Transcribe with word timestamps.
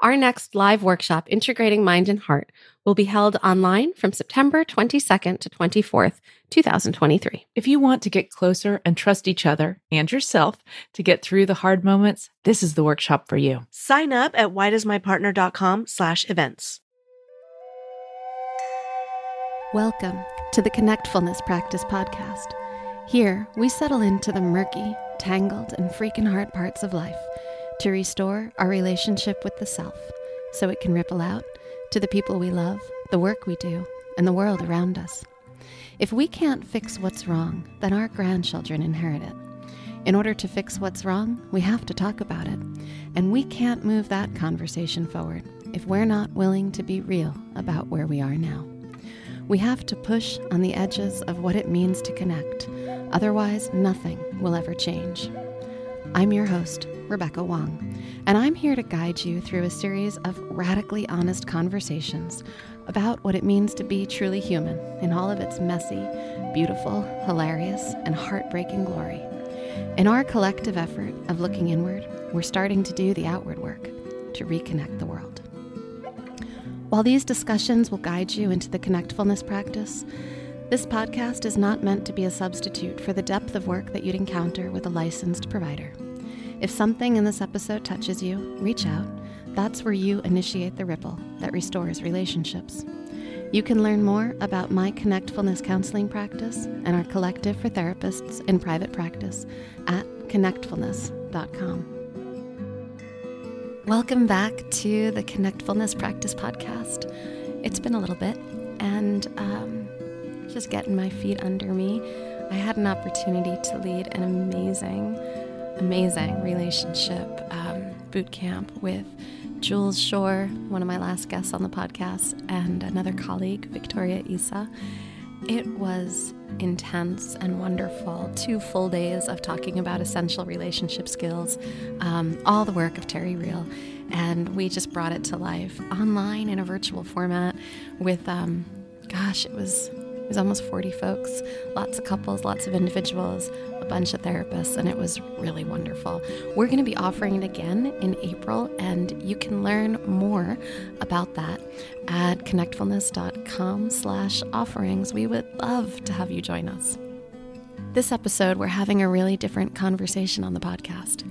Our 0.00 0.16
next 0.16 0.54
live 0.54 0.84
workshop, 0.84 1.26
Integrating 1.28 1.82
Mind 1.82 2.08
and 2.08 2.20
Heart, 2.20 2.52
will 2.84 2.94
be 2.94 3.04
held 3.04 3.34
online 3.42 3.94
from 3.94 4.12
September 4.12 4.64
22nd 4.64 5.40
to 5.40 5.50
24th, 5.50 6.20
2023. 6.50 7.46
If 7.56 7.66
you 7.66 7.80
want 7.80 8.02
to 8.02 8.10
get 8.10 8.30
closer 8.30 8.80
and 8.84 8.96
trust 8.96 9.26
each 9.26 9.44
other 9.44 9.80
and 9.90 10.10
yourself 10.10 10.62
to 10.94 11.02
get 11.02 11.20
through 11.20 11.46
the 11.46 11.54
hard 11.54 11.82
moments, 11.82 12.30
this 12.44 12.62
is 12.62 12.74
the 12.74 12.84
workshop 12.84 13.28
for 13.28 13.36
you. 13.36 13.66
Sign 13.72 14.12
up 14.12 14.38
at 14.38 14.50
whydoesmypartner.com 14.50 15.88
slash 15.88 16.30
events. 16.30 16.78
Welcome 19.74 20.20
to 20.52 20.62
the 20.62 20.70
Connectfulness 20.70 21.44
Practice 21.44 21.82
Podcast. 21.84 22.52
Here, 23.08 23.48
we 23.56 23.68
settle 23.68 24.02
into 24.02 24.30
the 24.30 24.40
murky, 24.40 24.94
tangled, 25.18 25.74
and 25.76 25.90
freaking 25.90 26.30
hard 26.30 26.52
parts 26.52 26.84
of 26.84 26.94
life 26.94 27.18
to 27.80 27.90
restore 27.90 28.52
our 28.58 28.68
relationship 28.68 29.42
with 29.44 29.56
the 29.58 29.66
self 29.66 29.94
so 30.52 30.68
it 30.68 30.80
can 30.80 30.92
ripple 30.92 31.20
out 31.20 31.44
to 31.90 32.00
the 32.00 32.08
people 32.08 32.38
we 32.38 32.50
love, 32.50 32.80
the 33.10 33.18
work 33.18 33.46
we 33.46 33.56
do, 33.56 33.86
and 34.16 34.26
the 34.26 34.32
world 34.32 34.62
around 34.62 34.98
us. 34.98 35.24
If 35.98 36.12
we 36.12 36.28
can't 36.28 36.66
fix 36.66 36.98
what's 36.98 37.26
wrong, 37.26 37.68
then 37.80 37.92
our 37.92 38.08
grandchildren 38.08 38.82
inherit 38.82 39.22
it. 39.22 39.34
In 40.04 40.14
order 40.14 40.34
to 40.34 40.48
fix 40.48 40.78
what's 40.78 41.04
wrong, 41.04 41.40
we 41.50 41.60
have 41.60 41.84
to 41.86 41.94
talk 41.94 42.20
about 42.20 42.46
it. 42.46 42.58
And 43.16 43.32
we 43.32 43.44
can't 43.44 43.84
move 43.84 44.08
that 44.08 44.34
conversation 44.34 45.06
forward 45.06 45.42
if 45.74 45.86
we're 45.86 46.04
not 46.04 46.30
willing 46.32 46.72
to 46.72 46.82
be 46.82 47.00
real 47.00 47.34
about 47.56 47.88
where 47.88 48.06
we 48.06 48.20
are 48.20 48.36
now. 48.36 48.66
We 49.48 49.58
have 49.58 49.86
to 49.86 49.96
push 49.96 50.38
on 50.50 50.60
the 50.60 50.74
edges 50.74 51.22
of 51.22 51.40
what 51.40 51.56
it 51.56 51.68
means 51.68 52.02
to 52.02 52.12
connect. 52.12 52.68
Otherwise, 53.12 53.72
nothing 53.72 54.18
will 54.40 54.54
ever 54.54 54.74
change. 54.74 55.30
I'm 56.14 56.32
your 56.32 56.46
host, 56.46 56.86
Rebecca 57.08 57.42
Wong, 57.42 57.98
and 58.26 58.36
I'm 58.36 58.54
here 58.54 58.76
to 58.76 58.82
guide 58.82 59.24
you 59.24 59.40
through 59.40 59.62
a 59.62 59.70
series 59.70 60.18
of 60.18 60.38
radically 60.50 61.08
honest 61.08 61.46
conversations 61.46 62.44
about 62.86 63.24
what 63.24 63.34
it 63.34 63.44
means 63.44 63.72
to 63.74 63.84
be 63.84 64.04
truly 64.04 64.40
human 64.40 64.78
in 65.00 65.12
all 65.12 65.30
of 65.30 65.40
its 65.40 65.58
messy, 65.58 66.06
beautiful, 66.52 67.02
hilarious, 67.24 67.94
and 68.04 68.14
heartbreaking 68.14 68.84
glory. 68.84 69.22
In 69.96 70.06
our 70.06 70.22
collective 70.22 70.76
effort 70.76 71.14
of 71.28 71.40
looking 71.40 71.70
inward, 71.70 72.06
we're 72.32 72.42
starting 72.42 72.82
to 72.82 72.92
do 72.92 73.14
the 73.14 73.26
outward 73.26 73.58
work 73.58 73.84
to 74.34 74.44
reconnect 74.44 74.98
the 74.98 75.06
world. 75.06 75.40
While 76.90 77.02
these 77.02 77.24
discussions 77.24 77.90
will 77.90 77.98
guide 77.98 78.32
you 78.32 78.50
into 78.50 78.68
the 78.68 78.78
connectfulness 78.78 79.46
practice, 79.46 80.04
this 80.68 80.84
podcast 80.84 81.46
is 81.46 81.56
not 81.56 81.82
meant 81.82 82.04
to 82.06 82.12
be 82.12 82.24
a 82.24 82.30
substitute 82.30 83.00
for 83.00 83.14
the 83.14 83.22
depth 83.22 83.54
of 83.54 83.66
work 83.66 83.94
that 83.94 84.04
you'd 84.04 84.14
encounter 84.14 84.70
with 84.70 84.84
a 84.84 84.90
licensed 84.90 85.48
provider. 85.48 85.90
If 86.60 86.70
something 86.72 87.16
in 87.16 87.22
this 87.22 87.40
episode 87.40 87.84
touches 87.84 88.20
you, 88.20 88.38
reach 88.58 88.84
out. 88.84 89.06
That's 89.54 89.84
where 89.84 89.94
you 89.94 90.20
initiate 90.22 90.74
the 90.74 90.84
ripple 90.84 91.16
that 91.38 91.52
restores 91.52 92.02
relationships. 92.02 92.84
You 93.52 93.62
can 93.62 93.84
learn 93.84 94.02
more 94.02 94.34
about 94.40 94.72
my 94.72 94.90
Connectfulness 94.90 95.62
counseling 95.62 96.08
practice 96.08 96.64
and 96.64 96.88
our 96.88 97.04
collective 97.04 97.56
for 97.60 97.70
therapists 97.70 98.44
in 98.48 98.58
private 98.58 98.92
practice 98.92 99.46
at 99.86 100.04
connectfulness.com. 100.26 101.94
Welcome 103.86 104.26
back 104.26 104.68
to 104.68 105.12
the 105.12 105.22
Connectfulness 105.22 105.96
Practice 105.96 106.34
Podcast. 106.34 107.04
It's 107.64 107.78
been 107.78 107.94
a 107.94 108.00
little 108.00 108.16
bit, 108.16 108.36
and 108.80 109.28
um, 109.36 109.88
just 110.48 110.70
getting 110.70 110.96
my 110.96 111.08
feet 111.08 111.40
under 111.44 111.72
me. 111.72 112.02
I 112.50 112.54
had 112.54 112.76
an 112.78 112.88
opportunity 112.88 113.56
to 113.70 113.78
lead 113.78 114.08
an 114.16 114.24
amazing 114.24 115.16
amazing 115.78 116.42
relationship 116.42 117.42
um, 117.50 117.94
boot 118.10 118.30
camp 118.30 118.72
with 118.82 119.06
Jules 119.60 119.98
Shore, 119.98 120.48
one 120.68 120.82
of 120.82 120.88
my 120.88 120.98
last 120.98 121.28
guests 121.28 121.52
on 121.52 121.62
the 121.62 121.68
podcast, 121.68 122.40
and 122.48 122.82
another 122.82 123.12
colleague, 123.12 123.66
Victoria 123.66 124.22
Isa. 124.26 124.68
It 125.48 125.66
was 125.78 126.34
intense 126.58 127.36
and 127.36 127.60
wonderful. 127.60 128.30
Two 128.34 128.58
full 128.58 128.88
days 128.88 129.28
of 129.28 129.40
talking 129.40 129.78
about 129.78 130.00
essential 130.00 130.44
relationship 130.44 131.08
skills, 131.08 131.58
um, 132.00 132.36
all 132.44 132.64
the 132.64 132.72
work 132.72 132.98
of 132.98 133.06
Terry 133.06 133.36
Real. 133.36 133.64
And 134.10 134.56
we 134.56 134.68
just 134.68 134.92
brought 134.92 135.12
it 135.12 135.22
to 135.24 135.36
life 135.36 135.80
online 135.92 136.48
in 136.48 136.58
a 136.58 136.64
virtual 136.64 137.04
format 137.04 137.54
with, 137.98 138.28
um, 138.28 138.64
gosh, 139.08 139.44
it 139.44 139.52
was 139.52 139.90
it 140.28 140.32
was 140.32 140.36
almost 140.36 140.62
40 140.64 140.90
folks, 140.90 141.42
lots 141.74 141.98
of 141.98 142.04
couples, 142.04 142.44
lots 142.44 142.66
of 142.66 142.74
individuals, 142.74 143.50
a 143.80 143.86
bunch 143.86 144.12
of 144.12 144.20
therapists, 144.20 144.76
and 144.76 144.86
it 144.86 144.94
was 144.94 145.22
really 145.38 145.64
wonderful. 145.64 146.20
We're 146.54 146.66
going 146.66 146.76
to 146.76 146.84
be 146.84 146.94
offering 146.98 147.42
it 147.42 147.44
again 147.44 147.86
in 148.02 148.14
April, 148.22 148.70
and 148.78 149.22
you 149.22 149.36
can 149.36 149.62
learn 149.62 149.98
more 150.06 150.58
about 151.00 151.34
that 151.36 151.62
at 152.08 152.40
connectfulness.com 152.40 153.88
slash 153.88 154.42
offerings. 154.52 155.14
We 155.14 155.26
would 155.26 155.46
love 155.62 156.04
to 156.04 156.12
have 156.12 156.30
you 156.30 156.42
join 156.42 156.68
us. 156.68 156.98
This 157.94 158.12
episode, 158.12 158.58
we're 158.58 158.66
having 158.66 159.00
a 159.00 159.08
really 159.08 159.38
different 159.38 159.74
conversation 159.74 160.44
on 160.44 160.52
the 160.52 160.60
podcast. 160.60 161.24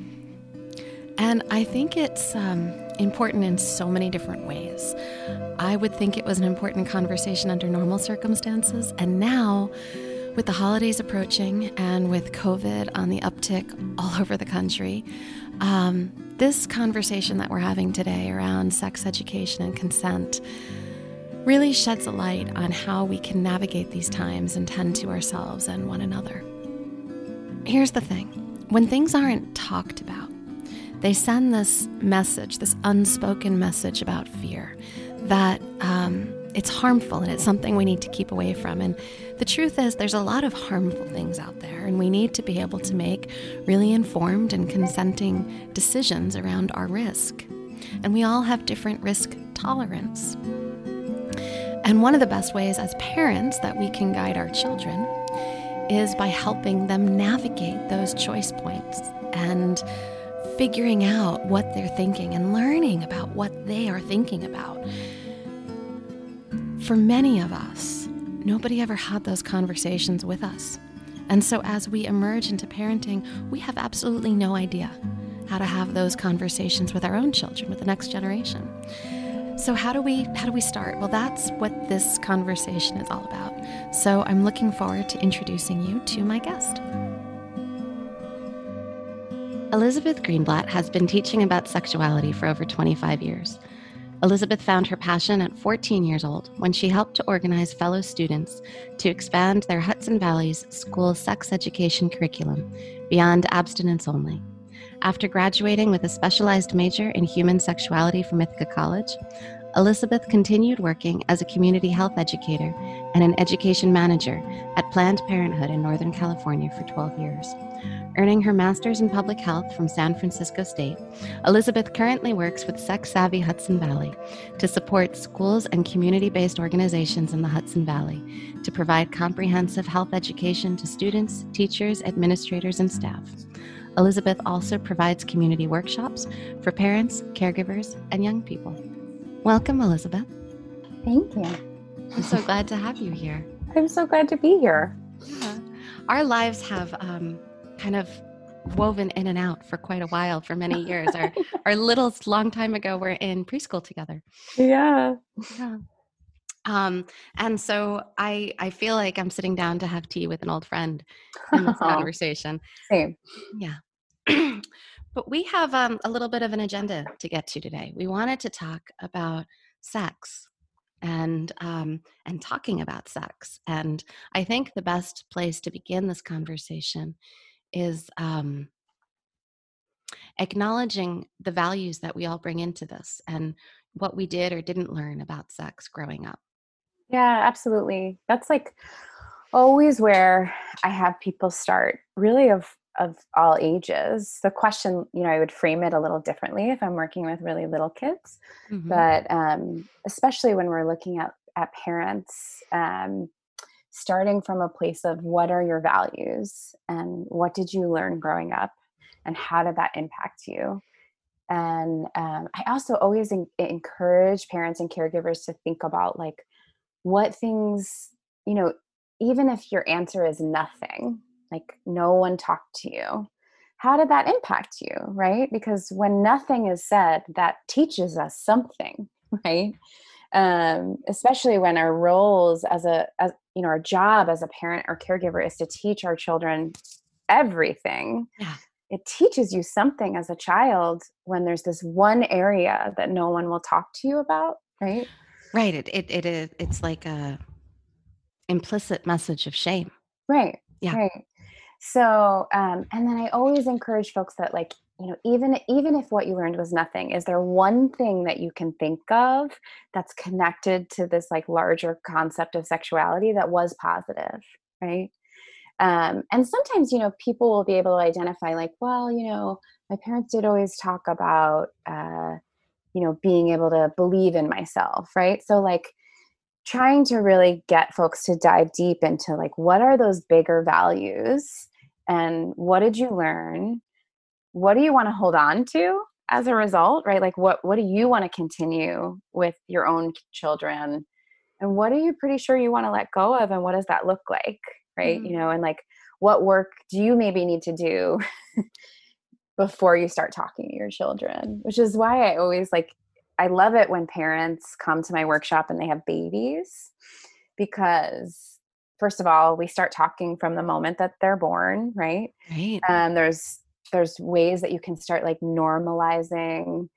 And 1.18 1.44
I 1.50 1.64
think 1.64 1.98
it's 1.98 2.36
um, 2.36 2.72
important 3.00 3.44
in 3.44 3.58
so 3.58 3.88
many 3.90 4.10
different 4.10 4.46
ways. 4.46 4.96
I 5.60 5.76
would 5.76 5.96
think 5.96 6.18
it 6.18 6.26
was 6.26 6.38
an 6.38 6.44
important 6.44 6.88
conversation 6.88 7.50
under 7.50 7.68
normal 7.68 7.98
circumstances. 7.98 8.94
And 9.00 9.20
now, 9.20 9.72
with 10.36 10.46
the 10.46 10.52
holidays 10.52 11.00
approaching 11.00 11.70
and 11.78 12.12
with 12.12 12.32
COVID 12.32 12.92
on 12.94 13.10
the 13.10 13.20
uptick 13.22 13.66
all 13.98 14.14
over 14.22 14.38
the 14.38 14.46
country, 14.46 15.04
um, 15.60 16.12
this 16.38 16.68
conversation 16.68 17.38
that 17.38 17.50
we're 17.50 17.58
having 17.60 17.92
today 17.92 18.30
around 18.30 18.74
sex 18.74 19.06
education 19.06 19.64
and 19.64 19.76
consent 19.76 20.40
really 21.46 21.74
sheds 21.74 22.06
a 22.06 22.12
light 22.12 22.56
on 22.56 22.72
how 22.72 23.06
we 23.06 23.18
can 23.18 23.42
navigate 23.42 23.90
these 23.90 24.10
times 24.10 24.56
and 24.56 24.68
tend 24.68 24.96
to 24.98 25.10
ourselves 25.10 25.68
and 25.68 25.88
one 25.88 26.02
another. 26.02 26.44
Here's 27.66 27.92
the 27.92 28.02
thing 28.02 28.28
when 28.70 28.86
things 28.86 29.16
aren't 29.16 29.56
talked 29.56 30.02
about, 30.02 30.27
they 31.02 31.14
send 31.14 31.54
this 31.54 31.88
message, 32.02 32.58
this 32.58 32.76
unspoken 32.84 33.60
message 33.60 34.02
about 34.02 34.28
fear 34.28 34.76
that 35.24 35.62
um, 35.82 36.34
it's 36.56 36.70
harmful 36.70 37.20
and 37.20 37.32
it's 37.32 37.44
something 37.44 37.76
we 37.76 37.86
need 37.86 38.02
to 38.02 38.10
keep 38.10 38.32
away 38.32 38.54
from. 38.54 38.82
And 38.82 38.98
the 39.38 39.46
truth 39.46 39.78
is, 39.78 39.96
there's 39.96 40.14
a 40.14 40.22
lot 40.22 40.44
of 40.44 40.54
harmful 40.54 41.06
things 41.10 41.38
out 41.38 41.60
there, 41.60 41.86
and 41.86 42.00
we 42.00 42.10
need 42.10 42.34
to 42.34 42.42
be 42.42 42.60
able 42.60 42.80
to 42.80 42.96
make 42.96 43.30
really 43.66 43.94
informed 43.94 44.54
and 44.54 44.68
consenting 44.70 45.70
decisions 45.74 46.36
around 46.36 46.72
our 46.74 46.88
risk. 46.88 47.46
And 48.04 48.14
we 48.14 48.24
all 48.24 48.42
have 48.42 48.66
different 48.66 49.02
risk 49.02 49.36
tolerance. 49.54 50.36
And 51.86 52.02
one 52.02 52.16
of 52.16 52.20
the 52.20 52.28
best 52.28 52.56
ways 52.56 52.80
as 52.80 52.96
parents 52.96 53.60
that 53.60 53.78
we 53.78 53.90
can 53.92 54.12
guide 54.12 54.38
our 54.38 54.50
children 54.50 55.06
is 55.90 56.16
by 56.16 56.28
helping 56.28 56.88
them 56.88 57.16
navigate 57.16 57.90
those 57.90 58.14
choice 58.14 58.52
points 58.52 59.00
and 59.34 59.84
figuring 60.58 61.04
out 61.04 61.46
what 61.46 61.74
they're 61.74 61.88
thinking 61.90 62.34
and 62.34 62.54
learning 62.54 63.04
about 63.04 63.30
what 63.30 63.68
they 63.68 63.90
are 63.90 64.00
thinking 64.00 64.44
about. 64.44 64.84
For 66.82 66.96
many 66.96 67.40
of 67.40 67.52
us, 67.52 68.08
nobody 68.46 68.82
ever 68.82 68.96
had 68.96 69.24
those 69.24 69.44
conversations 69.44 70.26
with 70.26 70.44
us. 70.44 70.80
And 71.30 71.44
so 71.44 71.62
as 71.64 71.90
we 71.90 72.06
emerge 72.06 72.50
into 72.50 72.66
parenting, 72.66 73.26
we 73.50 73.60
have 73.60 73.78
absolutely 73.78 74.34
no 74.34 74.56
idea 74.56 74.90
how 75.48 75.58
to 75.58 75.66
have 75.66 75.94
those 75.94 76.16
conversations 76.16 76.94
with 76.94 77.06
our 77.06 77.16
own 77.16 77.32
children, 77.32 77.70
with 77.70 77.80
the 77.80 77.86
next 77.86 78.12
generation. 78.12 78.68
So 79.58 79.74
how 79.74 79.92
do 79.92 80.02
we 80.02 80.24
how 80.36 80.46
do 80.46 80.52
we 80.52 80.62
start? 80.62 81.00
Well, 81.00 81.08
that's 81.08 81.50
what 81.52 81.90
this 81.90 82.20
conversation 82.20 82.98
is 82.98 83.10
all 83.10 83.26
about. 83.26 83.96
So 83.96 84.24
I'm 84.28 84.44
looking 84.44 84.72
forward 84.72 85.10
to 85.10 85.20
introducing 85.20 85.82
you 85.84 86.00
to 86.00 86.24
my 86.24 86.40
guest. 86.40 86.80
Elizabeth 89.74 90.24
Greenblatt 90.24 90.70
has 90.70 90.90
been 90.90 91.08
teaching 91.08 91.44
about 91.44 91.68
sexuality 91.68 92.32
for 92.32 92.48
over 92.48 92.64
25 92.64 93.22
years. 93.22 93.60
Elizabeth 94.24 94.62
found 94.62 94.88
her 94.88 94.96
passion 94.96 95.42
at 95.42 95.58
14 95.58 96.06
years 96.06 96.24
old 96.24 96.50
when 96.58 96.72
she 96.72 96.88
helped 96.88 97.16
to 97.16 97.24
organize 97.28 97.74
fellow 97.74 98.00
students 98.00 98.62
to 98.98 99.10
expand 99.10 99.64
their 99.64 99.82
Hudson 99.82 100.20
Valley's 100.20 100.66
school 100.70 101.14
sex 101.14 101.52
education 101.52 102.10
curriculum 102.10 102.72
beyond 103.10 103.46
abstinence 103.52 104.08
only. 104.08 104.42
After 105.02 105.28
graduating 105.28 105.92
with 105.92 106.06
a 106.06 106.10
specialized 106.10 106.74
major 106.74 107.10
in 107.10 107.26
human 107.26 107.60
sexuality 107.60 108.24
from 108.24 108.40
Ithaca 108.40 108.68
College, 108.68 109.12
Elizabeth 109.78 110.28
continued 110.28 110.80
working 110.80 111.24
as 111.30 111.40
a 111.40 111.46
community 111.46 111.90
health 111.90 112.18
educator 112.18 112.74
and 113.14 113.24
an 113.24 113.40
education 113.40 113.94
manager 113.94 114.42
at 114.76 114.90
Planned 114.90 115.22
Parenthood 115.28 115.70
in 115.70 115.84
Northern 115.84 116.12
California 116.12 116.72
for 116.72 116.82
12 116.92 117.20
years. 117.20 117.54
Earning 118.18 118.42
her 118.42 118.54
master's 118.54 119.02
in 119.02 119.10
public 119.10 119.40
health 119.40 119.76
from 119.76 119.88
San 119.88 120.18
Francisco 120.18 120.64
State, 120.64 120.98
Elizabeth 121.46 121.94
currently 121.94 122.34
works 122.34 122.66
with 122.66 122.80
Sex 122.80 123.12
Savvy 123.12 123.40
Hudson 123.40 123.80
Valley 123.80 124.16
to 124.58 124.68
support 124.68 125.16
schools 125.16 125.68
and 125.68 125.86
community 125.86 126.32
based 126.32 126.58
organizations 126.58 127.34
in 127.34 127.44
the 127.44 127.48
Hudson 127.48 127.86
Valley 127.86 128.56
to 128.64 128.72
provide 128.72 129.12
comprehensive 129.12 129.86
health 129.86 130.10
education 130.12 130.76
to 130.78 130.88
students, 130.88 131.46
teachers, 131.54 132.02
administrators, 132.02 132.80
and 132.80 132.92
staff. 132.92 133.30
Elizabeth 133.96 134.40
also 134.44 134.80
provides 134.80 135.24
community 135.24 135.68
workshops 135.68 136.26
for 136.64 136.72
parents, 136.72 137.22
caregivers, 137.34 137.96
and 138.12 138.24
young 138.24 138.42
people. 138.42 138.76
Welcome, 139.48 139.80
Elizabeth. 139.80 140.26
Thank 141.06 141.34
you. 141.34 141.46
I'm 142.14 142.22
so 142.22 142.42
glad 142.42 142.68
to 142.68 142.76
have 142.76 142.98
you 142.98 143.12
here. 143.12 143.46
I'm 143.78 143.88
so 143.88 144.06
glad 144.06 144.28
to 144.28 144.36
be 144.36 144.60
here. 144.60 144.94
Yeah. 145.26 145.60
Our 146.10 146.26
lives 146.26 146.68
have 146.68 146.94
um, 147.00 147.40
kind 147.78 147.96
of 147.96 148.10
woven 148.76 149.10
in 149.12 149.28
and 149.28 149.38
out 149.38 149.66
for 149.66 149.78
quite 149.78 150.02
a 150.02 150.08
while, 150.08 150.42
for 150.42 150.58
many 150.58 150.84
years. 150.84 151.16
Our 151.16 151.32
our 151.66 151.78
littles, 151.78 152.28
long 152.28 152.52
time 152.52 152.74
ago, 152.74 152.98
we 152.98 153.08
were 153.08 153.10
in 153.12 153.46
preschool 153.46 153.82
together. 153.82 154.22
Yeah. 154.58 155.16
Yeah. 155.58 155.78
Um, 156.66 157.06
and 157.38 157.58
so 157.58 158.02
I 158.18 158.52
I 158.60 158.70
feel 158.70 158.96
like 158.96 159.18
I'm 159.18 159.30
sitting 159.30 159.56
down 159.56 159.80
to 159.80 159.88
have 159.88 160.10
tea 160.10 160.28
with 160.28 160.42
an 160.44 160.50
old 160.50 160.66
friend 160.66 161.02
in 161.54 161.64
this 161.64 161.78
conversation. 161.82 162.60
Same. 162.92 163.16
Yeah. 163.58 163.76
but 165.18 165.28
we 165.28 165.42
have 165.42 165.74
um, 165.74 166.00
a 166.06 166.10
little 166.12 166.30
bit 166.30 166.44
of 166.44 166.54
an 166.54 166.60
agenda 166.60 167.04
to 167.18 167.28
get 167.28 167.48
to 167.48 167.60
today. 167.60 167.92
We 167.96 168.06
wanted 168.06 168.40
to 168.42 168.52
talk 168.52 168.92
about 169.02 169.48
sex 169.82 170.48
and 171.02 171.52
um, 171.60 172.02
and 172.28 172.40
talking 172.40 172.82
about 172.82 173.10
sex. 173.10 173.60
And 173.66 174.04
I 174.36 174.44
think 174.44 174.74
the 174.76 174.84
best 174.84 175.26
place 175.34 175.60
to 175.62 175.72
begin 175.72 176.06
this 176.06 176.22
conversation 176.22 177.16
is 177.74 178.12
um, 178.18 178.68
acknowledging 180.38 181.26
the 181.40 181.50
values 181.50 181.98
that 182.02 182.16
we 182.16 182.28
all 182.28 182.38
bring 182.38 182.60
into 182.60 182.86
this 182.86 183.20
and 183.28 183.56
what 183.94 184.16
we 184.16 184.28
did 184.28 184.54
or 184.54 184.62
didn't 184.62 184.94
learn 184.94 185.22
about 185.22 185.52
sex 185.52 185.88
growing 185.88 186.28
up. 186.28 186.38
Yeah, 187.10 187.42
absolutely. 187.44 188.20
That's 188.28 188.52
like 188.52 188.76
always 189.52 190.00
where 190.00 190.54
I 190.84 190.90
have 190.90 191.20
people 191.20 191.50
start, 191.50 192.02
really 192.16 192.52
of 192.52 192.72
of 192.98 193.16
all 193.36 193.58
ages. 193.60 194.40
The 194.44 194.52
question, 194.52 195.06
you 195.14 195.24
know, 195.24 195.30
I 195.30 195.40
would 195.40 195.52
frame 195.52 195.84
it 195.84 195.94
a 195.94 196.00
little 196.00 196.20
differently 196.20 196.70
if 196.72 196.82
I'm 196.82 196.94
working 196.94 197.26
with 197.26 197.42
really 197.42 197.66
little 197.66 197.90
kids, 197.90 198.40
mm-hmm. 198.72 198.90
but 198.90 199.30
um, 199.30 199.88
especially 200.06 200.56
when 200.56 200.68
we're 200.68 200.88
looking 200.88 201.20
at 201.20 201.32
at 201.56 201.74
parents, 201.74 202.62
um, 202.72 203.30
starting 203.90 204.42
from 204.44 204.62
a 204.62 204.70
place 204.70 205.04
of 205.04 205.24
what 205.24 205.50
are 205.50 205.64
your 205.64 205.80
values 205.80 206.76
and 206.88 207.26
what 207.30 207.56
did 207.56 207.74
you 207.74 207.92
learn 207.92 208.20
growing 208.20 208.54
up, 208.54 208.72
and 209.26 209.36
how 209.36 209.64
did 209.64 209.76
that 209.76 209.92
impact 209.96 210.44
you. 210.48 210.82
And 211.50 212.06
um, 212.16 212.48
I 212.54 212.64
also 212.68 212.96
always 212.96 213.32
encourage 213.58 214.48
parents 214.50 214.80
and 214.80 214.90
caregivers 214.90 215.46
to 215.46 215.54
think 215.64 215.84
about 215.84 216.20
like 216.20 216.46
what 217.04 217.34
things, 217.34 218.10
you 218.46 218.54
know, 218.54 218.74
even 219.20 219.50
if 219.50 219.72
your 219.72 219.88
answer 219.90 220.26
is 220.26 220.40
nothing, 220.40 221.20
like 221.52 221.78
no 221.86 222.14
one 222.14 222.38
talked 222.38 222.76
to 222.82 222.94
you, 222.94 223.28
how 223.78 223.96
did 223.96 224.10
that 224.10 224.28
impact 224.28 224.78
you, 224.82 224.96
right? 225.08 225.50
Because 225.52 225.92
when 225.92 226.24
nothing 226.24 226.68
is 226.68 226.84
said, 226.84 227.24
that 227.36 227.58
teaches 227.68 228.18
us 228.18 228.40
something, 228.40 229.08
right? 229.46 229.74
Um, 230.34 230.98
especially 231.08 231.58
when 231.58 231.78
our 231.78 231.94
roles 231.94 232.64
as 232.66 232.86
a, 232.86 233.08
as, 233.20 233.32
you 233.56 233.62
know, 233.62 233.70
our 233.70 233.80
job 233.80 234.30
as 234.30 234.42
a 234.42 234.48
parent 234.48 234.86
or 234.88 234.98
caregiver 234.98 235.46
is 235.46 235.56
to 235.58 235.66
teach 235.66 236.04
our 236.04 236.16
children 236.16 236.74
everything. 237.30 238.28
Yeah. 238.40 238.56
It 238.90 239.06
teaches 239.06 239.54
you 239.54 239.64
something 239.64 240.16
as 240.16 240.30
a 240.30 240.36
child 240.36 241.04
when 241.26 241.46
there's 241.46 241.64
this 241.64 241.82
one 241.82 242.24
area 242.24 242.94
that 242.98 243.10
no 243.10 243.30
one 243.30 243.50
will 243.50 243.60
talk 243.60 243.94
to 243.96 244.08
you 244.08 244.18
about, 244.20 244.58
right? 244.82 245.08
Right. 245.54 245.74
It 245.74 245.90
it 245.94 246.06
it 246.10 246.26
is 246.26 246.50
it's 246.60 246.84
like 246.84 247.06
a 247.06 247.40
implicit 248.48 249.06
message 249.06 249.48
of 249.48 249.56
shame. 249.56 249.92
Right. 250.30 250.60
Yeah. 250.82 250.96
Right. 250.96 251.26
So, 251.80 252.48
um, 252.54 252.86
and 252.92 253.08
then 253.08 253.18
I 253.18 253.30
always 253.30 253.68
encourage 253.68 254.12
folks 254.12 254.34
that 254.38 254.54
like, 254.54 254.74
you 255.00 255.08
know, 255.08 255.16
even 255.24 255.60
even 255.70 255.96
if 255.96 256.12
what 256.12 256.26
you 256.28 256.36
learned 256.36 256.58
was 256.58 256.74
nothing, 256.74 257.12
is 257.12 257.26
there 257.26 257.42
one 257.42 257.90
thing 257.90 258.24
that 258.24 258.40
you 258.40 258.52
can 258.52 258.74
think 258.74 259.00
of 259.12 259.52
that's 259.94 260.14
connected 260.14 260.90
to 260.92 261.06
this 261.06 261.28
like 261.30 261.48
larger 261.48 262.00
concept 262.06 262.56
of 262.56 262.66
sexuality 262.66 263.32
that 263.34 263.50
was 263.50 263.76
positive, 263.80 264.42
right? 264.82 265.12
Um, 265.80 266.24
and 266.32 266.48
sometimes, 266.48 266.92
you 266.92 266.98
know, 266.98 267.12
people 267.24 267.52
will 267.52 267.64
be 267.64 267.76
able 267.76 267.98
to 267.98 268.04
identify 268.04 268.56
like, 268.56 268.72
well, 268.82 269.12
you 269.12 269.28
know, 269.28 269.60
my 269.92 269.98
parents 270.04 270.34
did 270.34 270.46
always 270.46 270.76
talk 270.78 271.02
about 271.08 271.68
uh, 271.86 272.38
you 272.98 273.04
know 273.04 273.20
being 273.22 273.50
able 273.50 273.70
to 273.70 273.92
believe 273.96 274.36
in 274.36 274.50
myself 274.50 275.12
right 275.16 275.44
so 275.46 275.60
like 275.62 275.94
trying 276.68 277.06
to 277.06 277.18
really 277.18 277.64
get 277.68 277.94
folks 277.96 278.24
to 278.26 278.36
dive 278.36 278.72
deep 278.74 278.98
into 279.02 279.36
like 279.36 279.58
what 279.58 279.82
are 279.82 279.98
those 279.98 280.22
bigger 280.22 280.64
values 280.64 281.68
and 282.10 282.54
what 282.56 282.80
did 282.80 282.98
you 282.98 283.10
learn? 283.10 283.82
What 284.52 284.74
do 284.74 284.82
you 284.82 284.94
want 284.94 285.08
to 285.08 285.14
hold 285.14 285.36
on 285.36 285.66
to 285.74 286.02
as 286.30 286.48
a 286.48 286.56
result 286.56 287.06
right? 287.06 287.22
Like 287.22 287.38
what 287.38 287.60
what 287.64 287.78
do 287.78 287.84
you 287.84 288.08
want 288.08 288.24
to 288.24 288.30
continue 288.30 289.18
with 289.34 289.56
your 289.68 289.88
own 289.88 290.14
children? 290.32 291.06
And 291.60 291.76
what 291.76 291.92
are 291.92 292.00
you 292.00 292.14
pretty 292.14 292.38
sure 292.38 292.58
you 292.58 292.72
want 292.72 292.86
to 292.86 292.92
let 292.92 293.08
go 293.14 293.36
of 293.36 293.52
and 293.52 293.64
what 293.64 293.74
does 293.74 293.86
that 293.88 294.06
look 294.06 294.22
like 294.30 294.60
right? 294.98 295.18
Mm-hmm. 295.18 295.26
you 295.26 295.38
know 295.38 295.50
and 295.50 295.62
like 295.62 295.78
what 296.20 296.44
work 296.44 296.72
do 296.90 296.98
you 296.98 297.16
maybe 297.16 297.46
need 297.46 297.62
to 297.64 297.74
do 297.74 298.20
before 299.58 299.98
you 299.98 300.08
start 300.08 300.32
talking 300.32 300.70
to 300.70 300.76
your 300.76 300.90
children, 300.90 301.60
which 301.64 301.80
is 301.80 301.98
why 301.98 302.32
I 302.32 302.38
always 302.38 302.70
like, 302.72 302.92
I 303.40 303.48
love 303.48 303.76
it 303.76 303.90
when 303.90 304.08
parents 304.08 304.76
come 304.76 305.04
to 305.04 305.14
my 305.14 305.26
workshop 305.26 305.70
and 305.70 305.80
they 305.80 305.88
have 305.88 306.06
babies 306.06 306.92
because 307.58 308.60
first 309.00 309.20
of 309.20 309.28
all 309.28 309.56
we 309.56 309.68
start 309.68 309.92
talking 309.92 310.38
from 310.38 310.56
the 310.56 310.64
moment 310.64 310.98
that 310.98 311.14
they're 311.22 311.38
born 311.38 311.94
right? 311.96 312.30
Right. 312.50 312.82
Um, 312.90 313.14
there's 313.14 313.60
there's 313.92 314.20
ways 314.20 314.62
that 314.62 314.72
you 314.72 314.80
can 314.80 314.98
start 314.98 315.24
like 315.24 315.40
normalizing 315.40 316.90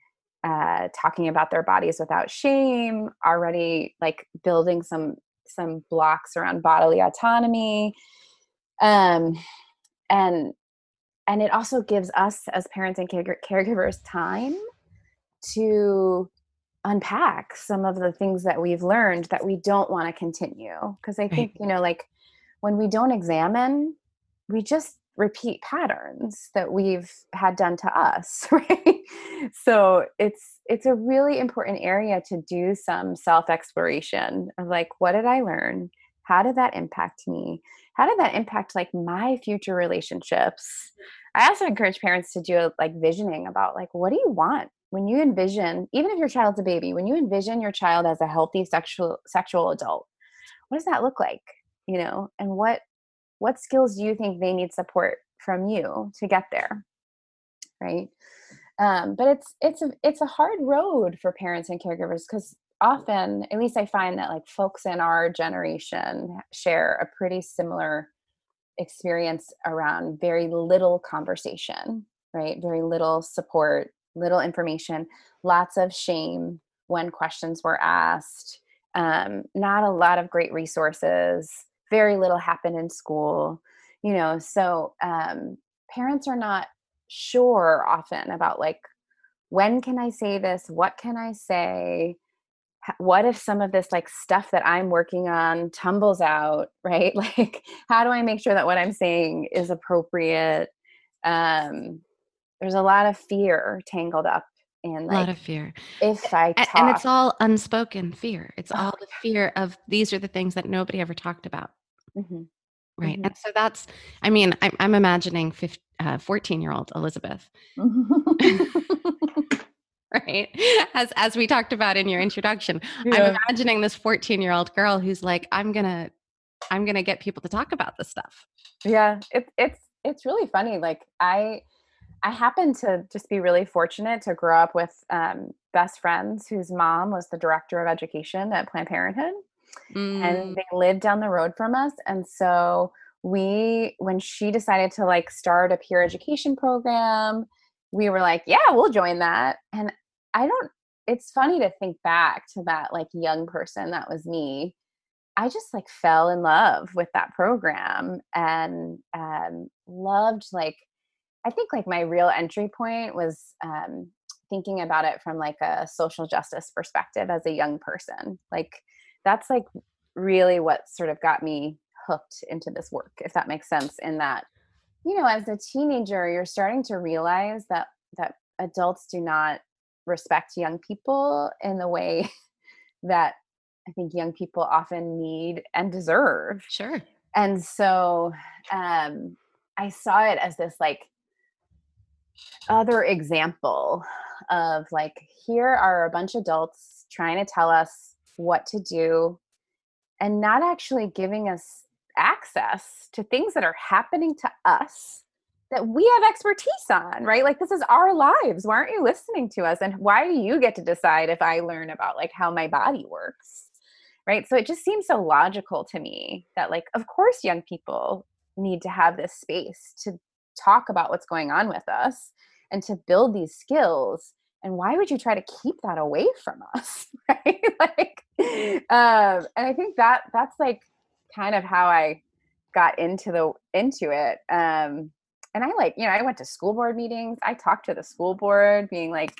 uh, 0.42 0.88
talking 0.98 1.28
about 1.28 1.50
their 1.50 1.62
bodies 1.62 1.98
without 2.00 2.30
shame 2.30 3.10
already 3.24 3.94
like 4.00 4.26
building 4.42 4.82
some 4.82 5.16
some 5.46 5.84
blocks 5.90 6.36
around 6.36 6.62
bodily 6.62 7.00
autonomy 7.00 7.92
um 8.80 9.36
and 10.08 10.52
and 11.26 11.42
it 11.42 11.52
also 11.52 11.82
gives 11.82 12.10
us 12.16 12.42
as 12.52 12.66
parents 12.72 12.98
and 12.98 13.08
caregivers 13.08 13.98
time 14.04 14.56
to 15.54 16.30
unpack 16.84 17.54
some 17.54 17.84
of 17.84 17.96
the 17.96 18.12
things 18.12 18.44
that 18.44 18.60
we've 18.60 18.82
learned 18.82 19.26
that 19.26 19.44
we 19.44 19.56
don't 19.56 19.90
want 19.90 20.06
to 20.06 20.18
continue 20.18 20.96
because 21.00 21.18
i 21.18 21.28
think 21.28 21.52
right. 21.52 21.56
you 21.60 21.66
know 21.66 21.80
like 21.80 22.04
when 22.60 22.78
we 22.78 22.88
don't 22.88 23.10
examine 23.10 23.94
we 24.48 24.62
just 24.62 24.96
repeat 25.20 25.60
patterns 25.60 26.48
that 26.54 26.72
we've 26.72 27.12
had 27.34 27.54
done 27.54 27.76
to 27.76 27.98
us 27.98 28.48
right? 28.52 29.00
So 29.52 30.06
it's 30.18 30.58
it's 30.66 30.86
a 30.86 30.94
really 30.94 31.38
important 31.38 31.80
area 31.82 32.22
to 32.28 32.42
do 32.42 32.74
some 32.74 33.16
self 33.16 33.50
exploration 33.50 34.48
of 34.58 34.66
like 34.66 34.88
what 34.98 35.12
did 35.12 35.26
i 35.26 35.40
learn? 35.42 35.90
How 36.24 36.42
did 36.42 36.56
that 36.56 36.74
impact 36.74 37.24
me? 37.26 37.60
How 37.94 38.08
did 38.08 38.18
that 38.18 38.34
impact 38.34 38.74
like 38.74 38.88
my 38.94 39.38
future 39.44 39.74
relationships? 39.74 40.92
I 41.34 41.48
also 41.48 41.66
encourage 41.66 42.00
parents 42.00 42.32
to 42.32 42.40
do 42.40 42.70
like 42.78 42.92
visioning 43.00 43.46
about 43.46 43.74
like 43.74 43.92
what 43.92 44.10
do 44.10 44.16
you 44.16 44.30
want 44.30 44.70
when 44.90 45.08
you 45.08 45.20
envision 45.20 45.88
even 45.92 46.10
if 46.10 46.18
your 46.18 46.28
child's 46.28 46.58
a 46.58 46.62
baby 46.62 46.92
when 46.92 47.06
you 47.06 47.16
envision 47.16 47.60
your 47.60 47.72
child 47.72 48.06
as 48.06 48.20
a 48.20 48.26
healthy 48.26 48.64
sexual 48.64 49.18
sexual 49.26 49.70
adult 49.70 50.06
what 50.68 50.78
does 50.78 50.84
that 50.84 51.02
look 51.02 51.18
like 51.18 51.42
you 51.86 51.98
know 51.98 52.30
and 52.38 52.50
what 52.50 52.80
what 53.38 53.58
skills 53.58 53.96
do 53.96 54.04
you 54.04 54.14
think 54.14 54.40
they 54.40 54.52
need 54.52 54.72
support 54.72 55.18
from 55.38 55.68
you 55.68 56.10
to 56.18 56.26
get 56.26 56.44
there 56.50 56.84
right 57.80 58.08
um, 58.78 59.14
but 59.14 59.28
it's 59.28 59.54
it's 59.60 59.82
a 59.82 59.90
it's 60.02 60.20
a 60.20 60.26
hard 60.26 60.58
road 60.60 61.18
for 61.20 61.32
parents 61.32 61.68
and 61.68 61.80
caregivers 61.80 62.22
because 62.26 62.56
often 62.80 63.44
at 63.50 63.58
least 63.58 63.76
i 63.76 63.84
find 63.84 64.18
that 64.18 64.30
like 64.30 64.46
folks 64.46 64.86
in 64.86 65.00
our 65.00 65.30
generation 65.30 66.38
share 66.52 66.94
a 66.94 67.16
pretty 67.16 67.42
similar 67.42 68.08
experience 68.80 69.52
around 69.66 70.18
very 70.20 70.48
little 70.48 70.98
conversation, 70.98 72.06
right? 72.34 72.58
Very 72.60 72.82
little 72.82 73.22
support, 73.22 73.92
little 74.14 74.40
information, 74.40 75.06
lots 75.42 75.76
of 75.76 75.94
shame 75.94 76.60
when 76.86 77.10
questions 77.10 77.62
were 77.62 77.80
asked, 77.80 78.60
um, 78.94 79.44
not 79.54 79.84
a 79.84 79.90
lot 79.90 80.18
of 80.18 80.30
great 80.30 80.52
resources, 80.52 81.50
very 81.90 82.16
little 82.16 82.38
happened 82.38 82.78
in 82.78 82.90
school, 82.90 83.62
you 84.02 84.12
know. 84.12 84.38
So 84.38 84.94
um, 85.02 85.58
parents 85.88 86.26
are 86.26 86.36
not 86.36 86.66
sure 87.08 87.84
often 87.88 88.30
about 88.30 88.58
like, 88.58 88.80
when 89.48 89.80
can 89.80 89.98
I 89.98 90.10
say 90.10 90.38
this? 90.38 90.64
What 90.68 90.96
can 90.96 91.16
I 91.16 91.32
say? 91.32 92.16
what 92.98 93.24
if 93.24 93.36
some 93.36 93.60
of 93.60 93.72
this 93.72 93.88
like 93.92 94.08
stuff 94.08 94.50
that 94.50 94.66
i'm 94.66 94.88
working 94.88 95.28
on 95.28 95.70
tumbles 95.70 96.20
out 96.20 96.68
right 96.84 97.14
like 97.14 97.62
how 97.88 98.04
do 98.04 98.10
i 98.10 98.22
make 98.22 98.40
sure 98.40 98.54
that 98.54 98.66
what 98.66 98.78
i'm 98.78 98.92
saying 98.92 99.48
is 99.52 99.70
appropriate 99.70 100.70
um 101.24 102.00
there's 102.60 102.74
a 102.74 102.82
lot 102.82 103.06
of 103.06 103.16
fear 103.16 103.80
tangled 103.86 104.26
up 104.26 104.44
in 104.82 105.06
like, 105.06 105.16
a 105.16 105.20
lot 105.20 105.28
of 105.28 105.38
fear 105.38 105.74
if 106.00 106.32
i 106.32 106.52
talk, 106.52 106.68
and 106.74 106.88
it's 106.90 107.04
all 107.04 107.36
unspoken 107.40 108.12
fear 108.12 108.52
it's 108.56 108.72
all 108.72 108.94
the 109.00 109.06
fear 109.20 109.52
of 109.56 109.76
these 109.88 110.12
are 110.12 110.18
the 110.18 110.28
things 110.28 110.54
that 110.54 110.66
nobody 110.66 111.00
ever 111.00 111.12
talked 111.14 111.44
about 111.46 111.70
mm-hmm. 112.16 112.42
right. 112.98 113.18
Mhm. 113.18 113.26
And 113.26 113.36
so 113.36 113.50
that's, 113.54 113.86
I 114.22 114.30
mean, 114.30 114.54
I'm, 114.62 114.72
I'm 114.80 114.94
imagining 114.94 115.52
15, 115.52 115.78
uh, 116.00 116.18
14 116.18 116.60
year 116.60 116.72
old 116.72 116.90
Elizabeth, 116.94 117.48
right? 120.12 120.48
As, 120.94 121.12
as 121.16 121.36
we 121.36 121.46
talked 121.46 121.72
about 121.72 121.96
in 121.96 122.08
your 122.08 122.20
introduction, 122.20 122.80
I'm 123.04 123.36
imagining 123.36 123.80
this 123.80 123.94
14 123.94 124.40
year 124.40 124.52
old 124.52 124.74
girl 124.74 124.98
who's 124.98 125.22
like, 125.22 125.46
I'm 125.52 125.72
going 125.72 125.84
to, 125.84 126.10
I'm 126.70 126.84
going 126.84 126.96
to 126.96 127.02
get 127.02 127.20
people 127.20 127.40
to 127.42 127.48
talk 127.48 127.72
about 127.72 127.96
this 127.98 128.08
stuff. 128.08 128.46
yeah 128.84 129.20
it's 129.30 129.50
it's 129.58 129.80
it's 130.04 130.24
really 130.24 130.46
funny 130.48 130.78
like 130.78 131.02
i 131.20 131.60
i 132.22 132.30
happen 132.30 132.74
to 132.74 133.04
just 133.12 133.28
be 133.28 133.40
really 133.40 133.64
fortunate 133.64 134.22
to 134.22 134.34
grow 134.34 134.58
up 134.58 134.74
with 134.74 135.04
um, 135.10 135.50
best 135.72 136.00
friends 136.00 136.46
whose 136.48 136.70
mom 136.70 137.10
was 137.10 137.28
the 137.28 137.38
director 137.38 137.80
of 137.80 137.88
education 137.88 138.52
at 138.52 138.70
planned 138.70 138.88
parenthood 138.88 139.34
Mm, 139.94 140.20
and 140.24 140.56
they 140.56 140.64
lived 140.72 140.98
down 140.98 141.20
the 141.20 141.28
road 141.28 141.52
from 141.56 141.76
us 141.76 141.92
and 142.04 142.26
so 142.26 142.92
we 143.22 143.94
when 143.98 144.18
she 144.18 144.50
decided 144.50 144.90
to 144.90 145.04
like 145.04 145.30
start 145.30 145.70
a 145.70 145.76
peer 145.76 146.02
education 146.02 146.56
program 146.56 147.46
we 147.92 148.10
were 148.10 148.18
like 148.18 148.42
yeah 148.48 148.58
we'll 148.70 148.90
join 148.90 149.20
that 149.20 149.58
and 149.72 149.92
i 150.34 150.44
don't 150.44 150.72
it's 151.10 151.32
funny 151.32 151.58
to 151.58 151.72
think 151.80 151.96
back 152.04 152.44
to 152.54 152.62
that 152.64 152.92
like 152.92 153.08
young 153.12 153.46
person 153.46 153.90
that 153.90 154.08
was 154.08 154.26
me. 154.26 154.74
I 155.36 155.48
just 155.48 155.74
like 155.74 155.88
fell 155.88 156.28
in 156.28 156.42
love 156.42 156.90
with 156.94 157.08
that 157.14 157.32
program 157.34 158.20
and 158.34 158.98
um, 159.16 159.68
loved 159.88 160.44
like 160.52 160.76
i 161.46 161.50
think 161.50 161.72
like 161.72 161.86
my 161.86 162.00
real 162.00 162.28
entry 162.28 162.70
point 162.76 163.14
was 163.14 163.54
um, 163.64 164.08
thinking 164.48 164.80
about 164.80 165.04
it 165.04 165.20
from 165.22 165.38
like 165.38 165.56
a 165.62 165.86
social 165.86 166.26
justice 166.26 166.72
perspective 166.74 167.30
as 167.30 167.46
a 167.46 167.52
young 167.52 167.78
person 167.78 168.38
like 168.50 168.82
that's 169.24 169.48
like 169.48 169.64
really 170.16 170.60
what 170.60 170.88
sort 170.88 171.08
of 171.08 171.20
got 171.20 171.42
me 171.42 171.78
hooked 172.06 172.44
into 172.48 172.70
this 172.74 172.90
work 172.90 173.12
if 173.20 173.32
that 173.32 173.48
makes 173.48 173.68
sense 173.68 173.96
in 174.02 174.18
that 174.18 174.44
you 175.04 175.16
know 175.16 175.26
as 175.26 175.48
a 175.48 175.56
teenager 175.72 176.28
you're 176.28 176.44
starting 176.44 176.82
to 176.82 176.96
realize 176.96 177.64
that 177.70 177.86
that 178.18 178.34
adults 178.58 179.06
do 179.10 179.20
not 179.20 179.60
respect 180.06 180.52
young 180.56 180.78
people 180.78 181.50
in 181.62 181.78
the 181.78 181.88
way 181.88 182.28
that 183.02 183.34
i 183.88 183.92
think 183.92 184.12
young 184.14 184.32
people 184.32 184.62
often 184.62 185.20
need 185.20 185.62
and 185.74 185.92
deserve 185.92 186.62
sure. 186.68 187.00
and 187.36 187.62
so 187.62 188.32
um 188.72 189.36
i 189.78 189.88
saw 189.88 190.24
it 190.24 190.38
as 190.38 190.56
this 190.56 190.74
like 190.80 191.00
other 192.68 193.04
example 193.04 194.04
of 194.50 194.86
like 194.90 195.26
here 195.46 195.68
are 195.68 196.06
a 196.06 196.10
bunch 196.10 196.34
of 196.34 196.42
adults 196.42 197.06
trying 197.10 197.44
to 197.44 197.50
tell 197.50 197.68
us 197.70 198.14
what 198.36 198.66
to 198.66 198.78
do 198.80 199.38
and 200.20 200.40
not 200.40 200.62
actually 200.62 201.10
giving 201.14 201.48
us 201.48 201.84
access 202.16 203.08
to 203.12 203.22
things 203.22 203.54
that 203.54 203.64
are 203.64 203.76
happening 203.88 204.34
to 204.34 204.50
us 204.64 205.22
that 205.70 205.86
we 205.86 206.04
have 206.16 206.30
expertise 206.30 206.66
on 206.90 207.24
right? 207.24 207.44
Like 207.44 207.58
this 207.58 207.70
is 207.70 207.82
our 207.88 208.14
lives. 208.14 208.66
Why 208.66 208.74
aren't 208.74 208.92
you 208.92 209.02
listening 209.02 209.48
to 209.50 209.62
us? 209.62 209.78
And 209.80 209.94
why 209.98 210.24
do 210.26 210.32
you 210.32 210.60
get 210.60 210.74
to 210.76 210.82
decide 210.82 211.28
if 211.28 211.40
i 211.40 211.60
learn 211.60 211.90
about 211.90 212.16
like 212.16 212.32
how 212.34 212.50
my 212.50 212.66
body 212.66 213.04
works 213.08 213.70
right? 214.26 214.46
So 214.48 214.56
it 214.56 214.66
just 214.66 214.84
seems 214.84 215.06
so 215.06 215.20
logical 215.20 215.84
to 215.90 215.98
me 215.98 216.46
that 216.54 216.70
like 216.70 216.84
of 216.94 217.06
course 217.06 217.42
young 217.42 217.62
people 217.62 218.26
need 218.56 218.82
to 218.82 218.88
have 218.88 219.16
this 219.16 219.32
space 219.32 219.94
to 220.04 220.18
talk 220.64 220.88
about 220.88 221.10
what's 221.10 221.26
going 221.26 221.50
on 221.50 221.68
with 221.68 221.88
us 221.88 222.32
and 222.70 222.82
to 222.84 222.96
build 223.06 223.34
these 223.34 223.54
skills 223.54 224.32
and 224.62 224.74
why 224.76 224.96
would 224.96 225.10
you 225.10 225.18
try 225.18 225.34
to 225.34 225.44
keep 225.62 225.76
that 225.82 225.98
away 225.98 226.26
from 226.44 226.60
us 226.74 227.06
right? 227.28 227.62
Like 227.78 228.24
um 228.90 229.46
and 229.56 229.66
i 229.66 229.72
think 229.74 229.96
that 229.96 230.22
that's 230.32 230.56
like 230.58 230.80
kind 231.34 231.54
of 231.54 231.62
how 231.62 231.86
i 231.86 232.22
got 232.74 232.98
into 232.98 233.30
the 233.32 233.52
into 233.74 234.10
it 234.10 234.38
um 234.50 235.10
and 235.54 235.62
i 235.62 235.68
like 235.76 235.94
you 235.98 236.06
know 236.06 236.10
i 236.12 236.22
went 236.22 236.38
to 236.38 236.44
school 236.44 236.72
board 236.72 236.96
meetings. 236.96 237.38
I 237.42 237.54
talked 237.54 237.86
to 237.86 237.94
the 237.94 238.02
school 238.02 238.34
board 238.34 238.88
being 238.88 239.10
like 239.10 239.34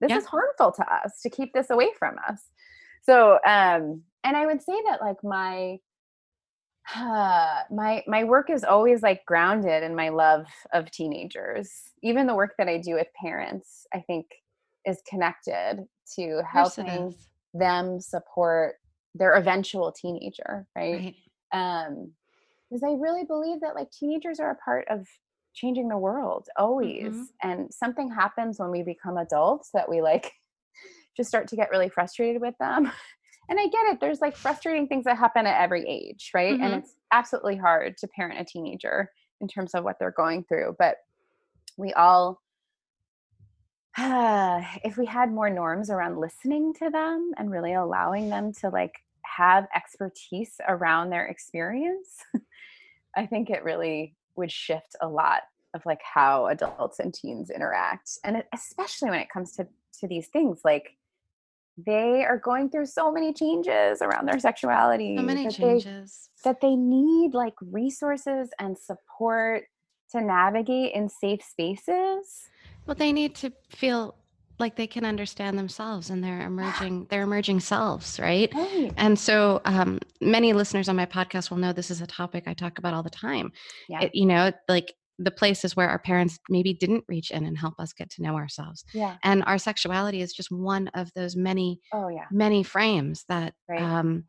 this 0.00 0.10
Yeah. 0.10 0.18
is 0.18 0.24
harmful 0.24 0.72
to 0.72 0.94
us 0.94 1.20
to 1.22 1.30
keep 1.30 1.52
this 1.52 1.70
away 1.70 1.90
from 1.96 2.16
us. 2.28 2.42
So 3.02 3.38
um 3.46 4.02
and 4.24 4.36
i 4.36 4.46
would 4.46 4.62
say 4.62 4.74
that 4.86 5.00
like 5.00 5.22
my 5.22 5.78
uh, 6.96 7.60
my 7.70 8.02
my 8.06 8.24
work 8.24 8.50
is 8.50 8.64
always 8.64 9.02
like 9.02 9.24
grounded 9.26 9.82
in 9.82 9.94
my 9.94 10.08
love 10.08 10.46
of 10.72 10.90
teenagers 10.90 11.70
even 12.02 12.26
the 12.26 12.34
work 12.34 12.54
that 12.58 12.68
i 12.68 12.76
do 12.76 12.94
with 12.94 13.06
parents 13.20 13.86
i 13.94 14.00
think 14.00 14.26
is 14.84 15.00
connected 15.08 15.86
to 16.14 16.22
Of 16.22 16.44
course 16.52 16.78
it 16.78 16.86
helping 16.86 17.14
them 17.54 18.00
support 18.00 18.76
their 19.14 19.34
eventual 19.34 19.92
teenager 19.92 20.66
right, 20.76 20.92
Right. 21.04 21.14
um 21.52 22.12
because 22.70 22.82
i 22.82 22.92
really 22.98 23.24
believe 23.24 23.60
that 23.60 23.74
like 23.76 23.90
teenagers 23.90 24.40
are 24.40 24.50
a 24.50 24.56
part 24.56 24.86
of 24.88 25.06
changing 25.54 25.88
the 25.88 25.98
world 25.98 26.48
always 26.56 27.14
Mhm. 27.14 27.26
and 27.42 27.72
something 27.72 28.10
happens 28.10 28.58
when 28.58 28.70
we 28.70 28.82
become 28.82 29.18
adults 29.18 29.70
that 29.74 29.88
we 29.88 30.00
like 30.02 30.32
just 31.16 31.28
start 31.28 31.46
to 31.48 31.56
get 31.56 31.70
really 31.70 31.88
frustrated 31.90 32.40
with 32.40 32.54
them 32.58 32.90
and 33.52 33.60
i 33.60 33.66
get 33.66 33.92
it 33.92 34.00
there's 34.00 34.22
like 34.22 34.34
frustrating 34.34 34.88
things 34.88 35.04
that 35.04 35.18
happen 35.18 35.46
at 35.46 35.60
every 35.60 35.86
age 35.86 36.30
right 36.34 36.58
Mhm. 36.58 36.64
and 36.64 36.74
it's 36.74 36.96
absolutely 37.12 37.56
hard 37.56 37.98
to 37.98 38.08
parent 38.08 38.40
a 38.40 38.44
teenager 38.44 39.10
in 39.42 39.46
terms 39.46 39.74
of 39.74 39.84
what 39.84 39.98
they're 39.98 40.10
going 40.10 40.42
through 40.44 40.74
but 40.78 40.96
we 41.76 41.92
all 41.92 42.40
if 43.98 44.96
we 44.96 45.04
had 45.04 45.30
more 45.30 45.50
norms 45.50 45.90
around 45.90 46.18
listening 46.18 46.72
to 46.74 46.88
them 46.88 47.32
and 47.36 47.50
really 47.50 47.74
allowing 47.74 48.30
them 48.30 48.52
to 48.54 48.70
like 48.70 48.94
have 49.24 49.66
expertise 49.74 50.54
around 50.66 51.10
their 51.10 51.26
experience 51.26 52.24
i 53.16 53.26
think 53.26 53.50
it 53.50 53.62
really 53.64 54.16
would 54.34 54.50
shift 54.50 54.96
a 55.02 55.08
lot 55.08 55.42
of 55.74 55.84
like 55.84 56.00
how 56.02 56.46
adults 56.46 57.00
and 57.00 57.12
teens 57.12 57.50
interact 57.50 58.18
and 58.24 58.42
especially 58.54 59.10
when 59.10 59.20
it 59.20 59.28
comes 59.30 59.52
to 59.52 59.66
to 60.00 60.08
these 60.08 60.28
things 60.28 60.60
like 60.64 60.96
they 61.76 62.24
are 62.24 62.38
going 62.38 62.68
through 62.70 62.86
so 62.86 63.10
many 63.10 63.32
changes 63.32 64.02
around 64.02 64.26
their 64.28 64.38
sexuality 64.38 65.16
So 65.16 65.22
many 65.22 65.44
that 65.44 65.54
they- 65.54 65.80
changes. 65.80 66.28
that 66.44 66.60
they 66.60 66.76
need 66.76 67.34
like 67.34 67.54
resources 67.60 68.50
and 68.58 68.76
support 68.78 69.64
to 70.12 70.20
navigate 70.20 70.92
in 70.94 71.08
safe 71.08 71.42
spaces 71.42 72.48
Well, 72.86 72.94
they 72.96 73.12
need 73.12 73.34
to 73.36 73.52
feel 73.70 74.14
like 74.58 74.76
they 74.76 74.86
can 74.86 75.04
understand 75.04 75.58
themselves 75.58 76.10
and 76.10 76.22
their 76.22 76.42
emerging 76.46 77.06
their 77.10 77.22
emerging 77.22 77.60
selves, 77.60 78.20
right? 78.20 78.52
right 78.54 78.92
And 78.96 79.18
so, 79.18 79.60
um, 79.64 79.98
many 80.20 80.52
listeners 80.52 80.88
on 80.88 80.96
my 80.96 81.06
podcast 81.06 81.50
will 81.50 81.56
know 81.58 81.72
this 81.72 81.90
is 81.90 82.00
a 82.02 82.06
topic 82.06 82.44
I 82.46 82.54
talk 82.54 82.78
about 82.78 82.92
all 82.94 83.02
the 83.02 83.10
time. 83.10 83.50
Yeah. 83.88 84.02
It, 84.02 84.14
you 84.14 84.26
know, 84.26 84.52
like 84.68 84.92
the 85.18 85.30
places 85.30 85.76
where 85.76 85.88
our 85.88 85.98
parents 85.98 86.38
maybe 86.48 86.74
didn't 86.74 87.04
reach 87.08 87.30
in 87.30 87.44
and 87.44 87.58
help 87.58 87.74
us 87.78 87.92
get 87.92 88.10
to 88.10 88.22
know 88.22 88.34
ourselves, 88.36 88.84
yeah 88.94 89.16
and 89.24 89.44
our 89.44 89.58
sexuality 89.58 90.20
is 90.22 90.32
just 90.32 90.50
one 90.50 90.88
of 90.88 91.10
those 91.14 91.36
many, 91.36 91.80
oh 91.92 92.08
yeah 92.08 92.26
many 92.30 92.62
frames 92.62 93.24
that 93.28 93.54
Right. 93.68 93.80
um, 93.82 94.24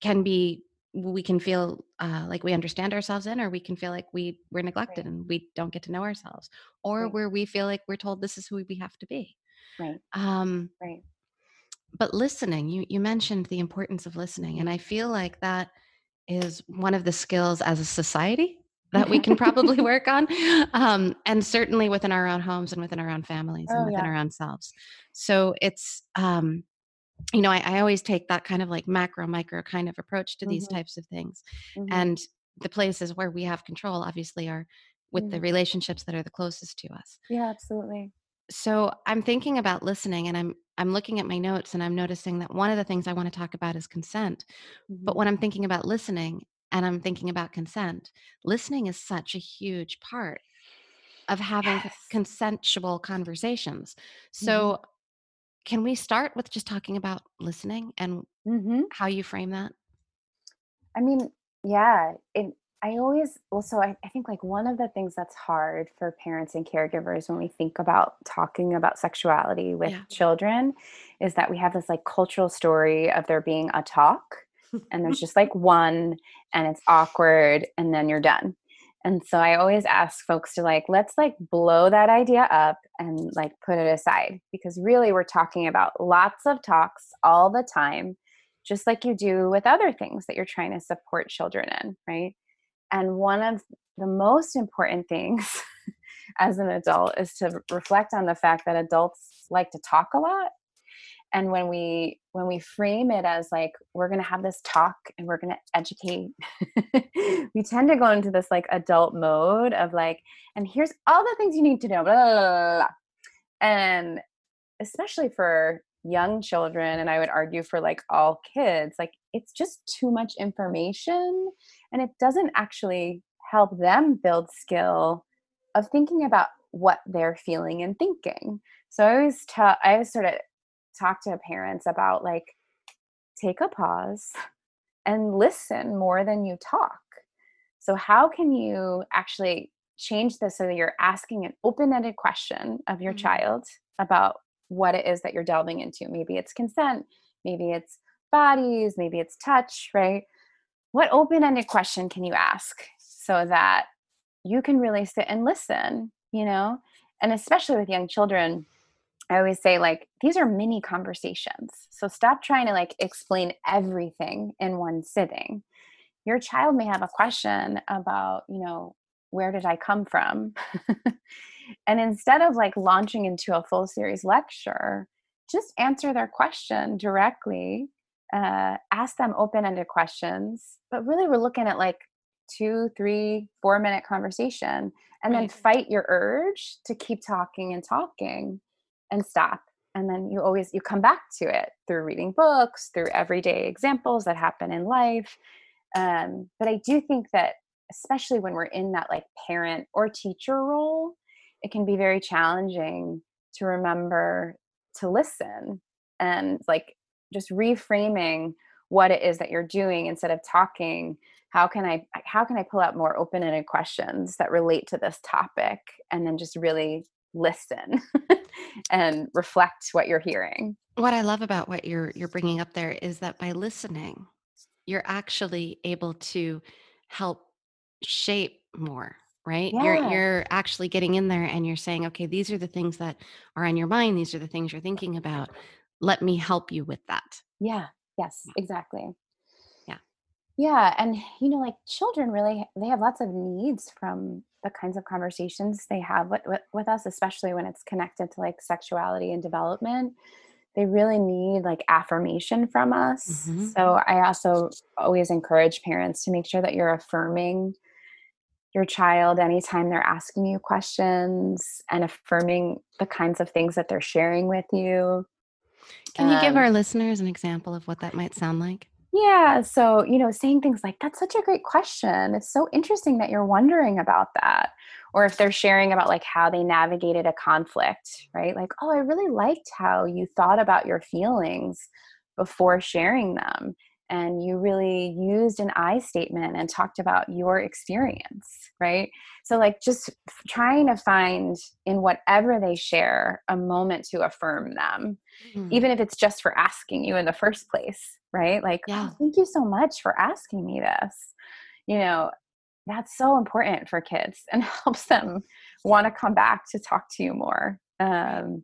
can 0.00 0.22
be. 0.22 0.62
We 0.96 1.24
can 1.24 1.40
feel 1.40 1.84
uh, 1.98 2.26
like 2.28 2.44
we 2.44 2.52
understand 2.52 2.94
ourselves 2.94 3.26
in, 3.26 3.40
or 3.40 3.50
we 3.50 3.58
can 3.60 3.76
feel 3.76 3.90
like 3.90 4.06
we 4.12 4.38
we're 4.52 4.62
neglected 4.62 5.06
and 5.06 5.26
we 5.28 5.50
don't 5.56 5.72
get 5.72 5.82
to 5.84 5.92
know 5.92 6.04
ourselves, 6.04 6.50
or 6.84 7.02
Right. 7.04 7.12
where 7.12 7.28
we 7.28 7.46
feel 7.46 7.66
like 7.66 7.82
we're 7.88 7.96
told 7.96 8.20
this 8.20 8.38
is 8.38 8.46
who 8.46 8.64
we 8.68 8.78
have 8.78 8.96
to 8.98 9.06
be. 9.08 9.36
right 9.78 10.00
Um, 10.14 10.70
right 10.80 11.02
but 11.98 12.14
listening 12.14 12.68
you 12.68 12.84
you 12.88 13.00
mentioned 13.00 13.46
the 13.46 13.58
importance 13.58 14.06
of 14.06 14.16
listening 14.16 14.58
and 14.60 14.68
i 14.68 14.76
feel 14.78 15.08
like 15.08 15.40
that 15.40 15.70
is 16.28 16.62
one 16.68 16.94
of 16.94 17.04
the 17.04 17.12
skills 17.12 17.60
as 17.60 17.80
a 17.80 17.84
society 17.84 18.58
that 18.94 19.10
we 19.10 19.18
can 19.20 19.36
probably 19.44 19.76
work 19.80 20.08
on 20.08 20.26
um, 20.72 21.14
and 21.26 21.44
certainly 21.44 21.88
within 21.88 22.12
our 22.12 22.26
own 22.26 22.40
homes 22.40 22.72
and 22.72 22.80
within 22.82 22.98
our 23.00 23.10
own 23.10 23.22
families 23.22 23.74
and 23.74 23.82
Oh, 23.82 23.86
within 23.86 24.04
yeah. 24.04 24.10
our 24.10 24.14
own 24.16 24.30
selves 24.30 24.72
so 25.12 25.54
it's 25.60 26.02
um, 26.16 26.64
you 27.32 27.40
know 27.42 27.50
I, 27.50 27.62
I 27.64 27.80
always 27.80 28.02
take 28.02 28.28
that 28.28 28.44
kind 28.44 28.62
of 28.62 28.68
like 28.68 28.88
macro 28.88 29.26
micro 29.26 29.62
kind 29.62 29.88
of 29.88 29.96
approach 29.98 30.38
to 30.38 30.46
these 30.46 30.64
Mhm. 30.64 30.74
types 30.74 30.96
of 30.96 31.06
things 31.06 31.42
Mhm. 31.76 31.90
and 31.90 32.18
the 32.60 32.68
places 32.68 33.16
where 33.16 33.30
we 33.30 33.44
have 33.44 33.64
control 33.64 34.02
obviously 34.02 34.48
are 34.48 34.66
with 35.12 35.30
the 35.30 35.38
Mhm. 35.38 35.42
relationships 35.42 36.04
that 36.04 36.14
are 36.14 36.22
the 36.22 36.30
closest 36.30 36.78
to 36.80 36.88
us 36.92 37.18
yeah 37.28 37.48
absolutely 37.50 38.12
so 38.50 38.92
i'm 39.06 39.22
thinking 39.22 39.58
about 39.58 39.82
listening 39.82 40.28
and 40.28 40.36
i'm 40.36 40.54
i'm 40.78 40.92
looking 40.92 41.18
at 41.18 41.26
my 41.26 41.38
notes 41.38 41.74
and 41.74 41.82
i'm 41.82 41.94
noticing 41.94 42.38
that 42.38 42.54
one 42.54 42.70
of 42.70 42.76
the 42.76 42.84
things 42.84 43.06
i 43.06 43.12
want 43.12 43.30
to 43.32 43.38
talk 43.38 43.54
about 43.54 43.76
is 43.76 43.86
consent 43.86 44.44
but 45.06 45.16
Mhm. 45.16 45.16
when 45.16 45.28
i'm 45.28 45.38
thinking 45.38 45.64
about 45.64 45.86
listening 45.86 46.42
and 46.74 46.86
i'm 46.86 47.00
thinking 47.00 47.30
about 47.30 47.52
consent 47.54 48.12
listening 48.44 48.88
is 48.88 48.98
such 49.00 49.34
a 49.34 49.38
huge 49.38 50.00
part 50.00 50.42
of 51.28 51.40
having 51.40 51.82
Yes. 51.84 52.10
consensual 52.10 52.98
conversations 52.98 53.96
so 54.32 54.82
can 55.64 55.82
we 55.82 55.94
start 55.94 56.32
with 56.36 56.50
just 56.50 56.66
talking 56.66 56.96
about 56.96 57.22
listening 57.40 57.92
and 57.98 58.26
Mhm. 58.46 58.84
how 58.90 59.06
you 59.06 59.24
frame 59.24 59.50
that 59.50 59.72
I 60.96 61.00
mean, 61.00 61.30
yeah, 61.62 62.14
it 62.34 62.54
I 62.82 62.98
always 62.98 63.38
well, 63.50 63.62
so 63.62 63.82
I, 63.82 63.96
I 64.04 64.08
think 64.08 64.28
like 64.28 64.42
one 64.44 64.66
of 64.66 64.76
the 64.76 64.88
things 64.88 65.14
that's 65.14 65.34
hard 65.34 65.88
for 65.98 66.12
parents 66.22 66.54
and 66.54 66.66
caregivers 66.66 67.28
when 67.28 67.38
we 67.38 67.48
think 67.48 67.78
about 67.78 68.16
talking 68.26 68.74
about 68.74 68.98
sexuality 68.98 69.74
with 69.74 69.90
Yeah. 69.90 70.04
children 70.10 70.74
is 71.20 71.34
that 71.34 71.50
we 71.50 71.56
have 71.58 71.72
this 71.72 71.88
like 71.88 72.04
cultural 72.04 72.48
story 72.50 73.10
of 73.10 73.26
there 73.26 73.40
being 73.40 73.70
a 73.74 73.82
talk 73.82 74.36
and 74.90 75.04
there's 75.04 75.20
just 75.26 75.36
like 75.36 75.54
one 75.54 76.16
and 76.52 76.66
it's 76.66 76.80
awkward 76.88 77.66
and 77.76 77.92
then 77.92 78.08
you're 78.08 78.20
done. 78.20 78.56
And 79.06 79.22
so 79.26 79.36
i 79.36 79.56
always 79.56 79.84
ask 79.84 80.24
folks 80.24 80.54
to 80.54 80.62
like 80.62 80.84
let's 80.88 81.12
like 81.18 81.34
blow 81.38 81.90
that 81.90 82.08
idea 82.08 82.48
up 82.50 82.78
and 82.98 83.30
like 83.34 83.52
put 83.64 83.78
it 83.78 83.86
aside 83.86 84.40
because 84.50 84.80
really 84.82 85.12
we're 85.12 85.24
talking 85.24 85.66
about 85.66 85.92
lots 86.00 86.46
of 86.46 86.62
talks 86.62 87.08
all 87.22 87.50
the 87.50 87.66
time 87.72 88.16
just 88.66 88.86
like 88.86 89.04
you 89.04 89.14
do 89.14 89.50
with 89.50 89.66
other 89.66 89.92
things 89.92 90.24
that 90.26 90.36
you're 90.36 90.46
trying 90.46 90.72
to 90.72 90.80
support 90.80 91.28
children 91.28 91.68
in 91.82 91.96
right? 92.08 92.34
And 92.90 93.16
one 93.16 93.42
of 93.42 93.62
the 93.98 94.06
most 94.06 94.56
important 94.56 95.06
things 95.08 95.60
as 96.38 96.58
an 96.58 96.70
adult 96.70 97.12
is 97.18 97.34
to 97.34 97.60
reflect 97.70 98.14
on 98.14 98.24
the 98.24 98.34
fact 98.34 98.62
that 98.64 98.76
adults 98.76 99.46
like 99.50 99.70
to 99.72 99.78
talk 99.88 100.08
a 100.14 100.18
lot 100.18 100.50
and 101.34 101.50
when 101.50 101.68
we 101.68 102.18
when 102.32 102.46
we 102.46 102.58
frame 102.58 103.10
it 103.10 103.24
as 103.24 103.48
like 103.52 103.72
we're 103.92 104.08
going 104.08 104.20
to 104.20 104.26
have 104.26 104.42
this 104.42 104.60
talk 104.64 104.96
and 105.18 105.26
we're 105.26 105.38
going 105.38 105.52
to 105.52 105.78
educate 105.78 106.30
we 107.54 107.62
tend 107.62 107.88
to 107.88 107.96
go 107.96 108.10
into 108.10 108.30
this 108.30 108.46
like 108.50 108.66
adult 108.70 109.14
mode 109.14 109.74
of 109.74 109.92
like 109.92 110.20
and 110.56 110.66
here's 110.66 110.92
all 111.06 111.22
the 111.22 111.34
things 111.36 111.56
you 111.56 111.62
need 111.62 111.80
to 111.80 111.88
know 111.88 112.02
blah, 112.04 112.14
blah, 112.14 112.76
blah, 112.78 112.88
and 113.60 114.20
especially 114.80 115.28
for 115.28 115.82
young 116.04 116.42
children 116.42 117.00
and 117.00 117.08
i 117.08 117.18
would 117.18 117.30
argue 117.30 117.62
for 117.62 117.80
like 117.80 118.02
all 118.10 118.40
kids 118.52 118.94
like 118.98 119.12
it's 119.32 119.52
just 119.52 119.80
too 119.86 120.10
much 120.10 120.34
information 120.38 121.50
and 121.92 122.02
it 122.02 122.10
doesn't 122.20 122.50
actually 122.54 123.22
help 123.50 123.78
them 123.78 124.18
build 124.22 124.48
skill 124.50 125.24
of 125.74 125.88
thinking 125.90 126.24
about 126.24 126.48
what 126.70 126.98
they're 127.06 127.36
feeling 127.36 127.82
and 127.82 127.96
thinking. 127.98 128.60
So 128.88 129.04
i 129.04 129.16
always 129.16 129.44
tell 129.46 129.76
i 129.82 129.92
always 129.94 130.12
sort 130.12 130.24
of 130.24 130.34
talk 130.98 131.22
to 131.24 131.38
parents 131.38 131.86
about 131.86 132.24
like 132.24 132.54
take 133.40 133.60
a 133.60 133.68
pause 133.68 134.32
and 135.06 135.36
listen 135.36 135.98
more 135.98 136.24
than 136.24 136.44
you 136.44 136.56
talk. 136.56 137.00
So, 137.78 137.94
how 137.94 138.28
can 138.28 138.52
you 138.52 139.04
actually 139.12 139.70
change 139.98 140.38
this 140.38 140.58
so 140.58 140.64
that 140.64 140.74
you're 140.74 140.94
asking 141.00 141.44
an 141.44 141.52
open 141.62 141.92
ended 141.92 142.16
question 142.16 142.78
of 142.88 143.00
your 143.00 143.12
mm-hmm. 143.12 143.18
child 143.18 143.64
about 143.98 144.36
what 144.68 144.94
it 144.94 145.06
is 145.06 145.20
that 145.22 145.34
you're 145.34 145.44
delving 145.44 145.80
into? 145.80 146.08
Maybe 146.08 146.36
it's 146.36 146.52
consent, 146.52 147.06
maybe 147.44 147.70
it's 147.70 147.98
bodies, 148.32 148.94
maybe 148.96 149.20
it's 149.20 149.36
touch, 149.36 149.90
right? 149.94 150.24
What 150.92 151.12
open 151.12 151.44
ended 151.44 151.66
question 151.66 152.08
can 152.08 152.24
you 152.24 152.32
ask 152.32 152.82
so 152.98 153.44
that 153.46 153.86
you 154.44 154.62
can 154.62 154.78
really 154.78 155.04
sit 155.04 155.26
and 155.28 155.44
listen, 155.44 156.12
you 156.32 156.44
know? 156.44 156.78
And 157.22 157.32
especially 157.32 157.76
with 157.76 157.88
young 157.88 158.08
children, 158.08 158.66
I 159.30 159.38
always 159.38 159.60
say 159.60 159.78
like 159.78 160.08
these 160.20 160.36
are 160.36 160.46
mini 160.46 160.80
conversations. 160.80 161.70
So 161.90 162.08
stop 162.08 162.42
trying 162.42 162.66
to 162.66 162.72
like 162.72 162.94
explain 162.98 163.52
everything 163.66 164.52
in 164.60 164.78
one 164.78 165.02
sitting. 165.02 165.62
Your 166.24 166.38
child 166.38 166.76
may 166.76 166.86
have 166.86 167.02
a 167.02 167.08
question 167.12 167.80
about, 167.88 168.42
you 168.48 168.64
know, 168.64 168.94
where 169.30 169.52
did 169.52 169.64
I 169.64 169.76
come 169.76 170.04
from? 170.04 170.54
and 171.86 172.00
instead 172.00 172.40
of 172.40 172.54
like 172.54 172.76
launching 172.76 173.24
into 173.24 173.56
a 173.56 173.64
full 173.64 173.86
series 173.86 174.24
lecture, 174.24 175.08
just 175.50 175.72
answer 175.78 176.12
their 176.12 176.30
question 176.32 176.96
directly. 176.96 177.88
Uh, 178.32 178.76
ask 178.92 179.16
them 179.16 179.34
open-ended 179.38 179.86
questions, 179.86 180.78
but 180.90 181.06
really 181.06 181.28
we're 181.28 181.36
looking 181.36 181.68
at 181.68 181.78
like 181.78 181.98
two, 182.50 182.90
three, 182.96 183.46
four 183.62 183.78
minute 183.78 184.02
conversation, 184.04 184.90
and 185.22 185.34
right. 185.34 185.40
then 185.40 185.48
fight 185.48 185.90
your 185.90 186.04
urge 186.08 186.78
to 186.86 186.96
keep 186.96 187.20
talking 187.24 187.74
and 187.74 187.84
talking 187.84 188.60
and 189.10 189.24
stop. 189.24 189.62
And 189.94 190.10
then 190.10 190.30
you 190.30 190.40
always 190.42 190.72
you 190.74 190.80
come 190.80 191.00
back 191.00 191.20
to 191.38 191.44
it 191.44 191.70
through 191.86 192.04
reading 192.04 192.32
books 192.36 192.90
through 192.92 193.08
everyday 193.12 193.66
examples 193.68 194.24
that 194.24 194.36
happen 194.36 194.72
in 194.72 194.84
life. 194.84 195.38
Um, 195.96 196.50
but 196.58 196.66
i 196.68 196.80
do 196.84 197.00
think 197.00 197.26
that 197.32 197.54
especially 197.90 198.38
when 198.40 198.52
we're 198.54 198.64
in 198.64 198.92
that 198.92 199.06
like 199.10 199.24
parent 199.46 199.86
or 199.94 200.08
teacher 200.08 200.64
role 200.64 201.14
it 201.62 201.70
can 201.70 201.84
be 201.84 201.96
very 201.96 202.20
challenging 202.20 203.22
to 203.54 203.66
remember 203.66 204.56
to 204.98 205.08
listen 205.08 205.80
and 206.20 206.60
like 206.66 206.96
just 207.32 207.50
reframing 207.50 208.54
what 208.88 209.10
it 209.10 209.22
is 209.22 209.38
that 209.38 209.50
you're 209.50 209.66
doing 209.66 210.06
instead 210.06 210.30
of 210.30 210.40
talking 210.50 211.16
how 211.50 211.66
can 211.66 211.84
i 211.84 212.04
how 212.24 212.44
can 212.44 212.56
i 212.56 212.64
pull 212.68 212.80
out 212.80 212.96
more 212.96 213.16
open-ended 213.16 213.66
questions 213.66 214.36
that 214.36 214.50
relate 214.50 214.86
to 214.86 214.98
this 214.98 215.18
topic 215.24 215.78
and 216.10 216.26
then 216.26 216.36
just 216.38 216.56
really 216.56 217.06
listen 217.34 218.00
and 218.90 219.28
reflect 219.34 219.88
what 219.92 220.08
you're 220.08 220.20
hearing. 220.20 220.76
What 220.96 221.14
I 221.14 221.22
love 221.22 221.42
about 221.42 221.68
what 221.68 221.84
you're 221.84 222.12
you're 222.14 222.28
bringing 222.28 222.60
up 222.60 222.72
there 222.72 222.92
is 222.92 223.18
that 223.18 223.38
by 223.38 223.52
listening, 223.52 224.26
you're 224.86 225.02
actually 225.04 225.78
able 225.84 226.14
to 226.14 226.62
help 227.08 227.46
shape 228.04 228.60
more, 228.76 229.16
right? 229.46 229.72
Yeah. 229.74 229.82
You're 229.82 230.10
you're 230.10 230.46
actually 230.50 230.88
getting 230.88 231.14
in 231.14 231.28
there 231.28 231.44
and 231.44 231.66
you're 231.66 231.76
saying, 231.76 232.06
okay, 232.06 232.26
these 232.26 232.50
are 232.50 232.58
the 232.58 232.66
things 232.66 232.98
that 232.98 233.16
are 233.56 233.64
on 233.64 233.76
your 233.76 233.86
mind, 233.88 234.16
these 234.16 234.34
are 234.34 234.38
the 234.38 234.46
things 234.46 234.72
you're 234.72 234.80
thinking 234.80 235.16
about. 235.16 235.50
Let 236.00 236.22
me 236.22 236.36
help 236.36 236.70
you 236.70 236.84
with 236.84 237.04
that. 237.08 237.40
Yeah. 237.60 237.86
Yes, 238.16 238.46
exactly. 238.56 239.08
Yeah. 240.56 240.94
And 240.98 241.16
you 241.40 241.48
know 241.48 241.58
like 241.58 241.74
children 241.86 242.30
really 242.30 242.68
they 242.76 242.88
have 242.88 243.00
lots 243.00 243.20
of 243.20 243.28
needs 243.28 243.92
from 243.98 244.42
the 244.62 244.70
kinds 244.70 244.96
of 244.96 245.04
conversations 245.04 245.86
they 245.90 246.00
have 246.00 246.28
with, 246.28 246.40
with, 246.46 246.62
with 246.72 246.88
us, 246.88 247.06
especially 247.06 247.52
when 247.52 247.66
it's 247.66 247.82
connected 247.82 248.30
to 248.32 248.40
like 248.40 248.62
sexuality 248.62 249.32
and 249.32 249.42
development 249.42 250.14
they 250.74 250.86
really 250.86 251.18
need 251.18 251.62
like 251.62 251.84
affirmation 251.88 252.66
from 252.66 252.92
us. 252.92 253.46
Mm-hmm. 253.48 253.66
So 253.68 254.00
I 254.06 254.26
also 254.26 254.70
always 254.96 255.30
encourage 255.30 255.82
parents 255.82 256.24
to 256.24 256.30
make 256.30 256.46
sure 256.46 256.62
that 256.62 256.74
you're 256.74 256.92
affirming 256.92 257.74
your 258.74 258.84
child 258.84 259.38
anytime 259.38 259.88
they're 259.88 260.00
asking 260.00 260.46
you 260.46 260.58
questions 260.58 261.80
and 261.90 262.02
affirming 262.02 262.80
the 262.98 263.06
kinds 263.06 263.40
of 263.40 263.50
things 263.50 263.76
that 263.76 263.88
they're 263.88 264.00
sharing 264.00 264.48
with 264.48 264.64
you. 264.72 265.24
Can 266.14 266.28
you 266.28 266.40
give 266.40 266.56
um 266.56 266.58
our 266.58 266.70
listeners 266.70 267.20
an 267.20 267.28
example 267.28 267.74
of 267.74 267.86
what 267.86 268.00
that 268.00 268.14
might 268.14 268.34
sound 268.34 268.58
like? 268.58 268.88
Yeah. 269.14 269.62
So, 269.62 270.04
you 270.04 270.18
know, 270.18 270.32
saying 270.32 270.60
things 270.60 270.80
like, 270.82 270.96
that's 271.00 271.20
such 271.20 271.36
a 271.36 271.42
great 271.42 271.62
question. 271.62 272.34
It's 272.34 272.52
so 272.52 272.68
interesting 272.72 273.18
that 273.18 273.30
you're 273.30 273.46
wondering 273.46 274.00
about 274.00 274.28
that. 274.40 274.70
Or 275.12 275.24
if 275.24 275.36
they're 275.36 275.52
sharing 275.52 275.92
about 275.92 276.08
like 276.08 276.24
how 276.24 276.50
they 276.50 276.64
navigated 276.64 277.24
a 277.24 277.32
conflict, 277.32 278.26
right? 278.34 278.56
Like, 278.56 278.72
oh, 278.82 278.90
I 278.90 278.96
really 278.96 279.30
liked 279.30 279.70
how 279.78 280.04
you 280.04 280.26
thought 280.34 280.58
about 280.58 280.86
your 280.86 281.00
feelings 281.00 281.88
before 282.36 282.80
sharing 282.80 283.36
them. 283.36 283.76
And 284.14 284.44
you 284.44 284.58
really 284.58 285.12
used 285.18 285.58
an 285.58 285.72
I 285.74 285.98
statement 285.98 286.56
and 286.56 286.68
talked 286.68 287.00
about 287.00 287.28
your 287.28 287.58
experience, 287.58 288.46
right? 288.78 289.10
So, 289.42 289.58
like, 289.58 289.80
just 289.80 290.08
trying 290.48 290.86
to 290.86 290.96
find 290.96 291.56
in 291.84 292.00
whatever 292.00 292.60
they 292.60 292.76
share 292.76 293.42
a 293.48 293.56
moment 293.56 294.06
to 294.10 294.24
affirm 294.24 294.74
them, 294.74 295.18
mm-hmm. 295.52 295.68
even 295.72 295.90
if 295.90 295.98
it's 295.98 296.16
just 296.16 296.42
for 296.42 296.56
asking 296.56 297.04
you 297.04 297.16
in 297.16 297.24
the 297.24 297.32
first 297.32 297.68
place, 297.68 298.20
right? 298.32 298.62
Like, 298.62 298.82
oh, 298.88 298.92
yeah. 298.92 299.08
oh, 299.10 299.16
thank 299.18 299.36
you 299.36 299.44
so 299.44 299.64
much 299.64 300.00
for 300.00 300.16
asking 300.16 300.64
me 300.64 300.78
this. 300.78 301.34
You 301.88 301.98
know, 301.98 302.30
that's 302.86 303.18
so 303.18 303.36
important 303.36 303.88
for 303.88 304.00
kids 304.00 304.42
and 304.52 304.62
helps 304.84 305.06
them 305.06 305.42
want 305.84 306.06
to 306.06 306.12
come 306.12 306.34
back 306.34 306.62
to 306.70 306.78
talk 306.78 307.06
to 307.16 307.24
you 307.24 307.34
more. 307.34 307.80
Um, 307.98 308.62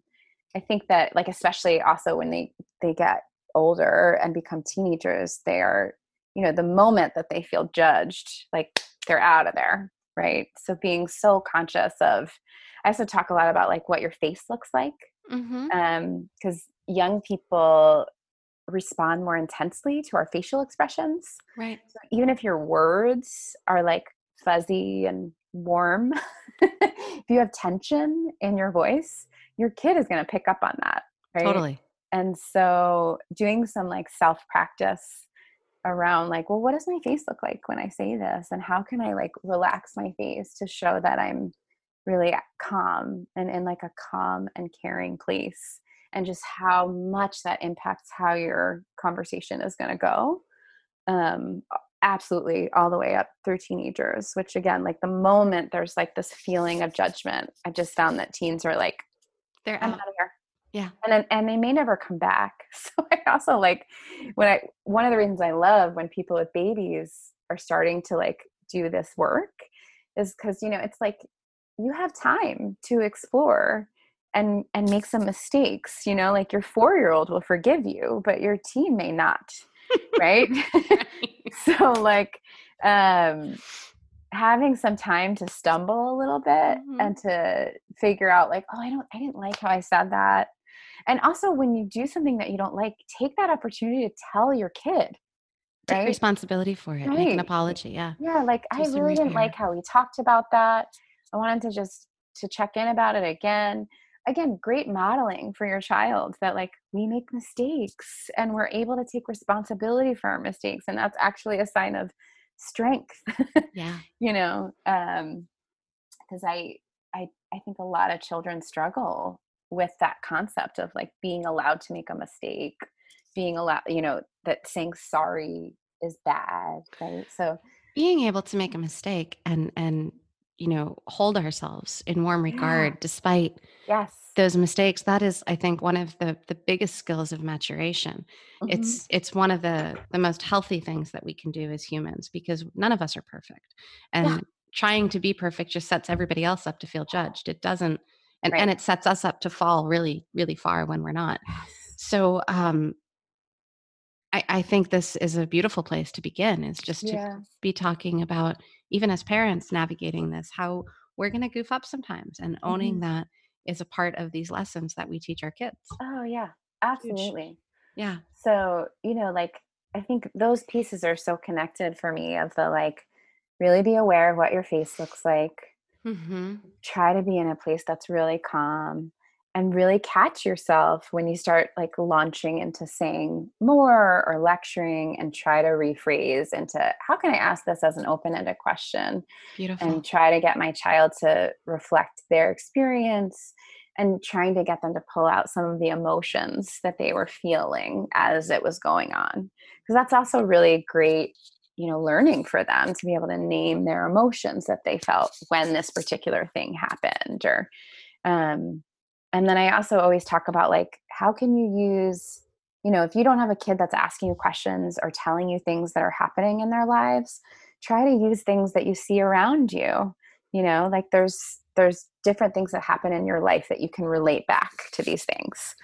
I 0.54 0.60
think 0.60 0.84
that, 0.88 1.16
like, 1.16 1.26
especially 1.26 1.80
also 1.80 2.16
when 2.16 2.30
they 2.30 2.52
they 2.82 2.94
get 2.94 3.22
older 3.54 4.18
and 4.22 4.34
become 4.34 4.62
teenagers, 4.62 5.40
they 5.46 5.60
are, 5.60 5.94
you 6.34 6.42
know, 6.42 6.52
the 6.52 6.62
moment 6.62 7.12
that 7.16 7.26
they 7.30 7.42
feel 7.42 7.70
judged, 7.74 8.46
like 8.52 8.80
they're 9.06 9.20
out 9.20 9.46
of 9.46 9.54
there, 9.54 9.92
right? 10.16 10.48
So 10.58 10.76
being 10.80 11.08
so 11.08 11.40
conscious 11.40 11.94
of, 12.00 12.30
I 12.84 12.88
also 12.88 13.04
talk 13.04 13.30
a 13.30 13.34
lot 13.34 13.50
about 13.50 13.68
like 13.68 13.88
what 13.88 14.00
your 14.00 14.12
face 14.12 14.44
looks 14.48 14.70
like, 14.72 14.94
because 15.28 15.42
mm-hmm. 15.42 15.78
um, 15.78 16.28
young 16.86 17.20
people 17.20 18.06
respond 18.68 19.24
more 19.24 19.36
intensely 19.36 20.02
to 20.02 20.16
our 20.16 20.28
facial 20.32 20.60
expressions. 20.60 21.36
Right. 21.56 21.80
So 21.88 21.98
even 22.12 22.28
if 22.28 22.42
your 22.42 22.64
words 22.64 23.54
are 23.66 23.82
like 23.82 24.04
fuzzy 24.44 25.06
and 25.06 25.32
warm, 25.52 26.14
if 26.62 27.24
you 27.28 27.38
have 27.38 27.52
tension 27.52 28.30
in 28.40 28.56
your 28.56 28.70
voice, 28.70 29.26
your 29.56 29.70
kid 29.70 29.96
is 29.96 30.06
going 30.06 30.24
to 30.24 30.30
pick 30.30 30.48
up 30.48 30.58
on 30.62 30.76
that. 30.82 31.02
Right. 31.34 31.44
Totally. 31.44 31.80
And 32.12 32.36
so 32.36 33.18
doing 33.34 33.66
some 33.66 33.88
like 33.88 34.08
self 34.10 34.38
practice 34.48 35.26
around 35.84 36.28
like, 36.28 36.50
well, 36.50 36.60
what 36.60 36.72
does 36.72 36.86
my 36.86 36.98
face 37.02 37.24
look 37.28 37.42
like 37.42 37.60
when 37.66 37.78
I 37.78 37.88
say 37.88 38.16
this? 38.16 38.48
And 38.50 38.60
how 38.62 38.82
can 38.82 39.00
I 39.00 39.14
like 39.14 39.32
relax 39.42 39.92
my 39.96 40.12
face 40.18 40.54
to 40.58 40.66
show 40.66 41.00
that 41.02 41.18
I'm 41.18 41.52
really 42.06 42.34
calm 42.60 43.26
and 43.36 43.50
in 43.50 43.64
like 43.64 43.82
a 43.82 43.90
calm 44.10 44.48
and 44.56 44.74
caring 44.82 45.16
place 45.18 45.80
and 46.12 46.26
just 46.26 46.42
how 46.44 46.88
much 46.88 47.42
that 47.42 47.62
impacts 47.62 48.10
how 48.16 48.34
your 48.34 48.82
conversation 49.00 49.60
is 49.60 49.76
going 49.76 49.90
to 49.90 49.96
go 49.96 50.42
um 51.06 51.62
absolutely 52.02 52.70
all 52.72 52.90
the 52.90 52.98
way 52.98 53.14
up 53.14 53.28
through 53.44 53.58
teenagers 53.58 54.30
which 54.34 54.56
again 54.56 54.82
like 54.82 54.98
the 55.02 55.08
moment 55.08 55.70
there's 55.70 55.94
like 55.96 56.14
this 56.14 56.32
feeling 56.32 56.82
of 56.82 56.94
judgment 56.94 57.50
i 57.66 57.70
just 57.70 57.94
found 57.94 58.18
that 58.18 58.32
teens 58.32 58.64
are 58.64 58.76
like 58.76 58.96
they're 59.66 59.82
I'm 59.82 59.90
out. 59.90 60.00
out 60.00 60.08
of 60.08 60.14
here 60.18 60.32
Yeah. 60.72 60.90
And 61.04 61.12
then, 61.12 61.24
and 61.30 61.48
they 61.48 61.56
may 61.56 61.72
never 61.72 61.96
come 61.96 62.18
back. 62.18 62.52
So 62.72 63.06
I 63.12 63.18
also 63.30 63.58
like 63.58 63.86
when 64.36 64.48
I 64.48 64.60
one 64.84 65.04
of 65.04 65.10
the 65.10 65.16
reasons 65.18 65.40
I 65.40 65.50
love 65.52 65.94
when 65.94 66.08
people 66.08 66.36
with 66.36 66.52
babies 66.54 67.32
are 67.50 67.58
starting 67.58 68.02
to 68.06 68.16
like 68.16 68.38
do 68.72 68.88
this 68.88 69.10
work 69.16 69.50
is 70.16 70.34
because 70.34 70.62
you 70.62 70.68
know 70.70 70.78
it's 70.78 71.00
like 71.00 71.18
you 71.78 71.92
have 71.92 72.12
time 72.14 72.76
to 72.84 73.00
explore 73.00 73.88
and 74.34 74.64
and 74.74 74.88
make 74.88 75.04
some 75.06 75.24
mistakes 75.24 76.06
you 76.06 76.14
know 76.14 76.32
like 76.32 76.52
your 76.52 76.62
four 76.62 76.96
year 76.96 77.10
old 77.10 77.28
will 77.30 77.40
forgive 77.40 77.84
you 77.84 78.22
but 78.24 78.40
your 78.40 78.56
teen 78.72 78.96
may 78.96 79.10
not 79.10 79.50
right 80.20 80.48
so 81.64 81.92
like 81.92 82.38
um 82.84 83.56
having 84.32 84.76
some 84.76 84.94
time 84.96 85.34
to 85.34 85.48
stumble 85.48 86.14
a 86.14 86.18
little 86.18 86.38
bit 86.38 86.78
Mhm. 86.88 87.00
and 87.00 87.16
to 87.18 87.72
figure 87.98 88.30
out 88.30 88.48
like 88.50 88.64
oh 88.72 88.78
i 88.80 88.88
don't 88.90 89.06
i 89.12 89.18
didn't 89.18 89.36
like 89.36 89.58
how 89.58 89.68
i 89.70 89.80
said 89.80 90.10
that 90.12 90.48
and 91.08 91.20
also 91.20 91.50
when 91.52 91.74
you 91.74 91.84
do 91.86 92.06
something 92.06 92.38
that 92.38 92.50
you 92.50 92.58
don't 92.58 92.74
like 92.74 92.94
take 93.18 93.34
that 93.36 93.50
opportunity 93.50 94.08
to 94.08 94.14
tell 94.32 94.52
your 94.54 94.70
kid 94.70 95.16
Take 95.86 95.98
right 95.98 96.06
responsibility 96.06 96.74
for 96.74 96.96
it. 96.96 97.06
Make 97.08 97.30
an 97.30 97.40
apology. 97.40 97.90
Yeah. 97.90 98.14
yeah 98.20 98.42
like 98.42 98.64
i 98.70 98.78
Do 98.84 98.90
some 98.90 99.00
really 99.00 99.14
didn't 99.16 99.34
like 99.34 99.54
how 99.54 99.72
we 99.72 99.80
talked 99.90 100.18
about 100.18 100.44
that 100.52 100.86
i 101.32 101.36
wanted 101.36 101.62
to 101.62 101.70
just 101.70 102.06
to 102.36 102.48
check 102.48 102.76
in 102.76 102.88
about 102.88 103.16
it 103.16 103.24
again 103.24 103.88
again 104.28 104.58
great 104.62 104.86
modeling 104.86 105.52
for 105.56 105.66
your 105.66 105.80
child 105.80 106.36
that 106.40 106.54
like 106.54 106.70
we 106.92 107.06
make 107.06 107.32
mistakes 107.32 108.30
and 108.36 108.52
we're 108.52 108.68
able 108.68 108.96
to 108.96 109.04
take 109.10 109.26
responsibility 109.28 110.14
for 110.14 110.28
our 110.30 110.40
mistakes 110.40 110.84
and 110.88 110.96
that's 110.98 111.16
actually 111.18 111.58
a 111.58 111.66
sign 111.66 111.96
of 111.96 112.10
strength 112.56 113.16
Yeah. 113.74 113.96
you 114.20 114.32
know 114.32 114.70
um 114.86 115.46
because 116.28 116.44
i 116.46 116.74
i 117.14 117.26
i 117.52 117.58
think 117.64 117.78
a 117.78 117.84
lot 117.84 118.12
of 118.12 118.20
children 118.20 118.60
struggle 118.62 119.40
with 119.70 119.90
that 120.00 120.16
concept 120.24 120.78
of 120.78 120.90
like 120.94 121.10
being 121.22 121.46
allowed 121.46 121.80
to 121.80 121.92
make 121.92 122.10
a 122.10 122.14
mistake 122.14 122.76
being 123.34 123.56
allowed 123.56 123.82
you 123.86 124.02
know 124.02 124.20
that 124.44 124.66
saying 124.66 124.92
sorry 124.94 125.74
is 126.02 126.16
bad 126.24 126.80
right? 127.00 127.24
So 127.36 127.58
Being 127.94 128.20
able 128.20 128.42
to 128.42 128.56
make 128.56 128.74
a 128.74 128.78
mistake 128.78 129.38
and 129.46 129.70
and 129.76 130.12
you 130.58 130.68
know 130.68 130.96
hold 131.06 131.36
ourselves 131.36 132.02
in 132.06 132.24
warm 132.24 132.44
Yeah. 132.44 132.52
regard 132.52 133.00
despite 133.00 133.54
yes. 133.88 134.12
those 134.36 134.56
mistakes 134.56 135.02
that 135.02 135.22
is 135.22 135.42
i 135.46 135.56
think 135.56 135.80
one 135.82 135.96
of 135.96 136.16
the 136.18 136.36
the 136.48 136.54
biggest 136.54 136.94
skills 136.96 137.32
of 137.32 137.40
maturation. 137.42 138.24
Mhm. 138.62 138.74
it's 138.74 139.06
it's 139.10 139.34
one 139.34 139.50
of 139.50 139.62
the 139.62 139.96
the 140.12 140.18
most 140.18 140.42
healthy 140.42 140.80
things 140.80 141.10
that 141.12 141.24
we 141.24 141.34
can 141.34 141.50
do 141.50 141.70
as 141.70 141.82
humans 141.84 142.28
because 142.28 142.64
none 142.74 142.92
of 142.92 143.00
us 143.02 143.16
are 143.16 143.22
perfect. 143.22 143.74
And 144.12 144.44
trying 144.72 145.08
to 145.08 145.18
be 145.20 145.32
perfect 145.34 145.70
just 145.70 145.88
sets 145.88 146.08
everybody 146.10 146.44
else 146.44 146.66
up 146.66 146.78
to 146.80 146.86
feel 146.86 147.04
judged. 147.04 147.48
It 147.48 147.60
doesn't 147.60 148.00
and, 148.42 148.54
and 148.54 148.70
it 148.70 148.80
sets 148.80 149.06
us 149.06 149.24
up 149.24 149.40
to 149.40 149.50
fall 149.50 149.86
really 149.86 150.24
really 150.34 150.54
far 150.54 150.86
when 150.86 151.02
we're 151.02 151.12
not. 151.12 151.40
So 151.96 152.42
um 152.48 152.94
I, 154.32 154.44
I 154.48 154.62
think 154.62 154.90
this 154.90 155.16
is 155.16 155.36
a 155.36 155.46
beautiful 155.46 155.82
place 155.82 156.12
to 156.12 156.20
begin 156.20 156.62
is 156.62 156.78
just 156.78 157.08
to 157.08 157.16
yeah. 157.16 157.38
be 157.60 157.72
talking 157.72 158.22
about 158.22 158.56
even 158.90 159.10
as 159.10 159.22
parents 159.24 159.72
navigating 159.72 160.30
this 160.30 160.50
how 160.56 160.84
we're 161.16 161.30
going 161.30 161.42
to 161.42 161.48
goof 161.48 161.72
up 161.72 161.84
sometimes 161.84 162.38
and 162.38 162.58
owning 162.62 162.96
Mhm. 162.96 163.00
that 163.00 163.26
is 163.66 163.80
a 163.80 163.84
part 163.84 164.14
of 164.16 164.32
these 164.32 164.50
lessons 164.50 164.94
that 164.94 165.08
we 165.08 165.18
teach 165.18 165.42
our 165.42 165.50
kids. 165.50 165.76
Oh 166.00 166.22
yeah. 166.22 166.50
Absolutely. 166.80 167.58
Yeah. 167.96 168.18
So 168.34 168.86
you 169.02 169.14
know 169.14 169.32
like 169.32 169.60
i 169.94 170.00
think 170.00 170.30
those 170.34 170.62
pieces 170.64 171.02
are 171.04 171.16
so 171.16 171.36
connected 171.36 171.98
for 171.98 172.12
me 172.12 172.36
of 172.36 172.54
the 172.54 172.70
like 172.70 173.06
really 173.58 173.82
be 173.82 173.96
aware 173.96 174.30
of 174.30 174.36
what 174.36 174.52
your 174.52 174.62
face 174.62 174.98
looks 174.98 175.24
like 175.24 175.69
mm-hmm. 176.06 176.56
try 176.82 177.12
to 177.12 177.22
be 177.22 177.38
in 177.38 177.48
a 177.48 177.56
place 177.56 177.82
that's 177.86 178.08
really 178.08 178.38
calm 178.38 179.12
and 179.54 179.74
really 179.74 179.98
catch 179.98 180.44
yourself 180.44 181.08
when 181.10 181.26
you 181.26 181.36
start 181.36 181.70
like 181.76 181.98
launching 181.98 182.58
into 182.58 182.86
saying 182.86 183.50
more 183.60 184.24
or 184.26 184.38
lecturing 184.38 185.18
and 185.18 185.34
try 185.34 185.60
to 185.60 185.68
rephrase 185.68 186.52
into 186.52 186.78
how 187.00 187.16
can 187.16 187.34
i 187.34 187.36
ask 187.36 187.64
this 187.64 187.82
as 187.82 187.96
an 187.96 188.06
open-ended 188.06 188.56
question? 188.58 189.24
Beautiful. 189.56 189.86
and 189.86 190.04
try 190.04 190.30
to 190.30 190.40
get 190.40 190.56
my 190.56 190.70
child 190.72 191.12
to 191.20 191.52
reflect 191.66 192.22
their 192.30 192.50
experience 192.52 193.52
and 193.98 194.22
trying 194.22 194.54
to 194.54 194.64
get 194.64 194.80
them 194.82 194.94
to 194.94 195.02
pull 195.12 195.26
out 195.26 195.50
some 195.50 195.64
of 195.64 195.80
the 195.80 195.88
emotions 195.88 196.78
that 196.82 196.96
they 196.98 197.12
were 197.12 197.26
feeling 197.26 198.06
as 198.14 198.50
it 198.50 198.62
was 198.62 198.78
going 198.78 199.12
on. 199.12 199.50
Because 199.82 199.94
that's 199.94 200.12
also 200.12 200.42
really 200.42 200.86
great 200.88 201.36
you 201.80 201.86
know 201.86 201.98
learning 201.98 202.44
for 202.44 202.62
them 202.62 202.92
to 202.92 203.06
be 203.06 203.14
able 203.14 203.28
to 203.28 203.38
name 203.38 203.86
their 203.86 204.06
emotions 204.06 204.66
that 204.66 204.80
they 204.84 204.98
felt 204.98 205.34
when 205.48 205.72
this 205.72 205.90
particular 205.90 206.50
thing 206.52 206.74
happened 206.74 207.42
or 207.44 207.70
um 208.26 208.82
and 209.32 209.48
then 209.48 209.56
i 209.56 209.74
also 209.74 209.98
always 209.98 210.24
talk 210.24 210.46
about 210.46 210.68
like 210.68 211.00
how 211.10 211.32
can 211.32 211.56
you 211.56 212.04
use 212.04 212.42
you 212.84 212.90
know 212.90 213.02
if 213.02 213.14
you 213.14 213.24
don't 213.24 213.38
have 213.38 213.48
a 213.48 213.56
kid 213.56 213.78
that's 213.78 213.94
asking 213.94 214.28
you 214.28 214.34
questions 214.34 214.98
or 215.02 215.10
telling 215.10 215.48
you 215.48 215.58
things 215.58 215.94
that 215.94 216.02
are 216.02 216.14
happening 216.16 216.60
in 216.60 216.68
their 216.68 216.84
lives 216.84 217.40
try 217.82 218.04
to 218.04 218.10
use 218.10 218.42
things 218.42 218.74
that 218.74 218.86
you 218.86 218.94
see 218.94 219.22
around 219.22 219.72
you 219.72 220.14
you 220.52 220.62
know 220.62 220.86
like 220.92 221.06
there's 221.12 221.60
there's 221.76 222.06
different 222.24 222.52
things 222.52 222.72
that 222.72 222.82
happen 222.82 223.10
in 223.10 223.24
your 223.24 223.40
life 223.40 223.66
that 223.70 223.80
you 223.80 223.88
can 223.88 224.04
relate 224.04 224.46
back 224.46 224.72
to 224.92 225.02
these 225.02 225.24
things 225.24 225.74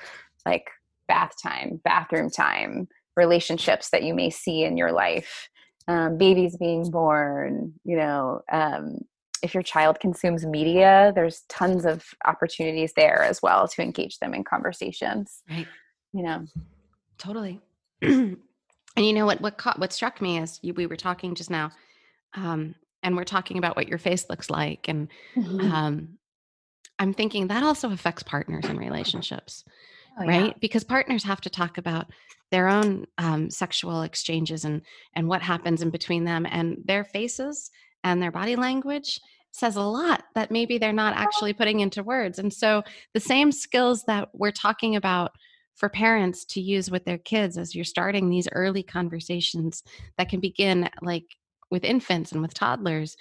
like 0.45 0.67
bath 1.09 1.33
time 1.43 1.81
bathroom 1.85 2.29
time 2.29 2.87
relationships 3.17 3.89
that 3.89 4.03
you 4.03 4.13
may 4.13 4.29
see 4.29 4.63
in 4.63 4.77
your 4.77 4.93
life 4.93 5.49
um, 5.89 6.19
babies 6.19 6.57
being 6.57 6.91
born 6.91 7.73
you 7.85 7.97
know 7.97 8.43
um, 8.53 8.99
if 9.43 9.55
your 9.55 9.63
child 9.63 10.01
consumes 10.01 10.45
media 10.45 11.13
there's 11.15 11.43
tons 11.49 11.85
of 11.85 12.05
opportunities 12.25 12.93
there 12.97 13.23
as 13.23 13.41
well 13.43 13.69
to 13.69 13.83
engage 13.83 14.19
them 14.19 14.35
in 14.35 14.45
conversations 14.45 15.43
right. 15.51 15.67
you 16.13 16.23
know. 16.23 16.47
Totally. 17.19 17.61
And 18.97 19.05
you 19.05 19.13
know 19.13 19.27
what 19.27 19.41
what 19.41 19.59
caught 19.59 19.79
what 19.79 19.93
struck 19.93 20.21
me 20.23 20.39
is 20.39 20.59
you, 20.63 20.73
we 20.73 20.87
were 20.87 20.97
talking 20.97 21.35
just 21.35 21.51
now 21.51 21.71
um 22.35 22.75
and 23.03 23.15
we're 23.17 23.25
talking 23.25 23.59
about 23.59 23.77
what 23.77 23.89
your 23.89 23.99
face 23.99 24.27
looks 24.31 24.49
like 24.49 24.89
and 24.89 25.09
um 25.37 26.17
i'm 26.99 27.13
thinking 27.13 27.49
that 27.49 27.63
also 27.63 27.93
affects 27.93 28.23
partners 28.23 28.65
and 28.65 28.79
relationships 28.79 29.65
Oh, 30.19 30.23
yeah. 30.25 30.29
right 30.29 30.61
because 30.61 30.85
partners 30.85 31.25
have 31.25 31.41
to 31.43 31.51
talk 31.51 31.79
about 31.79 32.07
their 32.51 32.69
own 32.69 33.07
um, 33.19 33.51
sexual 33.51 34.03
exchanges 34.03 34.65
and 34.65 34.83
and 35.15 35.29
what 35.29 35.43
happens 35.43 35.83
in 35.83 35.91
between 35.91 36.25
them 36.25 36.47
and 36.49 36.79
their 36.85 37.05
faces 37.05 37.71
and 38.05 38.23
their 38.23 38.31
body 38.33 38.57
language 38.57 39.21
says 39.53 39.77
a 39.77 39.83
lot 39.83 40.25
that 40.35 40.51
maybe 40.51 40.79
they're 40.79 40.93
not 40.93 41.17
actually 41.17 41.53
putting 41.53 41.81
into 41.81 42.03
words 42.03 42.39
and 42.39 42.53
so 42.53 42.83
the 43.15 43.21
same 43.21 43.51
skills 43.53 44.05
that 44.07 44.29
we're 44.35 44.51
talking 44.51 44.97
about 44.97 45.33
for 45.75 45.89
parents 45.91 46.45
to 46.45 46.61
use 46.61 46.91
with 46.91 47.05
their 47.05 47.19
kids 47.19 47.59
as 47.59 47.75
you're 47.75 47.85
starting 47.85 48.31
these 48.31 48.49
early 48.53 48.83
conversations 48.83 49.83
that 50.19 50.29
can 50.29 50.41
begin 50.41 50.89
like 51.03 51.25
with 51.71 51.85
infants 51.85 52.33
and 52.33 52.41
with 52.43 52.55
toddlers 52.55 53.17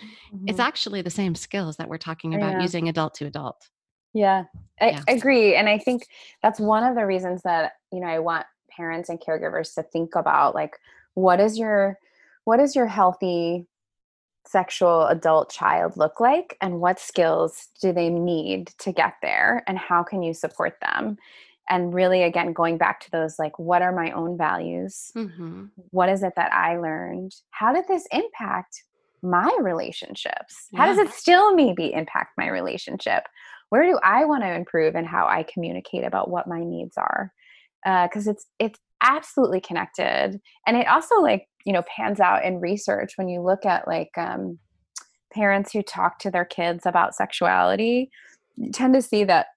it's 0.47 0.59
Mhm. 0.59 0.63
actually 0.63 1.01
the 1.01 1.09
same 1.09 1.35
skills 1.35 1.77
that 1.77 1.89
we're 1.89 1.97
talking 1.97 2.33
about 2.35 2.53
Yeah. 2.53 2.61
using 2.61 2.87
adult 2.89 3.13
to 3.15 3.25
adult 3.25 3.69
Yeah, 4.15 4.45
I 4.81 4.91
Yeah. 4.91 5.03
agree. 5.07 5.55
And 5.55 5.69
I 5.69 5.77
think 5.77 6.07
that's 6.41 6.59
one 6.59 6.83
of 6.83 6.95
the 6.95 7.05
reasons 7.05 7.43
that, 7.43 7.73
you 7.91 7.99
know, 7.99 8.07
I 8.07 8.19
want 8.19 8.45
parents 8.69 9.09
and 9.09 9.19
caregivers 9.19 9.75
to 9.75 9.83
think 9.83 10.15
about 10.15 10.55
like 10.55 10.79
what 11.13 11.39
is 11.39 11.57
your 11.59 11.99
what 12.45 12.59
is 12.59 12.75
your 12.75 12.85
healthy 12.87 13.67
sexual 14.47 15.07
adult 15.07 15.49
child 15.49 15.97
look 15.97 16.19
like 16.19 16.57
and 16.61 16.79
what 16.79 16.99
skills 16.99 17.69
do 17.81 17.91
they 17.91 18.09
need 18.09 18.67
to 18.77 18.91
get 18.91 19.15
there 19.21 19.63
and 19.67 19.77
how 19.77 20.03
can 20.03 20.23
you 20.23 20.33
support 20.33 20.77
them? 20.81 21.17
And 21.69 21.93
really 21.93 22.23
again 22.23 22.53
going 22.53 22.77
back 22.77 22.99
to 23.01 23.11
those 23.11 23.37
like 23.37 23.59
what 23.59 23.81
are 23.81 23.91
my 23.91 24.11
own 24.11 24.37
values? 24.37 25.11
mm-hmm. 25.15 25.65
what 25.91 26.09
is 26.09 26.23
it 26.23 26.33
that 26.37 26.53
I 26.53 26.77
learned? 26.77 27.35
How 27.49 27.73
did 27.73 27.87
this 27.87 28.07
impact 28.11 28.83
my 29.21 29.51
relationships? 29.59 30.67
How 30.75 30.85
does 30.85 30.99
it 30.99 31.11
still 31.11 31.55
maybe 31.55 31.91
impact 31.91 32.37
my 32.37 32.47
relationship? 32.47 33.23
Where 33.69 33.83
do 33.83 33.99
I 34.03 34.25
want 34.25 34.43
to 34.43 34.53
improve 34.53 34.95
and 34.95 35.07
how 35.07 35.27
I 35.27 35.43
communicate 35.43 36.03
about 36.03 36.29
what 36.29 36.47
my 36.47 36.63
needs 36.63 36.97
are? 36.97 37.31
Because 37.83 38.27
it's 38.27 38.45
it's 38.59 38.79
absolutely 39.01 39.61
connected, 39.61 40.39
and 40.65 40.77
it 40.77 40.87
also 40.87 41.21
like 41.21 41.47
you 41.65 41.73
know 41.73 41.83
pans 41.95 42.19
out 42.19 42.43
in 42.43 42.59
research 42.59 43.13
when 43.15 43.27
you 43.27 43.41
look 43.41 43.65
at 43.65 43.87
like 43.87 44.11
um, 44.17 44.59
parents 45.33 45.71
who 45.71 45.83
talk 45.83 46.19
to 46.19 46.31
their 46.31 46.45
kids 46.45 46.85
about 46.85 47.15
sexuality. 47.15 48.09
You 48.55 48.71
tend 48.71 48.93
to 48.93 49.01
see 49.01 49.23
that 49.25 49.47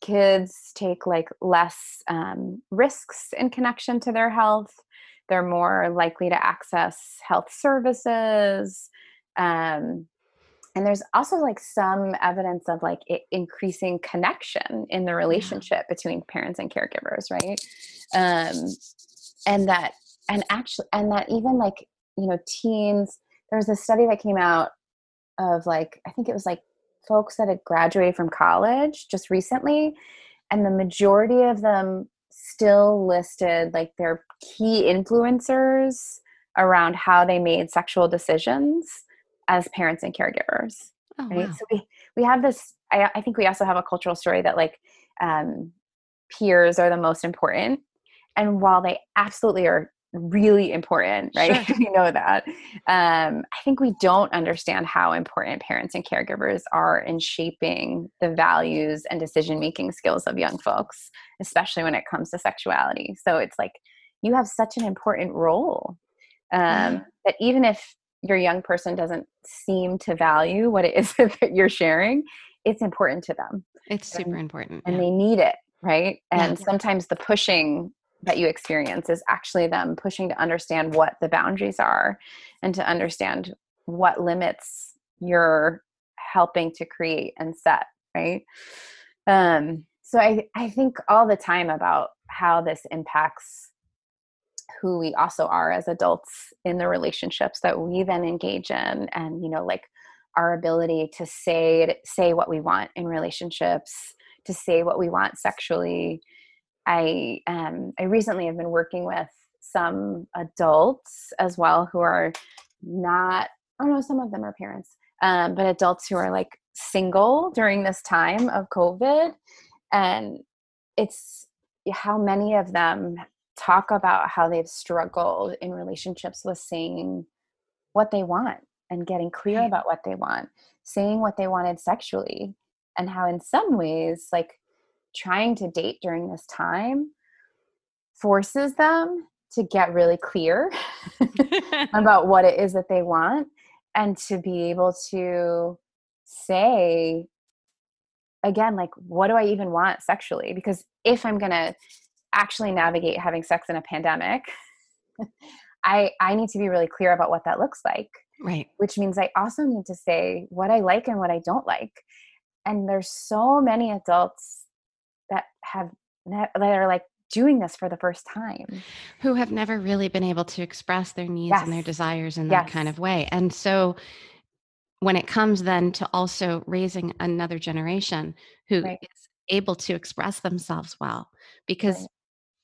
kids 0.00 0.72
take 0.74 1.06
like 1.06 1.28
less 1.40 2.02
um, 2.08 2.62
risks 2.70 3.28
in 3.38 3.50
connection 3.50 4.00
to 4.00 4.12
their 4.12 4.30
health 4.30 4.74
they're 5.30 5.42
more 5.42 5.88
likely 5.96 6.28
to 6.28 6.44
access 6.44 7.16
health 7.26 7.46
services 7.50 8.90
um, 9.38 10.06
and 10.74 10.86
there's 10.86 11.02
also 11.14 11.36
like 11.36 11.58
some 11.58 12.14
evidence 12.22 12.68
of 12.68 12.82
like 12.82 13.00
it 13.06 13.22
increasing 13.30 13.98
connection 14.02 14.86
in 14.88 15.04
the 15.04 15.14
relationship 15.14 15.86
between 15.88 16.22
parents 16.28 16.58
and 16.58 16.72
caregivers 16.72 17.30
right? 17.30 17.60
Um, 18.14 18.68
and 19.46 19.68
that 19.68 19.92
and 20.28 20.44
actually 20.50 20.86
and 20.92 21.10
that 21.12 21.28
even 21.28 21.58
like 21.58 21.86
you 22.16 22.26
know 22.26 22.38
teens 22.46 23.18
there 23.50 23.58
was 23.58 23.68
a 23.68 23.76
study 23.76 24.06
that 24.06 24.22
came 24.22 24.36
out 24.36 24.70
of 25.38 25.66
like 25.66 26.00
i 26.06 26.10
think 26.12 26.28
it 26.28 26.34
was 26.34 26.46
like 26.46 26.60
folks 27.08 27.36
that 27.36 27.48
had 27.48 27.58
graduated 27.64 28.14
from 28.14 28.28
college 28.28 29.06
just 29.10 29.30
recently 29.30 29.94
and 30.50 30.64
the 30.64 30.70
majority 30.70 31.42
of 31.42 31.62
them 31.62 32.08
still 32.30 33.06
listed 33.06 33.72
like 33.74 33.92
their 33.98 34.24
key 34.40 34.84
influencers 34.84 36.18
around 36.58 36.94
how 36.94 37.24
they 37.24 37.38
made 37.38 37.70
sexual 37.70 38.08
decisions 38.08 39.04
as 39.50 39.68
parents 39.74 40.02
and 40.02 40.14
caregivers 40.14 40.76
oh, 41.18 41.28
right 41.28 41.48
wow. 41.48 41.52
so 41.52 41.64
we 41.70 41.86
we 42.16 42.22
have 42.22 42.40
this 42.40 42.74
I, 42.92 43.10
I, 43.14 43.20
think 43.20 43.36
we 43.36 43.46
also 43.46 43.64
have 43.64 43.76
a 43.76 43.82
cultural 43.82 44.16
story 44.16 44.42
that 44.42 44.56
like 44.56 44.80
um, 45.20 45.72
peers 46.36 46.78
are 46.78 46.90
the 46.90 46.96
most 46.96 47.24
important 47.24 47.80
and 48.36 48.60
while 48.60 48.80
they 48.82 48.98
absolutely 49.16 49.66
are 49.66 49.92
really 50.12 50.72
important, 50.72 51.32
right? 51.36 51.66
Sure. 51.66 51.76
we 51.78 51.90
know 51.90 52.10
that. 52.10 52.44
Um, 52.88 53.44
I 53.52 53.62
think 53.64 53.80
we 53.80 53.94
don't 54.00 54.32
understand 54.32 54.86
how 54.86 55.12
important 55.12 55.62
parents 55.62 55.94
and 55.94 56.04
caregivers 56.04 56.62
are 56.72 57.00
in 57.00 57.18
shaping 57.18 58.10
the 58.20 58.30
values 58.30 59.04
and 59.10 59.20
decision 59.20 59.60
making 59.60 59.92
skills 59.92 60.24
of 60.24 60.38
young 60.38 60.58
folks, 60.58 61.10
especially 61.40 61.82
when 61.82 61.94
it 61.94 62.04
comes 62.10 62.30
to 62.30 62.38
sexuality. 62.38 63.14
So 63.26 63.36
it's 63.36 63.56
like 63.58 63.72
you 64.22 64.34
have 64.34 64.46
such 64.46 64.76
an 64.76 64.84
important 64.84 65.32
role 65.32 65.96
um, 66.52 67.04
that 67.24 67.36
even 67.40 67.64
if 67.64 67.94
your 68.22 68.36
young 68.36 68.62
person 68.62 68.94
doesn't 68.94 69.26
seem 69.46 69.98
to 69.98 70.14
value 70.14 70.70
what 70.70 70.84
it 70.84 70.94
is 70.94 71.14
that 71.18 71.54
you're 71.54 71.68
sharing, 71.68 72.22
it's 72.64 72.82
important 72.82 73.24
to 73.24 73.34
them. 73.34 73.64
It's 73.86 74.10
super 74.10 74.32
and, 74.32 74.40
important. 74.40 74.82
And 74.86 74.96
yeah. 74.96 75.02
they 75.02 75.10
need 75.10 75.38
it, 75.38 75.56
right? 75.82 76.20
And 76.30 76.58
yeah. 76.58 76.64
sometimes 76.64 77.06
the 77.06 77.16
pushing 77.16 77.92
that 78.22 78.38
you 78.38 78.46
experience 78.46 79.08
is 79.08 79.22
actually 79.28 79.66
them 79.66 79.96
pushing 79.96 80.28
to 80.28 80.40
understand 80.40 80.94
what 80.94 81.14
the 81.20 81.28
boundaries 81.28 81.80
are 81.80 82.18
and 82.62 82.74
to 82.74 82.86
understand 82.86 83.54
what 83.86 84.20
limits 84.20 84.94
you're 85.20 85.82
helping 86.16 86.72
to 86.72 86.84
create 86.84 87.34
and 87.38 87.56
set 87.56 87.86
right 88.14 88.44
um 89.26 89.84
so 90.02 90.18
i 90.18 90.46
i 90.54 90.68
think 90.68 90.96
all 91.08 91.26
the 91.26 91.36
time 91.36 91.70
about 91.70 92.10
how 92.28 92.60
this 92.60 92.82
impacts 92.90 93.69
who 94.80 94.98
we 94.98 95.14
also 95.14 95.46
are 95.46 95.70
as 95.70 95.88
adults 95.88 96.52
in 96.64 96.78
the 96.78 96.88
relationships 96.88 97.60
that 97.62 97.78
we 97.78 98.02
then 98.02 98.24
engage 98.24 98.70
in 98.70 99.08
and 99.12 99.42
you 99.42 99.50
know 99.50 99.64
like 99.64 99.82
our 100.36 100.54
ability 100.54 101.10
to 101.16 101.26
say 101.26 101.96
say 102.04 102.32
what 102.32 102.48
we 102.48 102.60
want 102.60 102.90
in 102.96 103.06
relationships 103.06 104.14
to 104.44 104.54
say 104.54 104.82
what 104.82 104.98
we 104.98 105.10
want 105.10 105.38
sexually. 105.38 106.20
I 106.86 107.40
um, 107.46 107.92
I 107.98 108.04
recently 108.04 108.46
have 108.46 108.56
been 108.56 108.70
working 108.70 109.04
with 109.04 109.28
some 109.60 110.26
adults 110.34 111.32
as 111.38 111.58
well 111.58 111.88
who 111.92 112.00
are 112.00 112.32
not 112.82 113.48
oh 113.80 113.86
no 113.86 114.00
some 114.00 114.18
of 114.18 114.30
them 114.30 114.42
are 114.42 114.54
parents 114.58 114.96
um, 115.22 115.54
but 115.54 115.66
adults 115.66 116.08
who 116.08 116.16
are 116.16 116.30
like 116.30 116.58
single 116.74 117.50
during 117.50 117.82
this 117.82 118.02
time 118.02 118.48
of 118.48 118.68
COVID. 118.74 119.32
And 119.92 120.38
it's 120.96 121.46
how 121.92 122.18
many 122.18 122.54
of 122.54 122.72
them 122.72 123.16
talk 123.60 123.90
about 123.90 124.28
how 124.28 124.48
they've 124.48 124.68
struggled 124.68 125.54
in 125.60 125.70
relationships 125.70 126.42
with 126.44 126.58
saying 126.58 127.26
what 127.92 128.10
they 128.10 128.22
want 128.22 128.58
and 128.88 129.06
getting 129.06 129.30
clear 129.30 129.62
about 129.62 129.86
what 129.86 130.00
they 130.04 130.14
want 130.14 130.48
saying 130.82 131.20
what 131.20 131.36
they 131.36 131.46
wanted 131.46 131.78
sexually 131.78 132.54
and 132.98 133.10
how 133.10 133.28
in 133.28 133.40
some 133.40 133.76
ways 133.76 134.28
like 134.32 134.58
trying 135.14 135.54
to 135.54 135.70
date 135.70 135.98
during 136.02 136.30
this 136.30 136.46
time 136.46 137.10
forces 138.14 138.74
them 138.74 139.26
to 139.52 139.62
get 139.64 139.92
really 139.92 140.16
clear 140.16 140.70
about 141.94 142.26
what 142.26 142.44
it 142.44 142.58
is 142.58 142.72
that 142.72 142.88
they 142.88 143.02
want 143.02 143.48
and 143.94 144.16
to 144.16 144.38
be 144.38 144.70
able 144.70 144.94
to 145.10 145.78
say 146.24 147.26
again 148.44 148.76
like 148.76 148.90
what 148.96 149.26
do 149.26 149.34
i 149.34 149.44
even 149.44 149.70
want 149.70 150.00
sexually? 150.02 150.52
Because 150.54 150.84
if 151.04 151.26
i'm 151.26 151.38
going 151.38 151.50
to 151.50 151.74
actually 152.34 152.72
navigate 152.72 153.18
having 153.18 153.42
sex 153.42 153.66
in 153.68 153.76
a 153.76 153.82
pandemic 153.82 154.42
i 155.84 156.10
i 156.20 156.34
need 156.34 156.48
to 156.48 156.58
be 156.58 156.68
really 156.68 156.86
clear 156.86 157.12
about 157.12 157.30
what 157.30 157.44
that 157.44 157.58
looks 157.58 157.80
like 157.84 158.10
right 158.42 158.68
which 158.78 158.98
means 158.98 159.18
i 159.18 159.30
also 159.36 159.62
need 159.64 159.84
to 159.86 159.94
say 159.94 160.46
what 160.50 160.70
i 160.70 160.80
like 160.80 161.08
and 161.08 161.18
what 161.18 161.30
i 161.30 161.40
don't 161.44 161.66
like 161.66 161.92
and 162.66 162.88
there's 162.88 163.10
so 163.10 163.60
many 163.60 163.90
adults 163.90 164.64
that 165.30 165.44
have 165.64 165.90
that 166.26 166.50
are 166.56 166.86
like 166.86 167.02
doing 167.32 167.60
this 167.60 167.76
for 167.76 167.88
the 167.88 167.96
first 167.96 168.26
time 168.32 168.66
who 169.20 169.34
have 169.34 169.52
never 169.52 169.78
really 169.78 170.08
been 170.08 170.24
able 170.24 170.44
to 170.44 170.62
express 170.62 171.12
their 171.12 171.28
needs 171.28 171.50
yes. 171.50 171.62
and 171.62 171.72
their 171.72 171.82
desires 171.82 172.38
in 172.38 172.48
that 172.48 172.66
yes. 172.66 172.72
kind 172.72 172.88
of 172.88 172.98
way 172.98 173.28
and 173.30 173.52
so 173.52 173.96
when 175.00 175.16
it 175.16 175.26
comes 175.26 175.62
then 175.62 175.92
to 175.92 176.08
also 176.12 176.62
raising 176.66 177.14
another 177.20 177.58
generation 177.58 178.34
who 178.68 178.82
right. 178.82 178.98
is 179.00 179.28
able 179.48 179.74
to 179.74 179.94
express 179.94 180.40
themselves 180.40 180.96
well 181.00 181.28
because 181.66 182.00
right. 182.00 182.08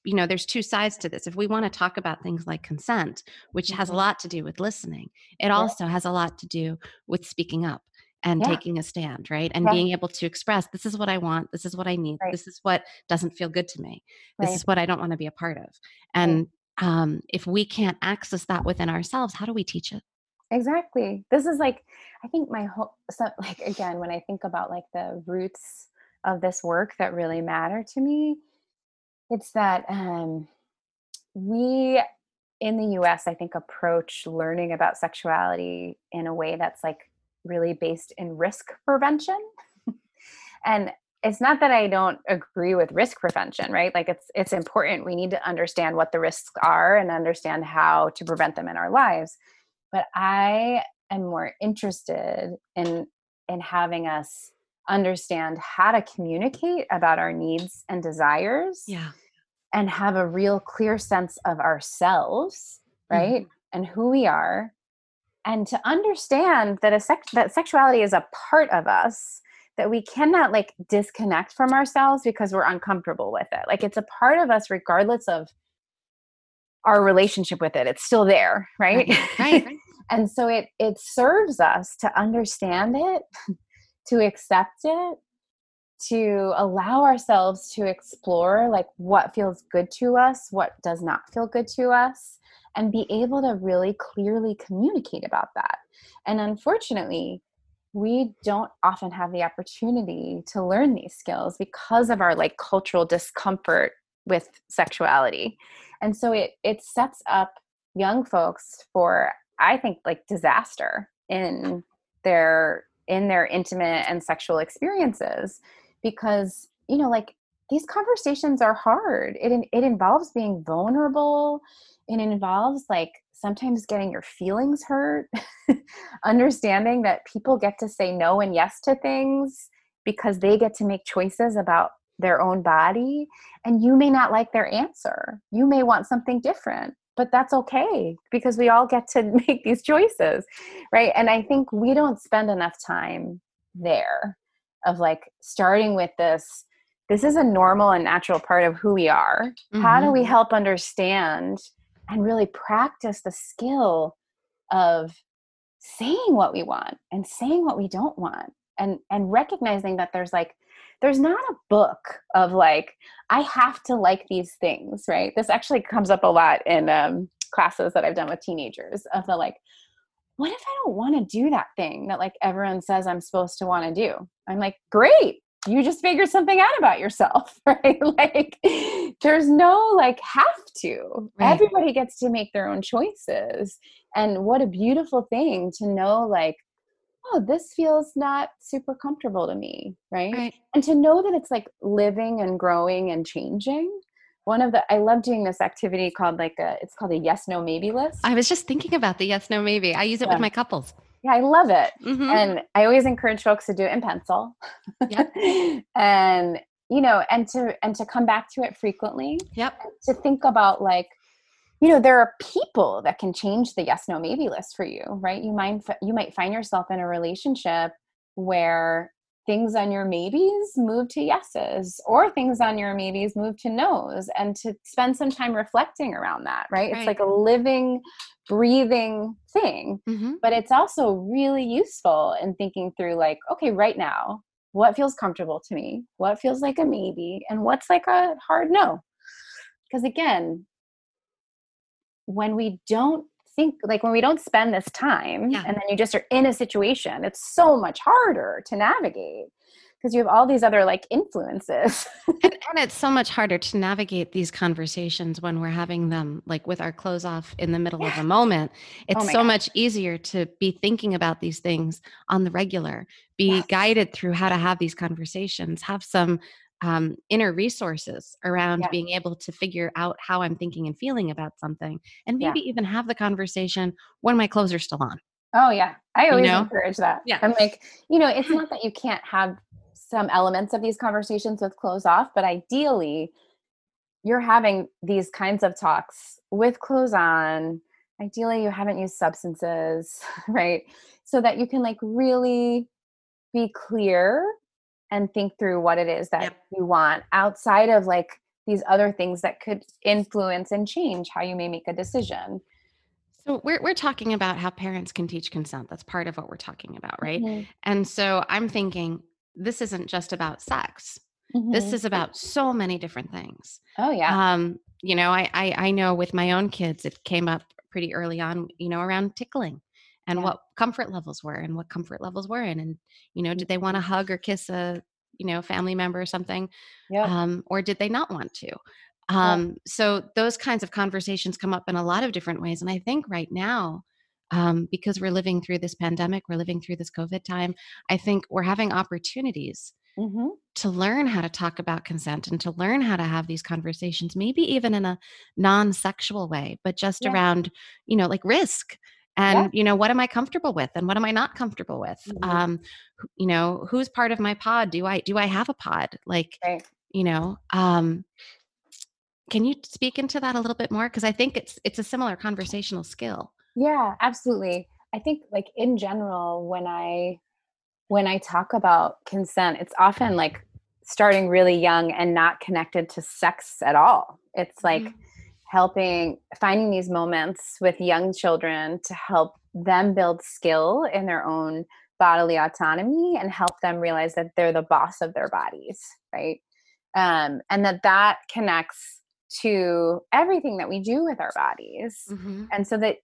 You 0.07 0.14
know 0.14 0.27
there's 0.27 0.47
two 0.47 0.62
sides 0.62 0.97
to 0.97 1.09
this 1.09 1.27
if 1.27 1.37
we 1.37 1.47
want 1.47 1.64
to 1.64 1.79
talk 1.79 1.97
about 1.97 2.23
things 2.23 2.47
like 2.47 2.62
consent 2.62 3.23
which 3.53 3.69
has 3.69 3.88
a 3.88 3.92
mm-hmm. 3.92 3.99
lot 3.99 4.19
to 4.19 4.29
do 4.29 4.45
with 4.45 4.61
listening 4.61 5.11
it 5.38 5.47
yeah. 5.47 5.57
also 5.57 5.87
has 5.87 6.05
a 6.05 6.11
lot 6.11 6.38
to 6.38 6.47
do 6.47 6.79
with 7.07 7.27
speaking 7.27 7.66
up 7.66 7.83
and 8.27 8.40
yeah. 8.40 8.49
taking 8.49 8.79
a 8.79 8.83
stand, 8.83 9.31
right? 9.31 9.53
And 9.55 9.64
yeah. 9.64 9.73
being 9.73 9.92
able 9.92 10.09
to 10.09 10.27
express 10.27 10.66
this 10.73 10.85
is 10.85 10.99
what 10.99 11.09
I 11.09 11.19
want, 11.19 11.53
this 11.53 11.64
is 11.64 11.77
what 11.77 11.87
I 11.87 11.95
need, 11.95 12.19
right. 12.21 12.33
this 12.33 12.49
is 12.49 12.59
what 12.62 12.83
doesn't 13.09 13.31
feel 13.31 13.49
good 13.49 13.69
to 13.69 13.81
me, 13.81 14.03
this 14.38 14.49
right. 14.49 14.57
is 14.57 14.66
what 14.66 14.79
I 14.79 14.87
don't 14.87 14.99
want 14.99 15.12
to 15.12 15.16
be 15.16 15.27
a 15.27 15.31
part 15.31 15.59
of. 15.59 15.69
And 16.12 16.49
right. 16.81 16.88
um, 16.88 17.21
if 17.29 17.47
we 17.47 17.64
can't 17.64 17.97
access 18.03 18.45
that 18.47 18.64
within 18.64 18.88
ourselves, 18.88 19.35
how 19.35 19.47
do 19.47 19.53
we 19.53 19.62
teach 19.62 19.92
it? 19.92 20.03
Exactly. 20.51 21.25
This 21.31 21.47
is 21.47 21.59
like, 21.59 21.85
I 22.25 22.29
think 22.29 22.51
my 22.51 22.64
whole, 22.64 22.97
so 23.11 23.27
like, 23.40 23.61
again, 23.61 23.99
when 23.99 24.11
I 24.11 24.21
think 24.27 24.42
about 24.42 24.71
like 24.71 24.85
the 24.92 25.23
roots 25.25 25.87
of 26.25 26.40
this 26.40 26.64
work 26.64 26.95
that 26.99 27.14
really 27.14 27.40
matter 27.40 27.85
to 27.95 28.01
me, 28.01 28.38
it's 29.31 29.53
that 29.53 29.85
um, 29.89 30.49
we 31.35 32.01
in 32.61 32.79
the 32.79 33.01
US, 33.01 33.27
I 33.27 33.35
think, 33.35 33.55
approach 33.55 34.27
learning 34.27 34.73
about 34.73 34.97
sexuality 34.97 35.99
in 36.12 36.27
a 36.27 36.35
way 36.35 36.57
that's 36.57 36.83
like 36.83 37.11
really 37.45 37.75
based 37.75 38.12
in 38.17 38.37
risk 38.37 38.73
prevention. 38.85 39.39
and 40.65 40.91
it's 41.23 41.41
not 41.41 41.61
that 41.61 41.71
I 41.71 41.89
don't 41.89 42.19
agree 42.29 42.75
with 42.75 42.93
risk 42.93 43.21
prevention, 43.21 43.73
right? 43.73 43.95
Like 43.95 44.09
it's 44.09 44.31
it's 44.35 44.53
important. 44.53 45.05
We 45.05 45.17
need 45.17 45.31
to 45.31 45.49
understand 45.49 45.97
what 45.97 46.12
the 46.12 46.21
risks 46.21 46.53
are 46.62 46.97
and 46.97 47.11
understand 47.11 47.65
how 47.65 48.11
to 48.11 48.25
prevent 48.25 48.57
them 48.57 48.69
in 48.69 48.77
our 48.77 48.91
lives. 48.91 49.37
But 49.93 50.07
I 50.15 50.83
am 51.11 51.25
more 51.25 51.53
interested 51.61 52.57
in 52.75 53.07
in 53.49 53.61
having 53.61 54.07
us 54.07 54.51
understand 54.88 55.59
how 55.59 55.92
to 55.92 56.03
communicate 56.03 56.87
about 56.90 57.18
our 57.18 57.33
needs 57.33 57.85
and 57.88 58.03
desires. 58.03 58.85
Yeah. 58.87 59.11
And 59.72 59.90
have 59.90 60.16
a 60.16 60.27
real 60.27 60.59
clear 60.59 60.96
sense 60.96 61.38
of 61.44 61.59
ourselves, 61.59 62.81
right? 63.11 63.42
Mm-hmm. 63.42 63.49
And 63.72 63.87
who 63.87 64.09
we 64.09 64.27
are 64.27 64.72
and 65.46 65.66
to 65.68 65.81
understand 65.85 66.79
that 66.83 66.92
a 66.92 67.01
sex 67.01 67.29
that 67.33 67.55
sexuality 67.55 68.03
is 68.03 68.12
a 68.12 68.27
part 68.51 68.68
of 68.70 68.87
us 68.87 69.40
that 69.79 69.90
we 69.90 70.03
cannot 70.03 70.53
like 70.53 70.75
disconnect 70.88 71.53
from 71.53 71.72
ourselves 71.72 72.22
because 72.25 72.53
we're 72.53 72.62
uncomfortable 72.62 73.33
with 73.33 73.46
it 73.53 73.64
like 73.68 73.83
it's 73.83 73.96
a 73.96 74.05
part 74.18 74.38
of 74.38 74.51
us 74.51 74.68
regardless 74.68 75.27
of 75.29 75.49
our 76.85 77.03
relationship 77.03 77.61
with 77.61 77.77
it 77.77 77.87
it's 77.87 78.03
still 78.03 78.25
there 78.25 78.68
right 78.79 79.09
right, 79.09 79.38
right, 79.38 79.64
right. 79.64 79.77
and 80.11 80.31
so 80.31 80.49
it 80.49 80.66
it 80.79 80.99
serves 80.99 81.61
us 81.61 81.96
to 81.96 82.20
understand 82.20 82.96
it 82.96 83.22
to 84.09 84.25
accept 84.25 84.81
it 84.85 85.19
to 85.99 86.53
allow 86.57 87.03
ourselves 87.03 87.73
to 87.73 87.87
explore 87.87 88.69
like 88.71 88.87
what 88.99 89.35
feels 89.35 89.62
good 89.73 89.90
to 89.90 90.16
us 90.16 90.49
what 90.51 90.73
does 90.83 91.03
not 91.03 91.23
feel 91.33 91.47
good 91.47 91.66
to 91.66 91.88
us 91.88 92.38
and 92.77 92.92
be 92.92 93.07
able 93.11 93.40
to 93.40 93.59
really 93.61 93.97
clearly 93.99 94.55
communicate 94.55 95.25
about 95.25 95.49
that. 95.57 95.79
And 96.27 96.40
unfortunately, 96.40 97.42
we 97.95 98.35
don't 98.45 98.71
often 98.83 99.11
have 99.11 99.33
the 99.33 99.42
opportunity 99.42 100.42
to 100.49 100.62
learn 100.64 100.95
these 100.95 101.14
skills 101.14 101.57
because 101.57 102.11
of 102.11 102.21
our 102.21 102.35
like 102.35 102.59
cultural 102.59 103.07
discomfort 103.07 103.92
with 104.27 104.49
sexuality. 104.69 105.57
And 106.03 106.14
so 106.14 106.33
it 106.33 106.53
it 106.62 106.83
sets 106.83 107.23
up 107.27 107.55
young 107.95 108.25
folks 108.25 108.85
for 108.92 109.33
I 109.59 109.79
think 109.79 109.99
like 110.05 110.27
disaster 110.27 111.09
in 111.31 111.83
their 112.23 112.85
in 113.09 113.29
their 113.29 113.47
intimate 113.47 114.05
and 114.09 114.23
sexual 114.23 114.59
experiences 114.59 115.61
because 116.03 116.69
you 116.88 116.99
know 116.99 117.11
like 117.11 117.35
these 117.69 117.85
conversations 117.87 118.62
are 118.62 118.75
hard. 118.75 119.37
It 119.40 119.69
it 119.73 119.85
involves 119.85 120.31
being 120.31 120.62
vulnerable 120.64 121.62
it 122.09 122.21
involves 122.21 122.85
like 122.88 123.11
sometimes 123.33 123.87
getting 123.87 124.11
your 124.11 124.23
feelings 124.23 124.85
hurt, 124.87 125.29
understanding 126.25 127.03
that 127.03 127.27
people 127.31 127.57
get 127.57 127.79
to 127.81 127.88
say 127.88 128.12
no 128.12 128.40
and 128.40 128.55
yes 128.55 128.81
to 128.85 128.95
things 128.97 129.69
because 130.05 130.38
they 130.38 130.57
get 130.57 130.75
to 130.75 130.85
make 130.85 131.05
choices 131.05 131.57
about 131.57 131.90
their 132.19 132.40
own 132.40 132.62
body 132.62 133.27
and 133.64 133.83
you 133.83 133.97
may 133.97 134.09
not 134.09 134.33
like 134.33 134.53
their 134.53 134.73
answer. 134.73 135.40
You 135.51 135.66
may 135.66 135.83
want 135.83 136.07
something 136.07 136.40
different, 136.40 136.95
but 137.17 137.31
that's 137.33 137.53
okay 137.53 138.17
because 138.31 138.59
we 138.59 138.69
all 138.69 138.87
get 138.87 139.09
to 139.09 139.23
make 139.49 139.65
these 139.65 139.83
choices, 139.83 140.45
right? 140.93 141.13
And 141.17 141.31
I 141.31 141.43
think 141.43 141.73
we 141.73 141.95
don't 141.95 142.21
spend 142.21 142.51
enough 142.51 142.77
time 142.85 143.41
there 143.75 144.37
of 144.87 144.99
like 144.99 145.31
starting 145.41 145.95
with 145.95 146.11
this 146.19 146.65
this 147.09 147.23
is 147.23 147.37
a 147.37 147.45
normal 147.45 147.91
and 147.91 148.03
natural 148.05 148.41
part 148.41 148.65
of 148.65 148.77
who 148.77 148.93
we 148.95 149.09
are. 149.09 149.53
Mm-hmm. 149.75 149.83
How 149.83 150.01
do 150.01 150.11
we 150.13 150.21
Mm-hmm. 150.21 150.29
help 150.29 150.53
understand 150.53 151.59
and 152.09 152.25
really 152.25 152.47
practice 152.47 153.23
the 153.23 153.31
skill 153.31 154.17
of 154.73 155.13
saying 155.79 156.31
what 156.31 156.53
we 156.53 156.63
want 156.65 156.97
and 157.13 157.27
saying 157.27 157.65
what 157.65 157.79
we 157.79 157.89
don't 157.89 158.19
want 158.19 158.53
and 158.79 158.99
and 159.11 159.31
recognizing 159.31 159.97
that 159.97 160.11
there's 160.13 160.33
like 160.33 160.55
there's 161.03 161.19
not 161.19 161.41
a 161.51 161.55
book 161.69 161.99
of 162.35 162.53
like 162.53 162.93
i 163.31 163.41
have 163.41 163.83
to 163.83 163.95
like 163.95 164.25
these 164.29 164.55
things 164.61 165.05
right? 165.09 165.33
This 165.37 165.51
actually 165.51 165.83
comes 165.83 166.11
up 166.11 166.25
a 166.25 166.29
lot 166.29 166.61
in 166.67 166.89
um, 166.89 167.29
classes 167.53 167.93
that 167.93 168.05
i've 168.05 168.17
done 168.17 168.29
with 168.29 168.41
teenagers 168.41 169.07
of 169.15 169.27
the 169.27 169.37
like 169.37 169.57
what 170.37 170.51
if 170.51 170.61
i 170.61 170.77
don't 170.85 170.97
want 170.97 171.17
to 171.17 171.39
do 171.39 171.51
that 171.51 171.67
thing 171.77 172.09
that 172.09 172.19
like 172.19 172.35
everyone 172.43 172.83
says 172.83 173.07
i'm 173.07 173.21
supposed 173.21 173.59
to 173.59 173.67
want 173.67 173.87
to 173.87 174.09
do? 174.09 174.29
I'm 174.49 174.59
like 174.59 174.77
great 174.91 175.41
you 175.67 175.83
just 175.83 176.01
figured 176.01 176.29
something 176.29 176.61
out 176.61 176.79
about 176.79 177.01
yourself 177.01 177.59
right? 177.67 177.99
Like 178.01 178.59
there's 179.23 179.49
no 179.49 179.93
like 179.97 180.21
have 180.21 180.45
to. 180.83 181.31
Right. 181.39 181.53
everybody 181.53 181.93
gets 181.93 182.19
to 182.21 182.31
make 182.31 182.53
their 182.53 182.69
own 182.69 182.83
choices. 182.83 183.79
And 184.15 184.45
what 184.45 184.63
a 184.63 184.67
beautiful 184.67 185.27
thing 185.29 185.73
to 185.79 185.87
know 185.87 186.27
like 186.27 186.57
oh 187.33 187.45
this 187.47 187.73
feels 187.75 188.12
not 188.17 188.51
super 188.61 188.95
comfortable 188.95 189.47
to 189.47 189.55
me 189.55 189.95
right? 190.11 190.33
Right. 190.35 190.55
and 190.75 190.83
to 190.85 190.95
know 190.95 191.23
that 191.23 191.35
it's 191.35 191.51
like 191.51 191.67
living 191.83 192.41
and 192.41 192.59
growing 192.59 193.11
and 193.11 193.27
changing 193.27 193.91
one 194.45 194.62
of 194.62 194.71
the 194.73 194.85
i 194.93 194.99
love 194.99 195.23
doing 195.23 195.45
this 195.45 195.61
activity 195.61 196.11
called 196.11 196.39
like 196.39 196.55
a 196.61 196.77
it's 196.83 196.95
called 196.95 197.12
a 197.12 197.17
yes 197.19 197.49
no 197.49 197.62
maybe 197.62 197.91
list 197.91 198.21
I 198.25 198.35
was 198.35 198.49
just 198.49 198.67
thinking 198.67 198.95
about 198.95 199.19
the 199.19 199.27
yes, 199.27 199.51
no, 199.51 199.61
maybe. 199.62 199.95
I 199.95 200.05
use 200.05 200.23
it 200.23 200.27
Yeah. 200.29 200.35
with 200.35 200.41
my 200.41 200.51
couples. 200.51 200.95
yeah 201.25 201.33
i 201.33 201.41
love 201.41 201.71
it 201.71 201.91
Mhm. 202.05 202.29
and 202.41 202.61
i 202.77 202.85
always 202.85 203.07
encourage 203.07 203.43
folks 203.43 203.67
to 203.67 203.75
do 203.75 203.85
it 203.85 203.93
in 203.93 204.01
pencil 204.01 204.57
Yep. 205.09 205.33
and 205.97 206.61
you 206.89 207.01
know 207.01 207.25
and 207.31 207.49
to 207.49 207.75
and 207.83 207.95
to 207.97 208.07
come 208.07 208.27
back 208.27 208.47
to 208.55 208.62
it 208.62 208.77
frequently 208.77 209.41
Yep. 209.55 209.73
to 210.05 210.15
think 210.15 210.45
about 210.45 210.81
like 210.83 211.09
you 211.81 211.89
know 211.89 212.01
there 212.01 212.19
are 212.19 212.33
people 212.41 213.03
that 213.03 213.19
can 213.19 213.33
change 213.33 213.75
the 213.75 213.83
yes 213.83 214.05
no 214.09 214.19
maybe 214.19 214.49
list 214.49 214.75
for 214.77 214.85
you 214.85 215.03
right? 215.09 215.43
You 215.43 215.53
might 215.53 215.83
you 216.03 216.15
might 216.15 216.35
find 216.35 216.53
yourself 216.53 216.87
in 216.91 217.01
a 217.01 217.07
relationship 217.07 217.93
where 218.35 219.12
things 219.47 219.77
on 219.77 219.93
your 219.93 220.05
maybes 220.05 220.73
move 220.77 221.09
to 221.09 221.21
yeses 221.21 222.01
or 222.07 222.31
things 222.31 222.61
on 222.61 222.79
your 222.79 222.95
maybes 222.95 223.37
move 223.37 223.57
to 223.59 223.71
nos 223.71 224.29
and 224.37 224.57
to 224.57 224.75
spend 224.85 225.17
some 225.17 225.31
time 225.31 225.55
reflecting 225.55 226.15
around 226.15 226.45
that 226.45 226.67
right, 226.71 226.93
Right. 226.93 226.99
it's 226.99 227.07
like 227.07 227.21
a 227.21 227.25
living 227.25 228.01
breathing 228.49 229.37
thing 229.53 230.01
hmm 230.07 230.33
but 230.43 230.53
it's 230.53 230.71
also 230.71 231.12
really 231.12 231.65
useful 231.65 232.37
in 232.41 232.55
thinking 232.55 232.93
through 232.97 233.15
like 233.15 233.39
okay 233.51 233.71
right 233.71 233.97
now 233.99 234.43
what 234.77 234.95
feels 234.95 235.15
comfortable 235.15 235.59
to 235.67 235.75
me? 235.75 236.05
What 236.19 236.39
feels 236.39 236.61
like 236.61 236.79
a 236.79 236.85
maybe? 236.85 237.41
And 237.49 237.62
what's 237.62 237.89
like 237.89 238.07
a 238.07 238.35
hard 238.47 238.71
no? 238.71 239.03
Because 239.91 240.05
again 240.05 240.67
when 242.27 242.55
we 242.57 242.79
don't 242.89 243.27
think 243.57 243.77
like 243.85 244.03
when 244.03 244.12
we 244.12 244.21
don't 244.21 244.41
spend 244.41 244.75
this 244.75 244.85
time 244.93 245.51
Yeah. 245.51 245.62
and 245.67 245.77
then 245.77 245.83
you 245.89 245.97
just 245.97 246.15
are 246.15 246.25
in 246.31 246.47
a 246.47 246.53
situation 246.53 247.25
it's 247.25 247.55
so 247.55 247.77
much 247.79 247.99
harder 248.01 248.62
to 248.67 248.77
navigate 248.77 249.47
because 249.97 250.12
you 250.15 250.19
have 250.21 250.27
all 250.29 250.47
these 250.47 250.62
other 250.62 250.85
like 250.85 251.07
influences 251.11 252.07
And, 252.43 252.53
and 252.71 252.79
it's 252.79 252.95
so 252.95 253.11
much 253.11 253.31
harder 253.31 253.57
to 253.59 253.77
navigate 253.79 254.33
these 254.33 254.51
conversations 254.51 255.41
when 255.41 255.61
we're 255.61 255.69
having 255.71 256.11
them 256.11 256.43
like 256.47 256.67
with 256.67 256.81
our 256.81 256.93
clothes 256.93 257.25
off 257.25 257.55
in 257.59 257.73
the 257.73 257.79
middle 257.79 258.05
of 258.05 258.17
a 258.19 258.23
moment. 258.23 258.71
It's 259.09 259.21
oh 259.23 259.25
my 259.25 259.33
so 259.33 259.39
God. 259.39 259.45
much 259.45 259.71
easier 259.75 260.19
to 260.19 260.47
be 260.61 260.79
thinking 260.83 261.15
about 261.15 261.41
these 261.41 261.61
things 261.61 262.03
on 262.29 262.45
the 262.45 262.51
regular, 262.51 263.07
be 263.39 263.47
Yes. 263.57 263.67
guided 263.69 264.12
through 264.12 264.33
how 264.35 264.49
to 264.51 264.57
have 264.57 264.79
these 264.79 264.95
conversations, 264.95 265.83
have 265.83 266.05
some 266.05 266.39
um, 266.83 267.17
inner 267.31 267.53
resources 267.53 268.37
around 268.45 268.81
Yeah. 268.83 268.89
being 268.91 269.11
able 269.11 269.37
to 269.37 269.53
figure 269.53 269.91
out 269.97 270.17
how 270.21 270.43
I'm 270.43 270.57
thinking 270.57 270.87
and 270.87 270.97
feeling 270.99 271.31
about 271.31 271.59
something, 271.59 272.01
and 272.27 272.39
Yeah. 272.39 272.49
maybe 272.49 272.61
even 272.69 272.85
have 272.85 273.09
the 273.09 273.15
conversation 273.15 273.95
when 274.21 274.37
my 274.37 274.47
clothes 274.47 274.73
are 274.73 274.79
still 274.79 274.99
on. 275.01 275.19
Oh 275.55 275.71
yeah, 275.71 275.95
I 276.15 276.29
always 276.29 276.47
know? 276.47 276.61
encourage 276.61 276.97
that. 276.99 277.23
Yeah. 277.25 277.39
I'm 277.43 277.55
like, 277.59 277.83
you 278.11 278.19
know, 278.19 278.29
it's 278.29 278.51
not 278.51 278.69
that 278.71 278.85
you 278.85 278.93
can't 278.93 279.25
have 279.25 279.57
some 279.95 280.29
elements 280.31 280.75
of 280.75 280.83
these 280.83 280.97
conversations 280.97 281.61
with 281.61 281.77
clothes 281.77 282.07
off, 282.07 282.31
but 282.35 282.45
ideally, 282.45 283.33
you're 284.23 284.41
having 284.41 284.89
these 285.03 285.31
kinds 285.31 285.62
of 285.62 285.79
talks 285.79 286.41
with 286.51 286.81
clothes 286.81 287.15
on. 287.15 287.81
Ideally, 288.21 288.62
you 288.62 288.71
haven't 288.71 288.99
used 288.99 289.15
substances, 289.15 290.21
right? 290.49 290.83
So 291.25 291.41
that 291.41 291.59
you 291.59 291.67
can 291.67 291.81
like 291.83 291.99
really 292.03 292.89
be 293.53 293.73
clear 293.75 294.45
and 295.11 295.33
think 295.33 295.59
through 295.59 295.81
what 295.81 295.99
it 295.99 296.09
is 296.09 296.29
that 296.31 296.42
Yep. 296.42 296.57
you 296.77 296.85
want 296.85 297.25
outside 297.33 297.88
of 297.88 298.07
like 298.07 298.40
these 298.66 298.83
other 298.88 299.12
things 299.12 299.42
that 299.42 299.61
could 299.61 299.85
influence 300.03 300.73
and 300.73 300.88
change 300.88 301.29
how 301.33 301.42
you 301.42 301.55
may 301.55 301.69
make 301.69 301.87
a 301.87 301.92
decision. 301.92 302.61
So 303.47 303.61
we're 303.62 303.81
we're 303.81 303.95
talking 303.95 304.33
about 304.33 304.59
how 304.59 304.71
parents 304.71 305.12
can 305.12 305.29
teach 305.29 305.51
consent. 305.53 305.88
That's 305.88 306.03
part 306.03 306.27
of 306.27 306.37
what 306.37 306.49
we're 306.51 306.57
talking 306.57 306.97
about, 306.97 307.23
right? 307.23 307.40
Mhm. 307.40 307.66
And 307.85 308.07
so 308.09 308.45
I'm 308.49 308.69
thinking 308.69 309.23
this 309.55 309.81
isn't 309.81 310.09
just 310.09 310.33
about 310.33 310.61
sex. 310.62 311.19
This 311.55 311.87
Mhm. 311.87 311.92
is 311.95 312.05
about 312.05 312.37
so 312.37 312.73
many 312.73 312.99
different 312.99 313.31
things. 313.31 313.81
oh 313.99 314.11
yeah. 314.11 314.53
Um, 314.53 314.81
you 315.03 315.14
know, 315.14 315.31
I, 315.31 315.49
I 315.55 315.75
I 315.87 315.90
know 315.92 316.14
with 316.14 316.35
my 316.35 316.53
own 316.53 316.71
kids, 316.71 317.05
it 317.05 317.23
came 317.23 317.49
up 317.49 317.62
pretty 317.90 318.14
early 318.14 318.40
on, 318.40 318.69
you 318.79 318.88
know, 318.88 319.01
around 319.01 319.37
tickling 319.37 319.81
and 320.27 320.43
Yeah. 320.43 320.45
what 320.45 320.61
comfort 320.77 321.11
levels 321.12 321.43
were 321.43 321.55
and 321.55 321.77
what 321.77 321.89
comfort 321.89 322.21
levels 322.21 322.49
were 322.49 322.62
in. 322.62 322.81
And, 322.81 322.99
you 323.35 323.43
know, 323.43 323.55
did 323.55 323.69
they 323.69 323.79
want 323.79 323.97
to 323.97 324.01
hug 324.01 324.31
or 324.31 324.39
kiss 324.39 324.69
a, 324.69 325.03
you 325.39 325.47
know, 325.47 325.62
family 325.62 325.95
member 325.95 326.21
or 326.21 326.27
something? 326.27 326.69
Yep. 327.09 327.31
um, 327.31 327.62
or 327.67 327.83
did 327.83 327.99
they 327.99 328.09
not 328.09 328.31
want 328.31 328.55
to? 328.55 328.71
Um, 329.29 329.77
So 329.87 330.31
those 330.37 330.57
kinds 330.57 330.83
of 330.83 330.91
conversations 330.91 331.57
come 331.57 331.75
up 331.75 331.85
in 331.89 331.97
a 331.97 332.05
lot 332.05 332.25
of 332.25 332.33
different 332.33 332.62
ways. 332.62 332.81
And 332.81 332.91
I 332.91 332.99
think 333.01 333.27
right 333.29 333.51
now, 333.51 334.05
um, 334.53 334.89
because 334.91 335.21
we're 335.21 335.33
living 335.33 335.61
through 335.61 335.79
this 335.81 335.95
pandemic, 335.95 336.45
we're 336.49 336.57
living 336.57 336.81
through 336.81 336.97
this 336.97 337.11
COVID 337.11 337.43
time, 337.45 337.75
I 338.11 338.17
think 338.17 338.45
we're 338.51 338.62
having 338.62 338.93
opportunities 338.93 339.93
hmm 340.17 340.59
to 340.77 340.91
learn 340.91 341.27
how 341.27 341.41
to 341.41 341.49
talk 341.49 341.79
about 341.79 342.05
consent 342.05 342.49
and 342.49 342.61
to 342.61 342.71
learn 342.73 343.01
how 343.01 343.17
to 343.17 343.23
have 343.23 343.47
these 343.47 343.62
conversations, 343.62 344.37
maybe 344.37 344.61
even 344.62 344.95
in 344.95 345.07
a 345.07 345.19
non 345.57 345.93
sexual 345.93 346.49
way, 346.49 346.79
but 346.85 346.97
just 346.97 347.25
Yeah. 347.25 347.27
around, 347.27 347.71
you 348.07 348.17
know, 348.17 348.27
like 348.27 348.45
risk. 348.45 348.99
And 349.37 349.72
you 349.75 349.85
know 349.85 349.94
what 349.94 350.11
am 350.11 350.18
I 350.20 350.27
comfortable 350.27 350.72
with, 350.72 350.90
and 350.94 351.07
what 351.07 351.16
am 351.16 351.25
I 351.25 351.31
not 351.31 351.55
comfortable 351.55 352.01
with? 352.01 352.20
Mhm. 352.27 352.49
Um, 352.49 352.81
you 353.37 353.46
know, 353.46 353.87
who's 353.90 354.09
part 354.09 354.33
of 354.33 354.40
my 354.40 354.55
pod? 354.55 354.90
Do 354.90 355.05
I 355.07 355.20
do 355.20 355.37
I 355.37 355.46
have 355.46 355.68
a 355.68 355.75
pod? 355.75 356.18
Like, 356.27 356.59
Right. 356.64 356.83
you 357.12 357.22
know 357.25 357.57
um 357.72 358.25
can 359.49 359.64
you 359.64 359.75
speak 359.85 360.18
into 360.18 360.40
that 360.40 360.57
a 360.57 360.61
little 360.61 360.75
bit 360.75 360.90
more 360.90 361.09
because 361.09 361.22
i 361.22 361.31
think 361.31 361.57
it's 361.57 361.79
it's 361.85 362.01
a 362.01 362.03
similar 362.03 362.35
conversational 362.35 363.05
skill 363.05 363.53
Yeah, 363.77 364.14
absolutely. 364.20 364.88
I 365.14 365.20
think 365.20 365.42
like 365.53 365.68
in 365.77 365.96
general 365.99 366.66
when 366.68 366.87
I 366.87 367.38
when 368.09 368.27
I 368.27 368.38
talk 368.38 368.72
about 368.72 369.25
consent, 369.25 369.79
it's 369.81 369.94
often 369.99 370.35
like 370.37 370.66
starting 371.05 371.49
really 371.49 371.77
young 371.77 372.11
and 372.12 372.35
not 372.35 372.59
connected 372.61 373.09
to 373.11 373.22
sex 373.22 373.81
at 373.83 373.94
all. 373.96 374.40
It's 374.55 374.83
like 374.83 375.03
Mhm. 375.05 375.14
Helping 375.77 376.39
finding 376.59 376.91
these 376.91 377.11
moments 377.11 377.77
with 377.83 378.01
young 378.01 378.33
children 378.33 378.99
to 379.05 379.12
help 379.12 379.57
them 379.75 380.15
build 380.15 380.41
skill 380.43 381.05
in 381.12 381.27
their 381.27 381.45
own 381.45 381.85
bodily 382.19 382.57
autonomy 382.57 383.37
and 383.39 383.51
help 383.51 383.79
them 383.83 383.97
realize 383.97 384.35
that 384.35 384.47
they're 384.57 384.73
the 384.73 384.81
boss 384.81 385.21
of 385.21 385.35
their 385.35 385.51
bodies, 385.51 386.01
right? 386.35 386.61
Um, 387.15 387.61
and 387.69 387.85
that 387.85 388.03
that 388.05 388.39
connects 388.51 389.21
to 389.61 390.21
everything 390.33 390.79
that 390.79 390.89
we 390.89 390.99
do 391.01 391.23
with 391.23 391.41
our 391.41 391.53
bodies 391.55 392.25
mm-hmm. 392.31 392.65
and 392.73 392.87
so 392.87 392.97
that 392.97 393.19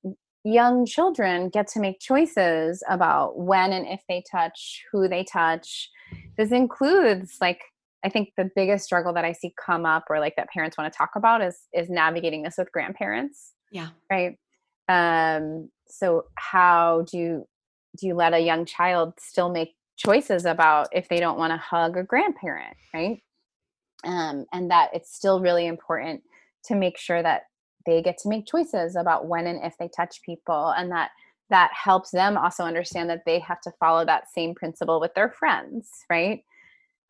young 0.45 0.85
children 0.85 1.49
get 1.49 1.67
to 1.69 1.81
make 1.81 2.01
choices 2.01 2.83
about 2.89 3.39
when 3.39 3.73
and 3.73 3.87
if 3.87 4.01
they 4.09 4.23
touch 4.31 4.83
who 4.93 5.09
they 5.09 5.25
touch 5.25 5.91
this 6.37 6.53
includes 6.53 7.39
like 7.41 7.61
i 8.05 8.09
think 8.09 8.31
the 8.37 8.51
biggest 8.55 8.85
struggle 8.85 9.13
that 9.13 9.25
i 9.25 9.33
see 9.33 9.53
come 9.65 9.87
up 9.87 10.05
or 10.11 10.21
like 10.21 10.35
that 10.37 10.49
parents 10.51 10.77
want 10.77 10.93
to 10.93 10.97
talk 10.97 11.11
about 11.17 11.43
is 11.43 11.61
is 11.73 11.89
navigating 11.89 12.43
this 12.43 12.55
with 12.59 12.71
grandparents 12.73 13.53
yeah. 13.73 13.89
right? 14.11 14.37
Um 14.89 15.71
so 15.89 16.27
how 16.37 17.05
do 17.11 17.19
you 17.19 17.49
do 17.99 18.07
you 18.07 18.15
let 18.15 18.35
a 18.35 18.39
young 18.39 18.65
child 18.65 19.15
still 19.19 19.51
make 19.51 19.75
choices 19.97 20.45
about 20.47 20.89
if 20.93 21.09
they 21.09 21.21
don't 21.21 21.39
want 21.39 21.53
to 21.53 21.57
hug 21.57 21.97
a 21.97 22.05
grandparent 22.05 22.77
right? 22.95 23.23
Um 24.05 24.45
and 24.53 24.71
that 24.71 24.91
it's 24.93 25.15
still 25.15 25.41
really 25.41 25.67
important 25.67 26.23
to 26.67 26.77
make 26.77 26.99
sure 26.99 27.23
that 27.23 27.43
they 27.85 28.01
get 28.01 28.19
to 28.19 28.29
make 28.29 28.47
choices 28.47 28.95
about 28.95 29.27
when 29.27 29.47
and 29.47 29.65
if 29.65 29.75
they 29.79 29.89
touch 29.89 30.23
people 30.23 30.73
and 30.77 30.93
that 30.93 31.11
that 31.51 31.71
helps 31.73 32.11
them 32.11 32.39
also 32.39 32.63
understand 32.65 33.11
that 33.11 33.23
they 33.27 33.39
have 33.39 33.61
to 33.61 33.73
follow 33.79 34.05
that 34.07 34.31
same 34.33 34.55
principle 34.55 35.01
with 35.01 35.15
their 35.15 35.31
friends 35.31 35.89
right? 36.11 36.45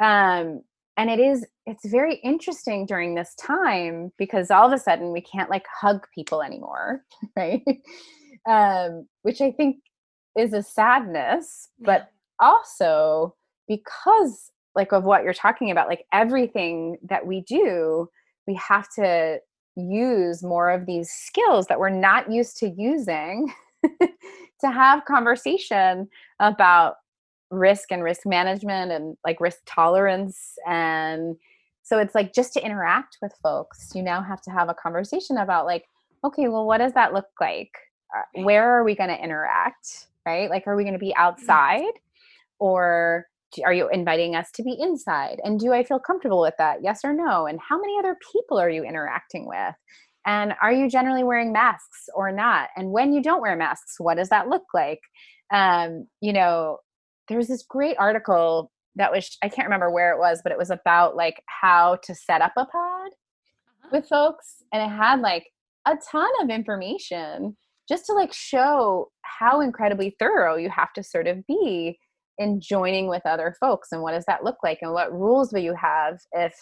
Um 0.01 0.62
and 0.97 1.11
it 1.11 1.18
is 1.18 1.47
it's 1.66 1.88
very 1.88 2.16
interesting 2.16 2.86
during 2.86 3.14
this 3.14 3.34
time 3.36 4.12
because 4.18 4.51
all 4.51 4.66
of 4.66 4.72
a 4.72 4.78
sudden 4.78 5.12
we 5.12 5.20
can't 5.20 5.51
like 5.51 5.64
hug 5.80 6.07
people 6.14 6.43
anymore 6.43 7.05
right? 7.36 7.62
Um 8.49 9.07
which 9.22 9.40
i 9.40 9.51
think 9.53 9.76
is 10.36 10.53
a 10.53 10.62
sadness 10.62 11.68
but 11.80 12.11
also 12.40 13.34
because 13.68 14.51
like 14.74 14.93
of 14.93 15.05
what 15.05 15.22
you're 15.22 15.34
talking 15.34 15.70
about 15.70 15.88
like 15.88 16.05
everything 16.12 16.97
that 17.03 17.26
we 17.26 17.43
do 17.43 18.09
we 18.47 18.55
have 18.55 18.88
to 18.95 19.38
use 19.76 20.43
more 20.43 20.70
of 20.70 20.86
these 20.86 21.11
skills 21.11 21.66
that 21.66 21.78
we're 21.78 21.88
not 21.88 22.30
used 22.30 22.57
to 22.59 22.68
using 22.70 23.53
to 24.61 24.70
have 24.70 25.05
conversation 25.05 26.09
about 26.40 26.97
risk 27.53 27.92
and 27.92 28.03
risk 28.03 28.26
management 28.26 28.90
and 28.90 29.16
like 29.24 29.40
risk 29.40 29.59
tolerance 29.66 30.55
and 30.66 31.36
so 31.82 31.98
it's 31.98 32.14
like 32.14 32.32
just 32.32 32.55
to 32.55 32.64
interact 32.64 33.18
with 33.20 33.32
folks 33.42 33.92
you 33.94 34.03
now 34.03 34.22
have 34.22 34.40
to 34.40 34.50
have 34.50 34.68
a 34.68 34.74
conversation 34.74 35.36
about 35.36 35.66
like 35.66 35.84
okay 36.24 36.48
well 36.48 36.66
what 36.66 36.78
does 36.78 36.92
that 36.94 37.12
look 37.12 37.26
like? 37.40 37.72
Uh, 38.16 38.42
where 38.42 38.70
are 38.70 38.84
we 38.84 38.94
going 38.94 39.09
to 39.11 39.22
interact? 39.22 40.09
Right? 40.26 40.48
Like 40.48 40.66
are 40.66 40.76
we 40.76 40.84
going 40.84 40.94
to 40.94 40.98
be 40.98 41.09
mm-hmm. 41.09 41.22
outside 41.22 41.92
or 42.59 43.26
are 43.64 43.74
you 43.74 43.88
inviting 43.90 44.34
us 44.34 44.50
to 44.53 44.62
be 44.62 44.74
inside? 44.80 45.38
And 45.44 45.61
do 45.61 45.72
i 45.72 45.84
feel 45.84 45.98
comfortable 45.98 46.40
with 46.40 46.55
that? 46.59 46.78
Yes 46.82 47.00
or 47.05 47.12
no? 47.12 47.46
And 47.46 47.61
how 47.61 47.78
many 47.78 47.98
other 47.98 48.16
people 48.32 48.59
are 48.59 48.70
you 48.70 48.82
interacting 48.82 49.46
with? 49.46 49.74
And 50.24 50.55
are 50.62 50.72
you 50.72 50.88
generally 50.88 51.24
wearing 51.24 51.53
masks 51.53 52.09
or 52.14 52.30
not? 52.30 52.68
And 52.76 52.92
when 52.92 53.12
you 53.12 53.22
don't 53.22 53.42
wear 53.42 53.57
masks 53.57 53.96
what 53.98 54.16
does 54.16 54.30
that 54.30 54.48
look 54.48 54.64
like? 54.72 55.00
Um, 55.53 56.07
you 56.20 56.32
know 56.32 56.78
there's 57.33 57.49
this 57.49 57.64
great 57.68 57.97
article 57.99 58.70
that 58.97 59.11
was 59.11 59.37
i 59.43 59.49
can't 59.49 59.66
remember 59.66 59.91
where 59.91 60.12
it 60.12 60.18
was 60.18 60.41
but 60.43 60.53
it 60.53 60.59
was 60.59 60.70
about 60.70 61.16
like 61.16 61.43
how 61.47 61.99
to 62.03 62.14
set 62.14 62.43
up 62.43 62.53
a 62.57 62.66
pod 62.66 63.11
uh-huh. 63.11 63.89
with 63.93 64.09
folks 64.09 64.62
and 64.72 64.83
it 64.83 64.95
had 64.95 65.20
like 65.20 65.47
a 65.87 65.95
ton 66.11 66.30
of 66.43 66.51
information 66.51 67.57
just 67.89 68.07
to 68.07 68.12
like 68.12 68.33
show 68.33 69.11
how 69.22 69.61
incredibly 69.61 70.14
thorough 70.18 70.57
you 70.57 70.70
have 70.70 70.93
to 70.93 71.03
sort 71.03 71.26
of 71.26 71.45
be 71.47 71.99
in 72.39 72.61
joining 72.61 73.09
with 73.09 73.22
other 73.26 73.55
folks 73.61 73.89
and 73.93 74.03
what 74.03 74.12
does 74.12 74.24
that 74.26 74.45
look 74.45 74.57
like 74.62 74.78
and 74.83 74.93
what 74.93 75.12
rules 75.12 75.53
will 75.53 75.61
you 75.61 75.74
have 75.74 76.18
if 76.33 76.55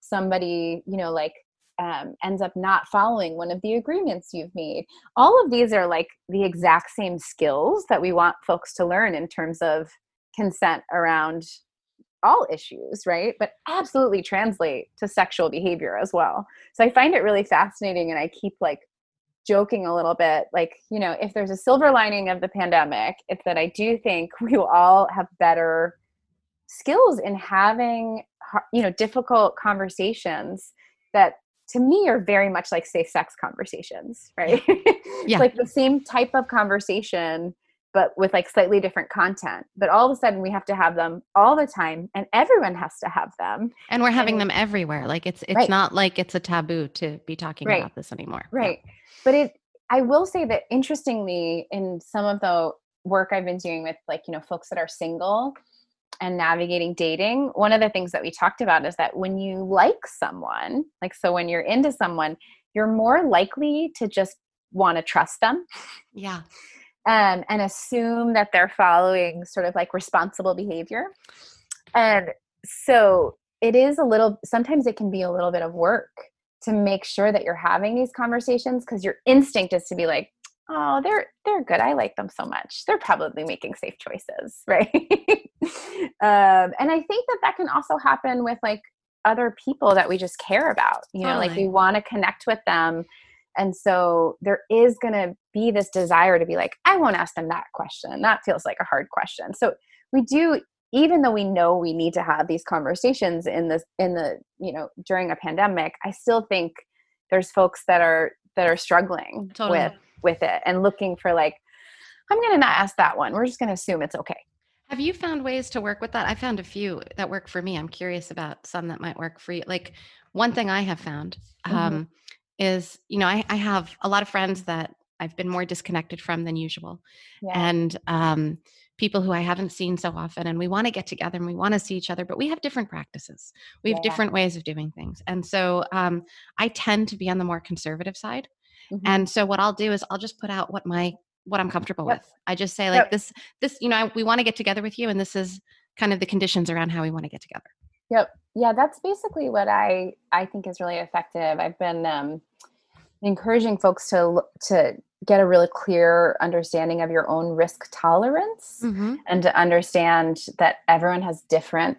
somebody 0.00 0.82
you 0.86 0.96
know 0.96 1.10
like 1.10 1.32
um, 1.78 2.14
ends 2.24 2.40
up 2.40 2.52
not 2.56 2.88
following 2.88 3.36
one 3.36 3.50
of 3.50 3.60
the 3.62 3.74
agreements 3.74 4.30
you've 4.32 4.54
made 4.54 4.86
all 5.14 5.44
of 5.44 5.50
these 5.50 5.74
are 5.74 5.86
like 5.86 6.08
the 6.28 6.42
exact 6.42 6.90
same 6.90 7.18
skills 7.18 7.84
that 7.90 8.00
we 8.00 8.12
want 8.12 8.36
folks 8.46 8.72
to 8.74 8.86
learn 8.86 9.14
in 9.14 9.28
terms 9.28 9.60
of 9.60 9.88
consent 10.36 10.82
around 10.92 11.44
all 12.22 12.46
issues 12.52 13.04
right? 13.06 13.34
But 13.38 13.52
absolutely 13.68 14.22
translate 14.22 14.88
to 14.98 15.08
sexual 15.08 15.50
behavior 15.50 15.96
as 15.96 16.12
well. 16.12 16.46
So 16.74 16.84
i 16.84 16.90
find 16.90 17.14
it 17.14 17.22
really 17.22 17.44
fascinating 17.44 18.10
and 18.10 18.18
i 18.18 18.28
keep 18.28 18.54
like 18.60 18.80
joking 19.46 19.86
a 19.86 19.94
little 19.94 20.14
bit 20.14 20.46
like 20.52 20.76
you 20.90 20.98
know 20.98 21.16
if 21.20 21.32
there's 21.32 21.50
a 21.50 21.56
silver 21.56 21.92
lining 21.92 22.28
of 22.28 22.40
the 22.40 22.48
pandemic 22.48 23.14
it's 23.28 23.42
that 23.44 23.56
i 23.56 23.68
do 23.76 23.96
think 23.96 24.30
we 24.40 24.56
will 24.56 24.66
all 24.66 25.08
have 25.14 25.28
better 25.38 25.94
skills 26.66 27.18
in 27.20 27.34
having 27.36 28.24
you 28.72 28.82
know 28.82 28.90
difficult 28.90 29.54
conversations 29.56 30.72
that 31.12 31.34
to 31.68 31.80
me 31.80 32.08
are 32.08 32.20
very 32.20 32.48
much 32.48 32.70
like 32.70 32.86
safe 32.86 33.08
sex 33.08 33.34
conversations 33.40 34.32
right? 34.36 34.62
Yeah. 35.26 35.38
like 35.40 35.54
the 35.54 35.66
same 35.66 36.02
type 36.02 36.30
of 36.34 36.48
conversation 36.48 37.54
but 37.96 38.12
with 38.16 38.32
like 38.32 38.48
slightly 38.48 38.78
different 38.80 39.08
content 39.08 39.66
but 39.76 39.88
all 39.88 40.04
of 40.10 40.16
a 40.16 40.20
sudden 40.20 40.40
we 40.40 40.50
have 40.50 40.64
to 40.64 40.76
have 40.76 40.94
them 40.94 41.22
all 41.34 41.56
the 41.56 41.66
time 41.66 42.08
and 42.14 42.26
everyone 42.32 42.74
has 42.74 42.98
to 43.02 43.08
have 43.08 43.32
them. 43.38 43.70
And 43.90 44.02
we're 44.02 44.10
having 44.10 44.34
and, 44.34 44.42
them 44.42 44.50
everywhere 44.52 45.06
like 45.06 45.26
it's 45.26 45.42
it's 45.44 45.56
right. 45.56 45.68
not 45.68 45.94
like 45.94 46.18
it's 46.18 46.34
a 46.34 46.40
taboo 46.40 46.88
to 46.88 47.18
be 47.26 47.36
talking 47.36 47.66
right. 47.68 47.80
about 47.80 47.94
this 47.94 48.12
anymore. 48.12 48.44
Right. 48.50 48.80
Yeah 48.84 48.92
but 49.26 49.34
it 49.34 49.58
i 49.90 50.00
will 50.00 50.24
say 50.24 50.46
that 50.46 50.62
interestingly 50.70 51.66
in 51.70 52.00
some 52.00 52.24
of 52.24 52.40
the 52.40 52.70
work 53.04 53.30
i've 53.32 53.44
been 53.44 53.58
doing 53.58 53.82
with 53.82 53.96
like 54.08 54.22
you 54.26 54.32
know 54.32 54.40
folks 54.40 54.70
that 54.70 54.78
are 54.78 54.88
single 54.88 55.52
and 56.22 56.36
navigating 56.38 56.94
dating 56.94 57.50
one 57.54 57.72
of 57.72 57.80
the 57.80 57.90
things 57.90 58.12
that 58.12 58.22
we 58.22 58.30
talked 58.30 58.62
about 58.62 58.86
is 58.86 58.96
that 58.96 59.14
when 59.14 59.36
you 59.36 59.62
like 59.62 60.06
someone 60.06 60.84
like 61.02 61.14
so 61.14 61.32
when 61.32 61.48
you're 61.48 61.60
into 61.60 61.92
someone 61.92 62.36
you're 62.72 62.86
more 62.86 63.28
likely 63.28 63.92
to 63.96 64.06
just 64.06 64.36
want 64.72 64.98
to 64.98 65.02
trust 65.02 65.40
them. 65.40 65.64
Yeah 66.12 66.42
um, 67.06 67.44
and 67.48 67.62
assume 67.62 68.34
that 68.34 68.48
they're 68.52 68.72
following 68.76 69.44
sort 69.44 69.66
of 69.66 69.74
like 69.74 69.94
responsible 69.94 70.54
behavior. 70.54 71.06
And 71.94 72.30
so 72.64 73.36
it 73.60 73.74
is 73.76 73.98
a 73.98 74.04
little 74.04 74.38
sometimes 74.44 74.86
it 74.86 74.96
can 74.96 75.10
be 75.10 75.22
a 75.22 75.30
little 75.30 75.52
bit 75.52 75.62
of 75.62 75.72
work 75.72 76.10
to 76.62 76.72
make 76.72 77.04
sure 77.04 77.30
that 77.30 77.44
you're 77.44 77.54
having 77.54 77.94
these 77.94 78.10
conversations 78.12 78.84
because 78.84 79.04
your 79.04 79.16
instinct 79.24 79.72
is 79.72 79.84
to 79.84 79.94
be 79.94 80.06
like 80.06 80.30
oh 80.68 81.00
they're 81.02 81.26
they're 81.44 81.64
good. 81.64 81.80
I 81.80 81.92
like 81.92 82.16
them 82.16 82.28
so 82.28 82.44
much. 82.44 82.82
They're 82.86 82.98
probably 82.98 83.44
making 83.44 83.76
safe 83.76 83.94
choices 83.98 84.62
right? 84.66 84.90
Um, 86.20 86.72
and 86.78 86.90
i 86.90 87.02
think 87.08 87.26
that 87.28 87.38
that 87.42 87.56
can 87.56 87.68
also 87.68 87.96
happen 87.98 88.44
with 88.44 88.58
like 88.62 88.82
other 89.24 89.56
people 89.64 89.94
that 89.94 90.08
we 90.08 90.16
just 90.16 90.38
care 90.38 90.70
about 90.70 91.02
you 91.12 91.22
know? 91.22 91.38
Like 91.38 91.56
we 91.56 91.68
want 91.68 91.96
to 91.96 92.02
connect 92.02 92.46
with 92.46 92.60
them 92.66 93.04
and 93.56 93.74
so 93.74 94.36
there 94.40 94.60
is 94.70 94.96
going 95.00 95.14
to 95.14 95.34
be 95.52 95.70
this 95.70 95.88
desire 95.90 96.38
to 96.38 96.46
be 96.46 96.56
like 96.56 96.76
i 96.84 96.96
won't 96.96 97.16
ask 97.16 97.34
them 97.34 97.48
that 97.48 97.64
question. 97.74 98.22
That 98.22 98.40
feels 98.44 98.64
like 98.64 98.78
a 98.80 98.84
hard 98.84 99.08
question. 99.10 99.54
So 99.54 99.74
we 100.12 100.22
do 100.22 100.60
even 100.92 101.22
though 101.22 101.32
we 101.32 101.44
know 101.44 101.76
we 101.76 101.92
need 101.92 102.14
to 102.14 102.22
have 102.22 102.46
these 102.46 102.62
conversations 102.62 103.46
in 103.46 103.68
this 103.68 103.84
in 103.98 104.14
the 104.14 104.38
you 104.58 104.72
know 104.72 104.88
during 105.04 105.30
a 105.30 105.36
pandemic 105.36 105.94
i 106.04 106.10
still 106.10 106.42
think 106.42 106.72
there's 107.30 107.50
folks 107.50 107.82
that 107.88 108.00
are 108.00 108.32
that 108.54 108.68
are 108.68 108.76
struggling 108.76 109.50
totally. 109.52 109.80
with 109.80 109.92
with 110.22 110.42
it 110.42 110.62
and 110.64 110.82
looking 110.82 111.16
for 111.16 111.34
like 111.34 111.54
i'm 112.30 112.40
going 112.40 112.52
to 112.52 112.58
not 112.58 112.76
ask 112.78 112.96
that 112.96 113.16
one. 113.16 113.32
We're 113.32 113.46
just 113.46 113.58
going 113.58 113.68
to 113.68 113.74
assume 113.74 114.02
it's 114.02 114.14
okay. 114.16 114.38
Have 114.88 115.00
you 115.00 115.12
found 115.12 115.44
ways 115.44 115.68
to 115.70 115.80
work 115.80 116.00
with 116.00 116.12
that? 116.12 116.28
I 116.28 116.34
found 116.34 116.60
a 116.60 116.64
few 116.64 117.02
that 117.16 117.28
work 117.28 117.48
for 117.48 117.60
me. 117.60 117.76
I'm 117.76 117.88
curious 117.88 118.30
about 118.30 118.64
some 118.66 118.86
that 118.88 119.00
might 119.00 119.16
work 119.16 119.40
for 119.40 119.52
you. 119.52 119.64
Like 119.66 119.92
one 120.36 120.52
thing 120.52 120.68
i 120.70 120.82
have 120.82 121.00
found 121.00 121.38
mm-hmm. 121.66 121.76
um, 121.76 122.08
is 122.58 122.98
you 123.08 123.18
know 123.18 123.26
I, 123.26 123.44
I 123.48 123.56
have 123.56 123.94
a 124.00 124.08
lot 124.08 124.22
of 124.22 124.28
friends 124.28 124.64
that 124.64 124.94
i've 125.20 125.36
been 125.36 125.48
more 125.48 125.64
disconnected 125.64 126.20
from 126.20 126.44
than 126.44 126.56
usual 126.56 127.00
yeah. 127.42 127.68
and 127.68 127.96
um, 128.06 128.58
people 128.98 129.20
who 129.20 129.32
I 129.32 129.40
haven't 129.40 129.72
seen 129.72 129.96
so 129.96 130.10
often 130.10 130.46
and 130.46 130.58
we 130.58 130.68
want 130.68 130.86
to 130.86 130.90
get 130.90 131.06
together 131.06 131.36
and 131.36 131.46
we 131.46 131.54
want 131.54 131.74
to 131.74 131.80
see 131.80 131.96
each 131.96 132.10
other, 132.10 132.24
but 132.24 132.38
we 132.38 132.48
have 132.48 132.60
different 132.60 132.88
practices. 132.88 133.52
We 133.84 133.90
have 133.90 134.00
yeah. 134.02 134.10
different 134.10 134.32
ways 134.32 134.56
of 134.56 134.64
doing 134.64 134.90
things. 134.90 135.22
And 135.26 135.44
so 135.44 135.84
um, 135.92 136.24
I 136.58 136.68
tend 136.68 137.08
to 137.08 137.16
be 137.16 137.28
on 137.28 137.38
the 137.38 137.44
more 137.44 137.60
conservative 137.60 138.16
side. 138.16 138.48
Mm-hmm. 138.90 139.06
And 139.06 139.28
so 139.28 139.44
what 139.44 139.60
I'll 139.60 139.72
do 139.72 139.92
is 139.92 140.04
I'll 140.10 140.18
just 140.18 140.38
put 140.38 140.50
out 140.50 140.72
what 140.72 140.86
my 140.86 141.14
what 141.44 141.60
I'm 141.60 141.70
comfortable 141.70 142.08
yep. 142.08 142.18
with. 142.18 142.32
I 142.46 142.54
just 142.54 142.74
say 142.74 142.90
like 142.90 143.02
yep. 143.02 143.10
this 143.10 143.32
this 143.60 143.78
you 143.80 143.88
know 143.88 143.96
I, 143.96 144.12
we 144.14 144.24
want 144.24 144.38
to 144.38 144.44
get 144.44 144.56
together 144.56 144.82
with 144.82 144.98
you 144.98 145.08
and 145.08 145.18
this 145.18 145.36
is 145.36 145.60
kind 145.96 146.12
of 146.12 146.20
the 146.20 146.26
conditions 146.26 146.70
around 146.70 146.90
how 146.90 147.02
we 147.02 147.10
want 147.10 147.24
to 147.24 147.28
get 147.28 147.42
together. 147.42 147.68
Yep. 148.10 148.30
Yeah, 148.54 148.72
that's 148.72 149.00
basically 149.00 149.50
what 149.50 149.68
I 149.68 150.14
I 150.32 150.46
think 150.46 150.66
is 150.66 150.80
really 150.80 150.96
effective. 150.96 151.58
I've 151.58 151.78
been 151.78 152.06
um 152.06 152.40
encouraging 153.22 153.78
folks 153.78 154.08
to 154.10 154.42
to 154.68 154.96
get 155.24 155.40
a 155.40 155.46
really 155.46 155.68
clear 155.72 156.36
understanding 156.40 157.00
of 157.00 157.10
your 157.10 157.28
own 157.28 157.56
risk 157.56 157.88
tolerance 157.90 158.80
mm-hmm. 158.82 159.16
and 159.26 159.42
to 159.42 159.58
understand 159.58 160.38
that 160.58 160.76
everyone 160.88 161.22
has 161.22 161.42
different 161.42 161.98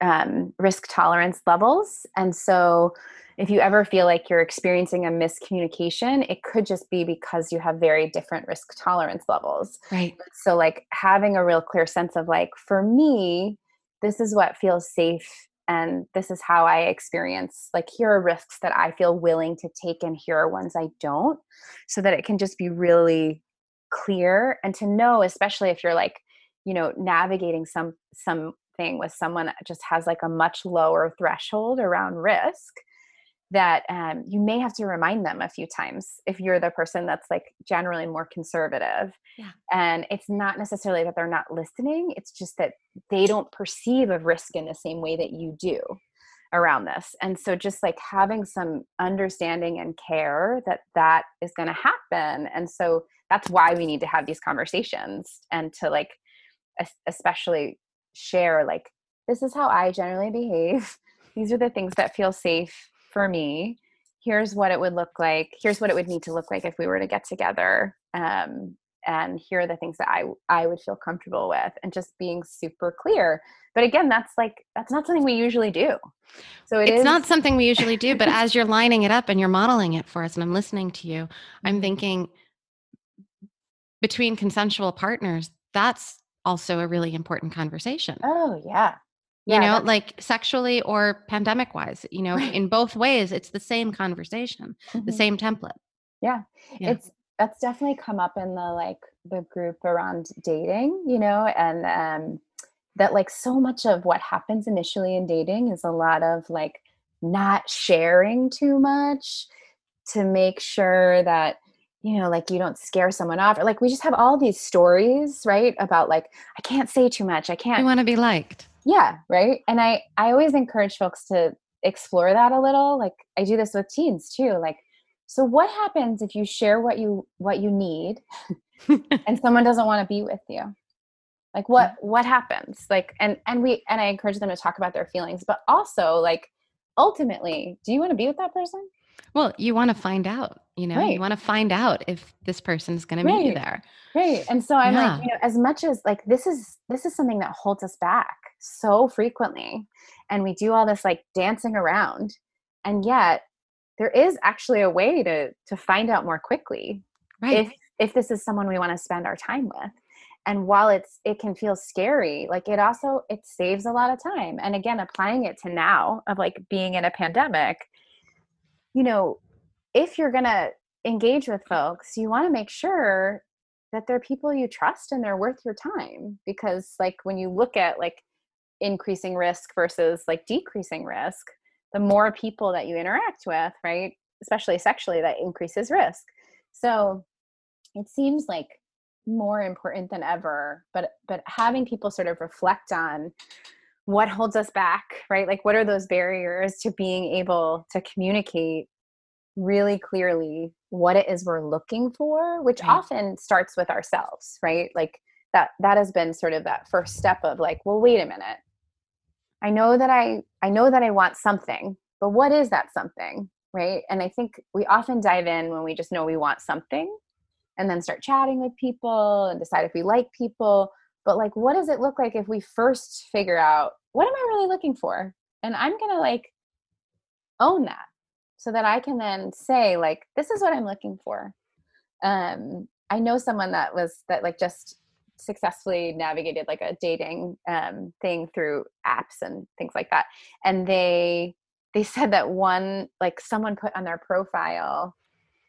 um, 0.00 0.52
risk 0.58 0.86
tolerance 0.90 1.40
levels 1.46 2.06
and 2.16 2.34
so 2.34 2.92
if 3.36 3.50
you 3.50 3.60
ever 3.60 3.84
feel 3.84 4.06
like 4.06 4.28
you're 4.28 4.40
experiencing 4.40 5.06
a 5.06 5.10
miscommunication 5.10 6.28
it 6.28 6.42
could 6.42 6.66
just 6.66 6.90
be 6.90 7.04
because 7.04 7.52
you 7.52 7.58
have 7.58 7.76
very 7.76 8.10
different 8.10 8.46
risk 8.48 8.74
tolerance 8.76 9.24
levels 9.28 9.78
right 9.92 10.16
so 10.32 10.56
like 10.56 10.86
having 10.90 11.36
a 11.36 11.44
real 11.44 11.62
clear 11.62 11.86
sense 11.86 12.16
of 12.16 12.28
like 12.28 12.50
for 12.56 12.82
me 12.82 13.56
this 14.04 14.20
is 14.20 14.34
what 14.34 14.56
feels 14.56 14.92
safe 14.92 15.48
and 15.66 16.04
this 16.14 16.30
is 16.30 16.40
how 16.46 16.66
i 16.66 16.80
experience 16.80 17.70
like 17.72 17.88
here 17.96 18.10
are 18.10 18.22
risks 18.22 18.58
that 18.60 18.76
i 18.76 18.90
feel 18.92 19.18
willing 19.18 19.56
to 19.56 19.68
take 19.82 20.02
and 20.02 20.18
here 20.24 20.36
are 20.36 20.48
ones 20.48 20.74
i 20.76 20.86
don't 21.00 21.38
so 21.88 22.00
that 22.00 22.12
it 22.12 22.24
can 22.24 22.38
just 22.38 22.58
be 22.58 22.68
really 22.68 23.42
clear. 23.94 24.58
And 24.64 24.74
to 24.76 24.86
know 24.86 25.22
especially 25.22 25.70
if 25.70 25.82
you're 25.82 25.94
like 25.94 26.20
you 26.64 26.74
know 26.74 26.92
navigating 26.96 27.64
some 27.64 27.94
something 28.14 28.98
with 28.98 29.12
someone 29.12 29.46
that 29.46 29.56
just 29.66 29.82
has 29.88 30.06
like 30.06 30.22
a 30.22 30.28
much 30.28 30.64
lower 30.64 31.14
threshold 31.16 31.78
around 31.78 32.16
risk 32.16 32.74
that 33.54 33.84
um, 33.88 34.24
you 34.28 34.40
may 34.40 34.58
have 34.58 34.74
to 34.74 34.84
remind 34.84 35.24
them 35.24 35.40
a 35.40 35.48
few 35.48 35.66
times 35.66 36.16
if 36.26 36.40
you're 36.40 36.60
the 36.60 36.70
person 36.70 37.06
that's 37.06 37.26
like 37.30 37.44
generally 37.66 38.06
more 38.06 38.28
conservative. 38.30 39.12
Yeah. 39.38 39.50
And 39.72 40.06
it's 40.10 40.28
not 40.28 40.58
necessarily 40.58 41.04
that 41.04 41.14
they're 41.16 41.26
not 41.26 41.46
listening, 41.50 42.12
it's 42.16 42.32
just 42.32 42.58
that 42.58 42.72
they 43.10 43.26
don't 43.26 43.50
perceive 43.52 44.10
of 44.10 44.24
risk 44.24 44.54
in 44.54 44.66
the 44.66 44.74
same 44.74 45.00
way 45.00 45.16
that 45.16 45.30
you 45.30 45.56
do 45.58 45.80
around 46.52 46.84
this. 46.84 47.14
And 47.22 47.38
so 47.38 47.56
just 47.56 47.82
like 47.82 47.98
having 47.98 48.44
some 48.44 48.82
understanding 49.00 49.80
and 49.80 49.98
care 50.08 50.60
that 50.66 50.80
that 50.94 51.22
is 51.40 51.52
going 51.56 51.68
to 51.68 51.74
happen. 51.74 52.48
And 52.54 52.68
so 52.68 53.04
that's 53.30 53.48
why 53.50 53.74
we 53.74 53.86
need 53.86 54.00
to 54.00 54.06
have 54.06 54.26
these 54.26 54.40
conversations 54.40 55.40
and 55.50 55.72
to 55.80 55.90
like 55.90 56.10
especially 57.08 57.78
share 58.14 58.64
like 58.66 58.90
this 59.28 59.42
is 59.42 59.54
how 59.54 59.68
I 59.68 59.90
generally 59.90 60.30
behave. 60.30 60.96
These 61.34 61.52
are 61.52 61.58
the 61.58 61.70
things 61.70 61.94
that 61.96 62.14
feel 62.14 62.32
safe 62.32 62.90
for 63.14 63.26
me 63.26 63.78
here's 64.22 64.54
what 64.54 64.70
it 64.70 64.78
would 64.78 64.94
look 64.94 65.18
like 65.18 65.50
here's 65.62 65.80
what 65.80 65.88
it 65.88 65.96
would 65.96 66.08
need 66.08 66.22
to 66.22 66.34
look 66.34 66.50
like 66.50 66.66
if 66.66 66.74
we 66.78 66.86
were 66.86 66.98
to 66.98 67.06
get 67.06 67.24
together 67.24 67.96
um, 68.12 68.76
and 69.06 69.38
here 69.38 69.60
are 69.60 69.66
the 69.66 69.76
things 69.76 69.96
that 69.98 70.08
i 70.08 70.24
i 70.50 70.66
would 70.66 70.80
feel 70.80 70.96
comfortable 70.96 71.48
with 71.48 71.72
and 71.82 71.92
just 71.92 72.12
being 72.18 72.42
super 72.42 72.94
clear. 73.00 73.40
But 73.74 73.84
again 73.84 74.08
that's 74.08 74.32
like 74.38 74.64
that's 74.76 74.92
not 74.92 75.06
something 75.06 75.24
we 75.24 75.34
usually 75.34 75.70
do. 75.70 75.96
So 76.66 76.80
it 76.80 76.90
it's 76.90 76.98
is, 77.00 77.04
not 77.04 77.26
something 77.26 77.56
we 77.56 77.66
usually 77.66 77.96
do 77.96 78.14
but 78.14 78.28
as 78.28 78.54
you're 78.54 78.64
lining 78.64 79.02
it 79.02 79.10
up 79.10 79.28
and 79.28 79.40
you're 79.40 79.48
modeling 79.48 79.94
it 79.94 80.06
for 80.08 80.22
us 80.22 80.34
and 80.34 80.42
i'm 80.42 80.54
listening 80.54 80.90
to 80.92 81.08
you 81.08 81.28
i'm 81.64 81.74
mm-hmm. 81.74 81.80
thinking 81.82 82.28
between 84.00 84.36
consensual 84.36 84.92
partners 84.92 85.50
that's 85.72 86.22
also 86.44 86.78
a 86.78 86.86
really 86.86 87.14
important 87.14 87.52
conversation. 87.52 88.18
Oh 88.22 88.62
yeah 88.64 88.94
you 89.46 89.54
yeah, 89.54 89.78
know 89.78 89.84
like 89.84 90.14
sexually 90.18 90.80
or 90.82 91.24
pandemic 91.28 91.74
wise 91.74 92.06
you 92.10 92.22
know 92.22 92.38
in 92.58 92.68
both 92.68 92.96
ways 92.96 93.32
it's 93.32 93.50
the 93.50 93.60
same 93.60 93.92
conversation 93.92 94.76
mm-hmm. 94.92 95.04
the 95.04 95.12
same 95.12 95.36
template 95.36 95.72
yeah. 96.22 96.42
yeah. 96.80 96.90
it's 96.90 97.10
that's 97.38 97.60
definitely 97.60 97.96
come 97.96 98.20
up 98.20 98.34
in 98.36 98.54
the 98.54 98.72
like 98.72 98.98
the 99.30 99.44
group 99.50 99.84
around 99.84 100.28
dating 100.42 101.04
you 101.06 101.18
know 101.18 101.46
and 101.46 101.84
um 101.84 102.40
that 102.96 103.12
like 103.12 103.28
so 103.28 103.60
much 103.60 103.84
of 103.86 104.04
what 104.04 104.20
happens 104.20 104.66
initially 104.66 105.16
in 105.16 105.26
dating 105.26 105.72
is 105.72 105.82
a 105.84 105.90
lot 105.90 106.22
of 106.22 106.48
like 106.48 106.80
not 107.22 107.68
sharing 107.68 108.50
too 108.50 108.78
much 108.78 109.46
to 110.06 110.22
make 110.24 110.60
sure 110.60 111.22
that 111.24 111.56
you 112.02 112.18
know 112.18 112.28
like 112.28 112.50
you 112.50 112.58
don't 112.58 112.78
scare 112.78 113.10
someone 113.10 113.40
off 113.40 113.58
or 113.58 113.64
like 113.64 113.80
we 113.80 113.88
just 113.88 114.02
have 114.02 114.14
all 114.14 114.38
these 114.38 114.60
stories 114.60 115.42
right 115.44 115.74
about 115.78 116.08
like 116.08 116.26
i 116.58 116.62
can't 116.62 116.90
say 116.90 117.08
too 117.08 117.24
much 117.24 117.50
i 117.50 117.56
can't 117.56 117.80
i 117.80 117.82
want 117.82 117.98
to 117.98 118.04
be 118.04 118.16
liked 118.16 118.68
yeah 118.84 119.16
right 119.28 119.60
and 119.68 119.80
i 119.80 120.02
i 120.16 120.30
always 120.30 120.54
encourage 120.54 120.96
folks 120.96 121.26
to 121.26 121.52
explore 121.82 122.32
that 122.32 122.52
a 122.52 122.60
little 122.60 122.98
like 122.98 123.14
i 123.38 123.44
do 123.44 123.56
this 123.56 123.74
with 123.74 123.88
teens 123.88 124.32
too 124.34 124.56
like 124.60 124.78
so 125.26 125.44
what 125.44 125.70
happens 125.70 126.22
if 126.22 126.34
you 126.34 126.44
share 126.44 126.80
what 126.80 126.98
you 126.98 127.26
what 127.38 127.60
you 127.60 127.70
need 127.70 128.16
and 129.26 129.38
someone 129.40 129.64
doesn't 129.64 129.86
want 129.86 130.06
to 130.06 130.12
be 130.12 130.22
with 130.22 130.40
you 130.48 130.74
like 131.54 131.68
what 131.68 131.94
what 132.00 132.24
happens 132.24 132.86
like 132.90 133.14
and 133.20 133.36
and 133.46 133.62
we 133.62 133.82
and 133.88 134.00
i 134.00 134.04
encourage 134.06 134.38
them 134.38 134.48
to 134.48 134.56
talk 134.56 134.78
about 134.78 134.92
their 134.92 135.06
feelings 135.06 135.44
but 135.46 135.60
also 135.68 136.16
like 136.16 136.48
ultimately 136.96 137.78
do 137.84 137.92
you 137.92 138.00
want 138.00 138.10
to 138.10 138.16
be 138.16 138.26
with 138.26 138.36
that 138.36 138.52
person 138.52 138.88
well, 139.34 139.52
you 139.58 139.74
want 139.74 139.90
to 139.90 140.00
find 140.00 140.26
out, 140.26 140.60
you 140.76 140.86
know, 140.86 140.96
right. 140.96 141.12
you 141.12 141.20
want 141.20 141.32
to 141.32 141.36
find 141.36 141.72
out 141.72 142.04
if 142.06 142.32
this 142.44 142.60
person 142.60 142.94
is 142.94 143.04
going 143.04 143.24
to 143.24 143.30
meet 143.30 143.46
you 143.46 143.54
there. 143.54 143.82
Right. 144.14 144.44
And 144.48 144.62
so 144.62 144.76
I'm 144.76 144.94
yeah. 144.94 145.14
like, 145.14 145.22
you 145.24 145.28
know, 145.28 145.38
as 145.42 145.58
much 145.58 145.82
as 145.82 146.00
like 146.04 146.24
this 146.24 146.46
is 146.46 146.78
this 146.88 147.04
is 147.04 147.16
something 147.16 147.40
that 147.40 147.50
holds 147.50 147.82
us 147.82 147.96
back 148.00 148.36
so 148.64 149.08
frequently 149.08 149.86
and 150.30 150.42
we 150.42 150.54
do 150.54 150.72
all 150.72 150.86
this 150.86 151.04
like 151.04 151.24
dancing 151.34 151.76
around 151.76 152.36
and 152.84 153.04
yet 153.04 153.42
there 153.98 154.10
is 154.10 154.36
actually 154.42 154.80
a 154.80 154.90
way 154.90 155.22
to 155.22 155.50
to 155.66 155.76
find 155.76 156.10
out 156.10 156.24
more 156.24 156.38
quickly 156.38 157.02
right. 157.42 157.66
if 157.66 157.72
if 157.98 158.14
this 158.14 158.30
is 158.30 158.44
someone 158.44 158.66
we 158.66 158.78
want 158.78 158.92
to 158.92 158.98
spend 158.98 159.26
our 159.26 159.36
time 159.36 159.64
with 159.66 159.92
and 160.46 160.66
while 160.66 160.88
it's 160.88 161.20
it 161.24 161.38
can 161.38 161.54
feel 161.54 161.76
scary 161.76 162.46
like 162.50 162.68
it 162.68 162.78
also 162.78 163.22
it 163.28 163.40
saves 163.44 163.86
a 163.86 163.92
lot 163.92 164.10
of 164.10 164.22
time 164.22 164.58
and 164.62 164.74
again 164.74 165.00
applying 165.00 165.44
it 165.44 165.56
to 165.62 165.68
now 165.68 166.22
of 166.26 166.38
like 166.38 166.62
being 166.68 166.94
in 166.94 167.04
a 167.04 167.10
pandemic 167.10 167.78
you 168.94 169.02
know, 169.02 169.40
if 169.92 170.16
you're 170.16 170.32
going 170.32 170.44
to 170.44 170.70
engage 171.04 171.48
with 171.48 171.60
folks, 171.68 172.16
you 172.16 172.30
want 172.30 172.46
to 172.46 172.52
make 172.52 172.70
sure 172.70 173.42
that 173.92 174.04
they're 174.06 174.20
people 174.20 174.54
you 174.54 174.66
trust 174.66 175.12
and 175.12 175.22
they're 175.22 175.36
worth 175.36 175.58
your 175.64 175.74
time 175.74 176.38
because 176.46 176.94
like 176.98 177.16
when 177.24 177.36
you 177.36 177.48
look 177.48 177.76
at 177.76 177.98
like 177.98 178.22
increasing 178.84 179.34
risk 179.34 179.70
versus 179.74 180.22
like 180.28 180.46
decreasing 180.46 181.04
risk, 181.04 181.46
the 181.92 182.00
more 182.00 182.32
people 182.32 182.72
that 182.72 182.86
you 182.86 182.96
interact 182.96 183.44
with, 183.46 183.72
right? 183.82 184.12
Especially 184.42 184.78
sexually 184.78 185.20
that 185.22 185.36
increases 185.40 185.90
risk. 185.90 186.22
So 186.72 187.24
it 187.94 188.08
seems 188.08 188.46
like 188.48 188.68
more 189.26 189.62
important 189.62 190.10
than 190.10 190.22
ever 190.22 190.84
but 190.92 191.12
but 191.26 191.42
having 191.46 191.86
people 191.86 192.10
sort 192.10 192.28
of 192.28 192.36
reflect 192.40 192.92
on 192.92 193.32
what 194.04 194.28
holds 194.28 194.54
us 194.54 194.68
back 194.74 195.04
right 195.30 195.48
like 195.48 195.64
what 195.64 195.74
are 195.74 195.84
those 195.84 196.06
barriers 196.06 196.74
to 196.76 196.90
being 196.92 197.34
able 197.34 197.86
to 197.90 198.02
communicate 198.02 198.86
really 199.56 199.98
clearly 199.98 200.72
what 200.90 201.16
it 201.16 201.26
is 201.28 201.44
we're 201.44 201.66
looking 201.66 202.10
for 202.10 202.62
which 202.62 202.82
right. 202.82 202.90
often 202.90 203.38
starts 203.38 203.76
with 203.76 203.88
ourselves 203.88 204.58
right 204.62 204.90
like 204.94 205.18
that 205.54 205.70
that 205.80 205.96
has 205.96 206.12
been 206.12 206.34
sort 206.34 206.52
of 206.52 206.64
that 206.64 206.86
first 206.90 207.16
step 207.16 207.38
of 207.44 207.58
like 207.58 207.80
well 207.86 208.00
wait 208.00 208.20
a 208.20 208.26
minute 208.26 208.58
i 209.64 209.70
know 209.70 209.98
that 209.98 210.10
i 210.10 210.40
i 210.62 210.68
know 210.68 210.90
that 210.90 211.02
i 211.02 211.10
want 211.10 211.36
something 211.36 211.96
but 212.20 212.30
what 212.30 212.52
is 212.52 212.70
that 212.70 212.92
something 212.92 213.50
right? 213.74 214.04
And 214.08 214.22
i 214.22 214.28
think 214.28 214.60
we 214.72 214.86
often 214.86 215.20
dive 215.20 215.46
in 215.46 215.68
when 215.68 215.82
we 215.82 215.94
just 215.94 216.12
know 216.12 216.24
we 216.24 216.38
want 216.38 216.60
something 216.60 217.14
and 217.76 217.90
then 217.90 218.00
start 218.00 218.22
chatting 218.22 218.62
with 218.62 218.74
people 218.76 219.46
and 219.46 219.58
decide 219.58 219.84
if 219.84 219.92
we 219.94 220.04
like 220.04 220.32
people. 220.32 220.92
But 221.24 221.36
like 221.36 221.56
what 221.56 221.74
does 221.74 221.88
it 221.88 222.00
look 222.00 222.18
like 222.18 222.36
if 222.36 222.46
we 222.48 222.60
first 222.60 223.28
figure 223.32 223.58
out 223.58 223.92
what 224.12 224.28
am 224.28 224.34
i 224.34 224.46
really 224.48 224.68
looking 224.68 224.94
for? 224.94 225.34
And 225.62 225.74
i'm 225.74 225.98
gonna 225.98 226.20
like 226.20 226.52
own 227.60 227.84
that 227.84 228.06
so 228.56 228.72
that 228.72 228.84
i 228.84 229.00
can 229.00 229.18
then 229.18 229.52
say 229.52 229.96
like 229.96 230.22
this 230.36 230.50
is 230.50 230.62
what 230.62 230.72
i'm 230.72 230.86
looking 230.86 231.18
for. 231.24 231.52
Um 232.22 232.88
i 233.10 233.18
know 233.18 233.38
someone 233.38 233.72
that 233.72 233.94
was 233.94 234.22
that 234.28 234.42
like 234.42 234.58
just 234.58 235.00
successfully 235.38 236.12
navigated 236.12 236.64
like 236.68 236.80
a 236.80 236.96
dating 237.00 237.56
um 237.68 238.12
thing 238.22 238.46
through 238.54 238.84
apps 239.06 239.42
and 239.42 239.66
things 239.78 239.92
like 239.94 240.08
that 240.10 240.26
and 240.64 240.86
they 240.86 241.54
they 241.92 242.02
said 242.14 242.32
that 242.32 242.50
one 242.50 243.08
like 243.20 243.40
someone 243.40 243.76
put 243.76 243.94
on 243.96 244.04
their 244.04 244.18
profile 244.18 245.14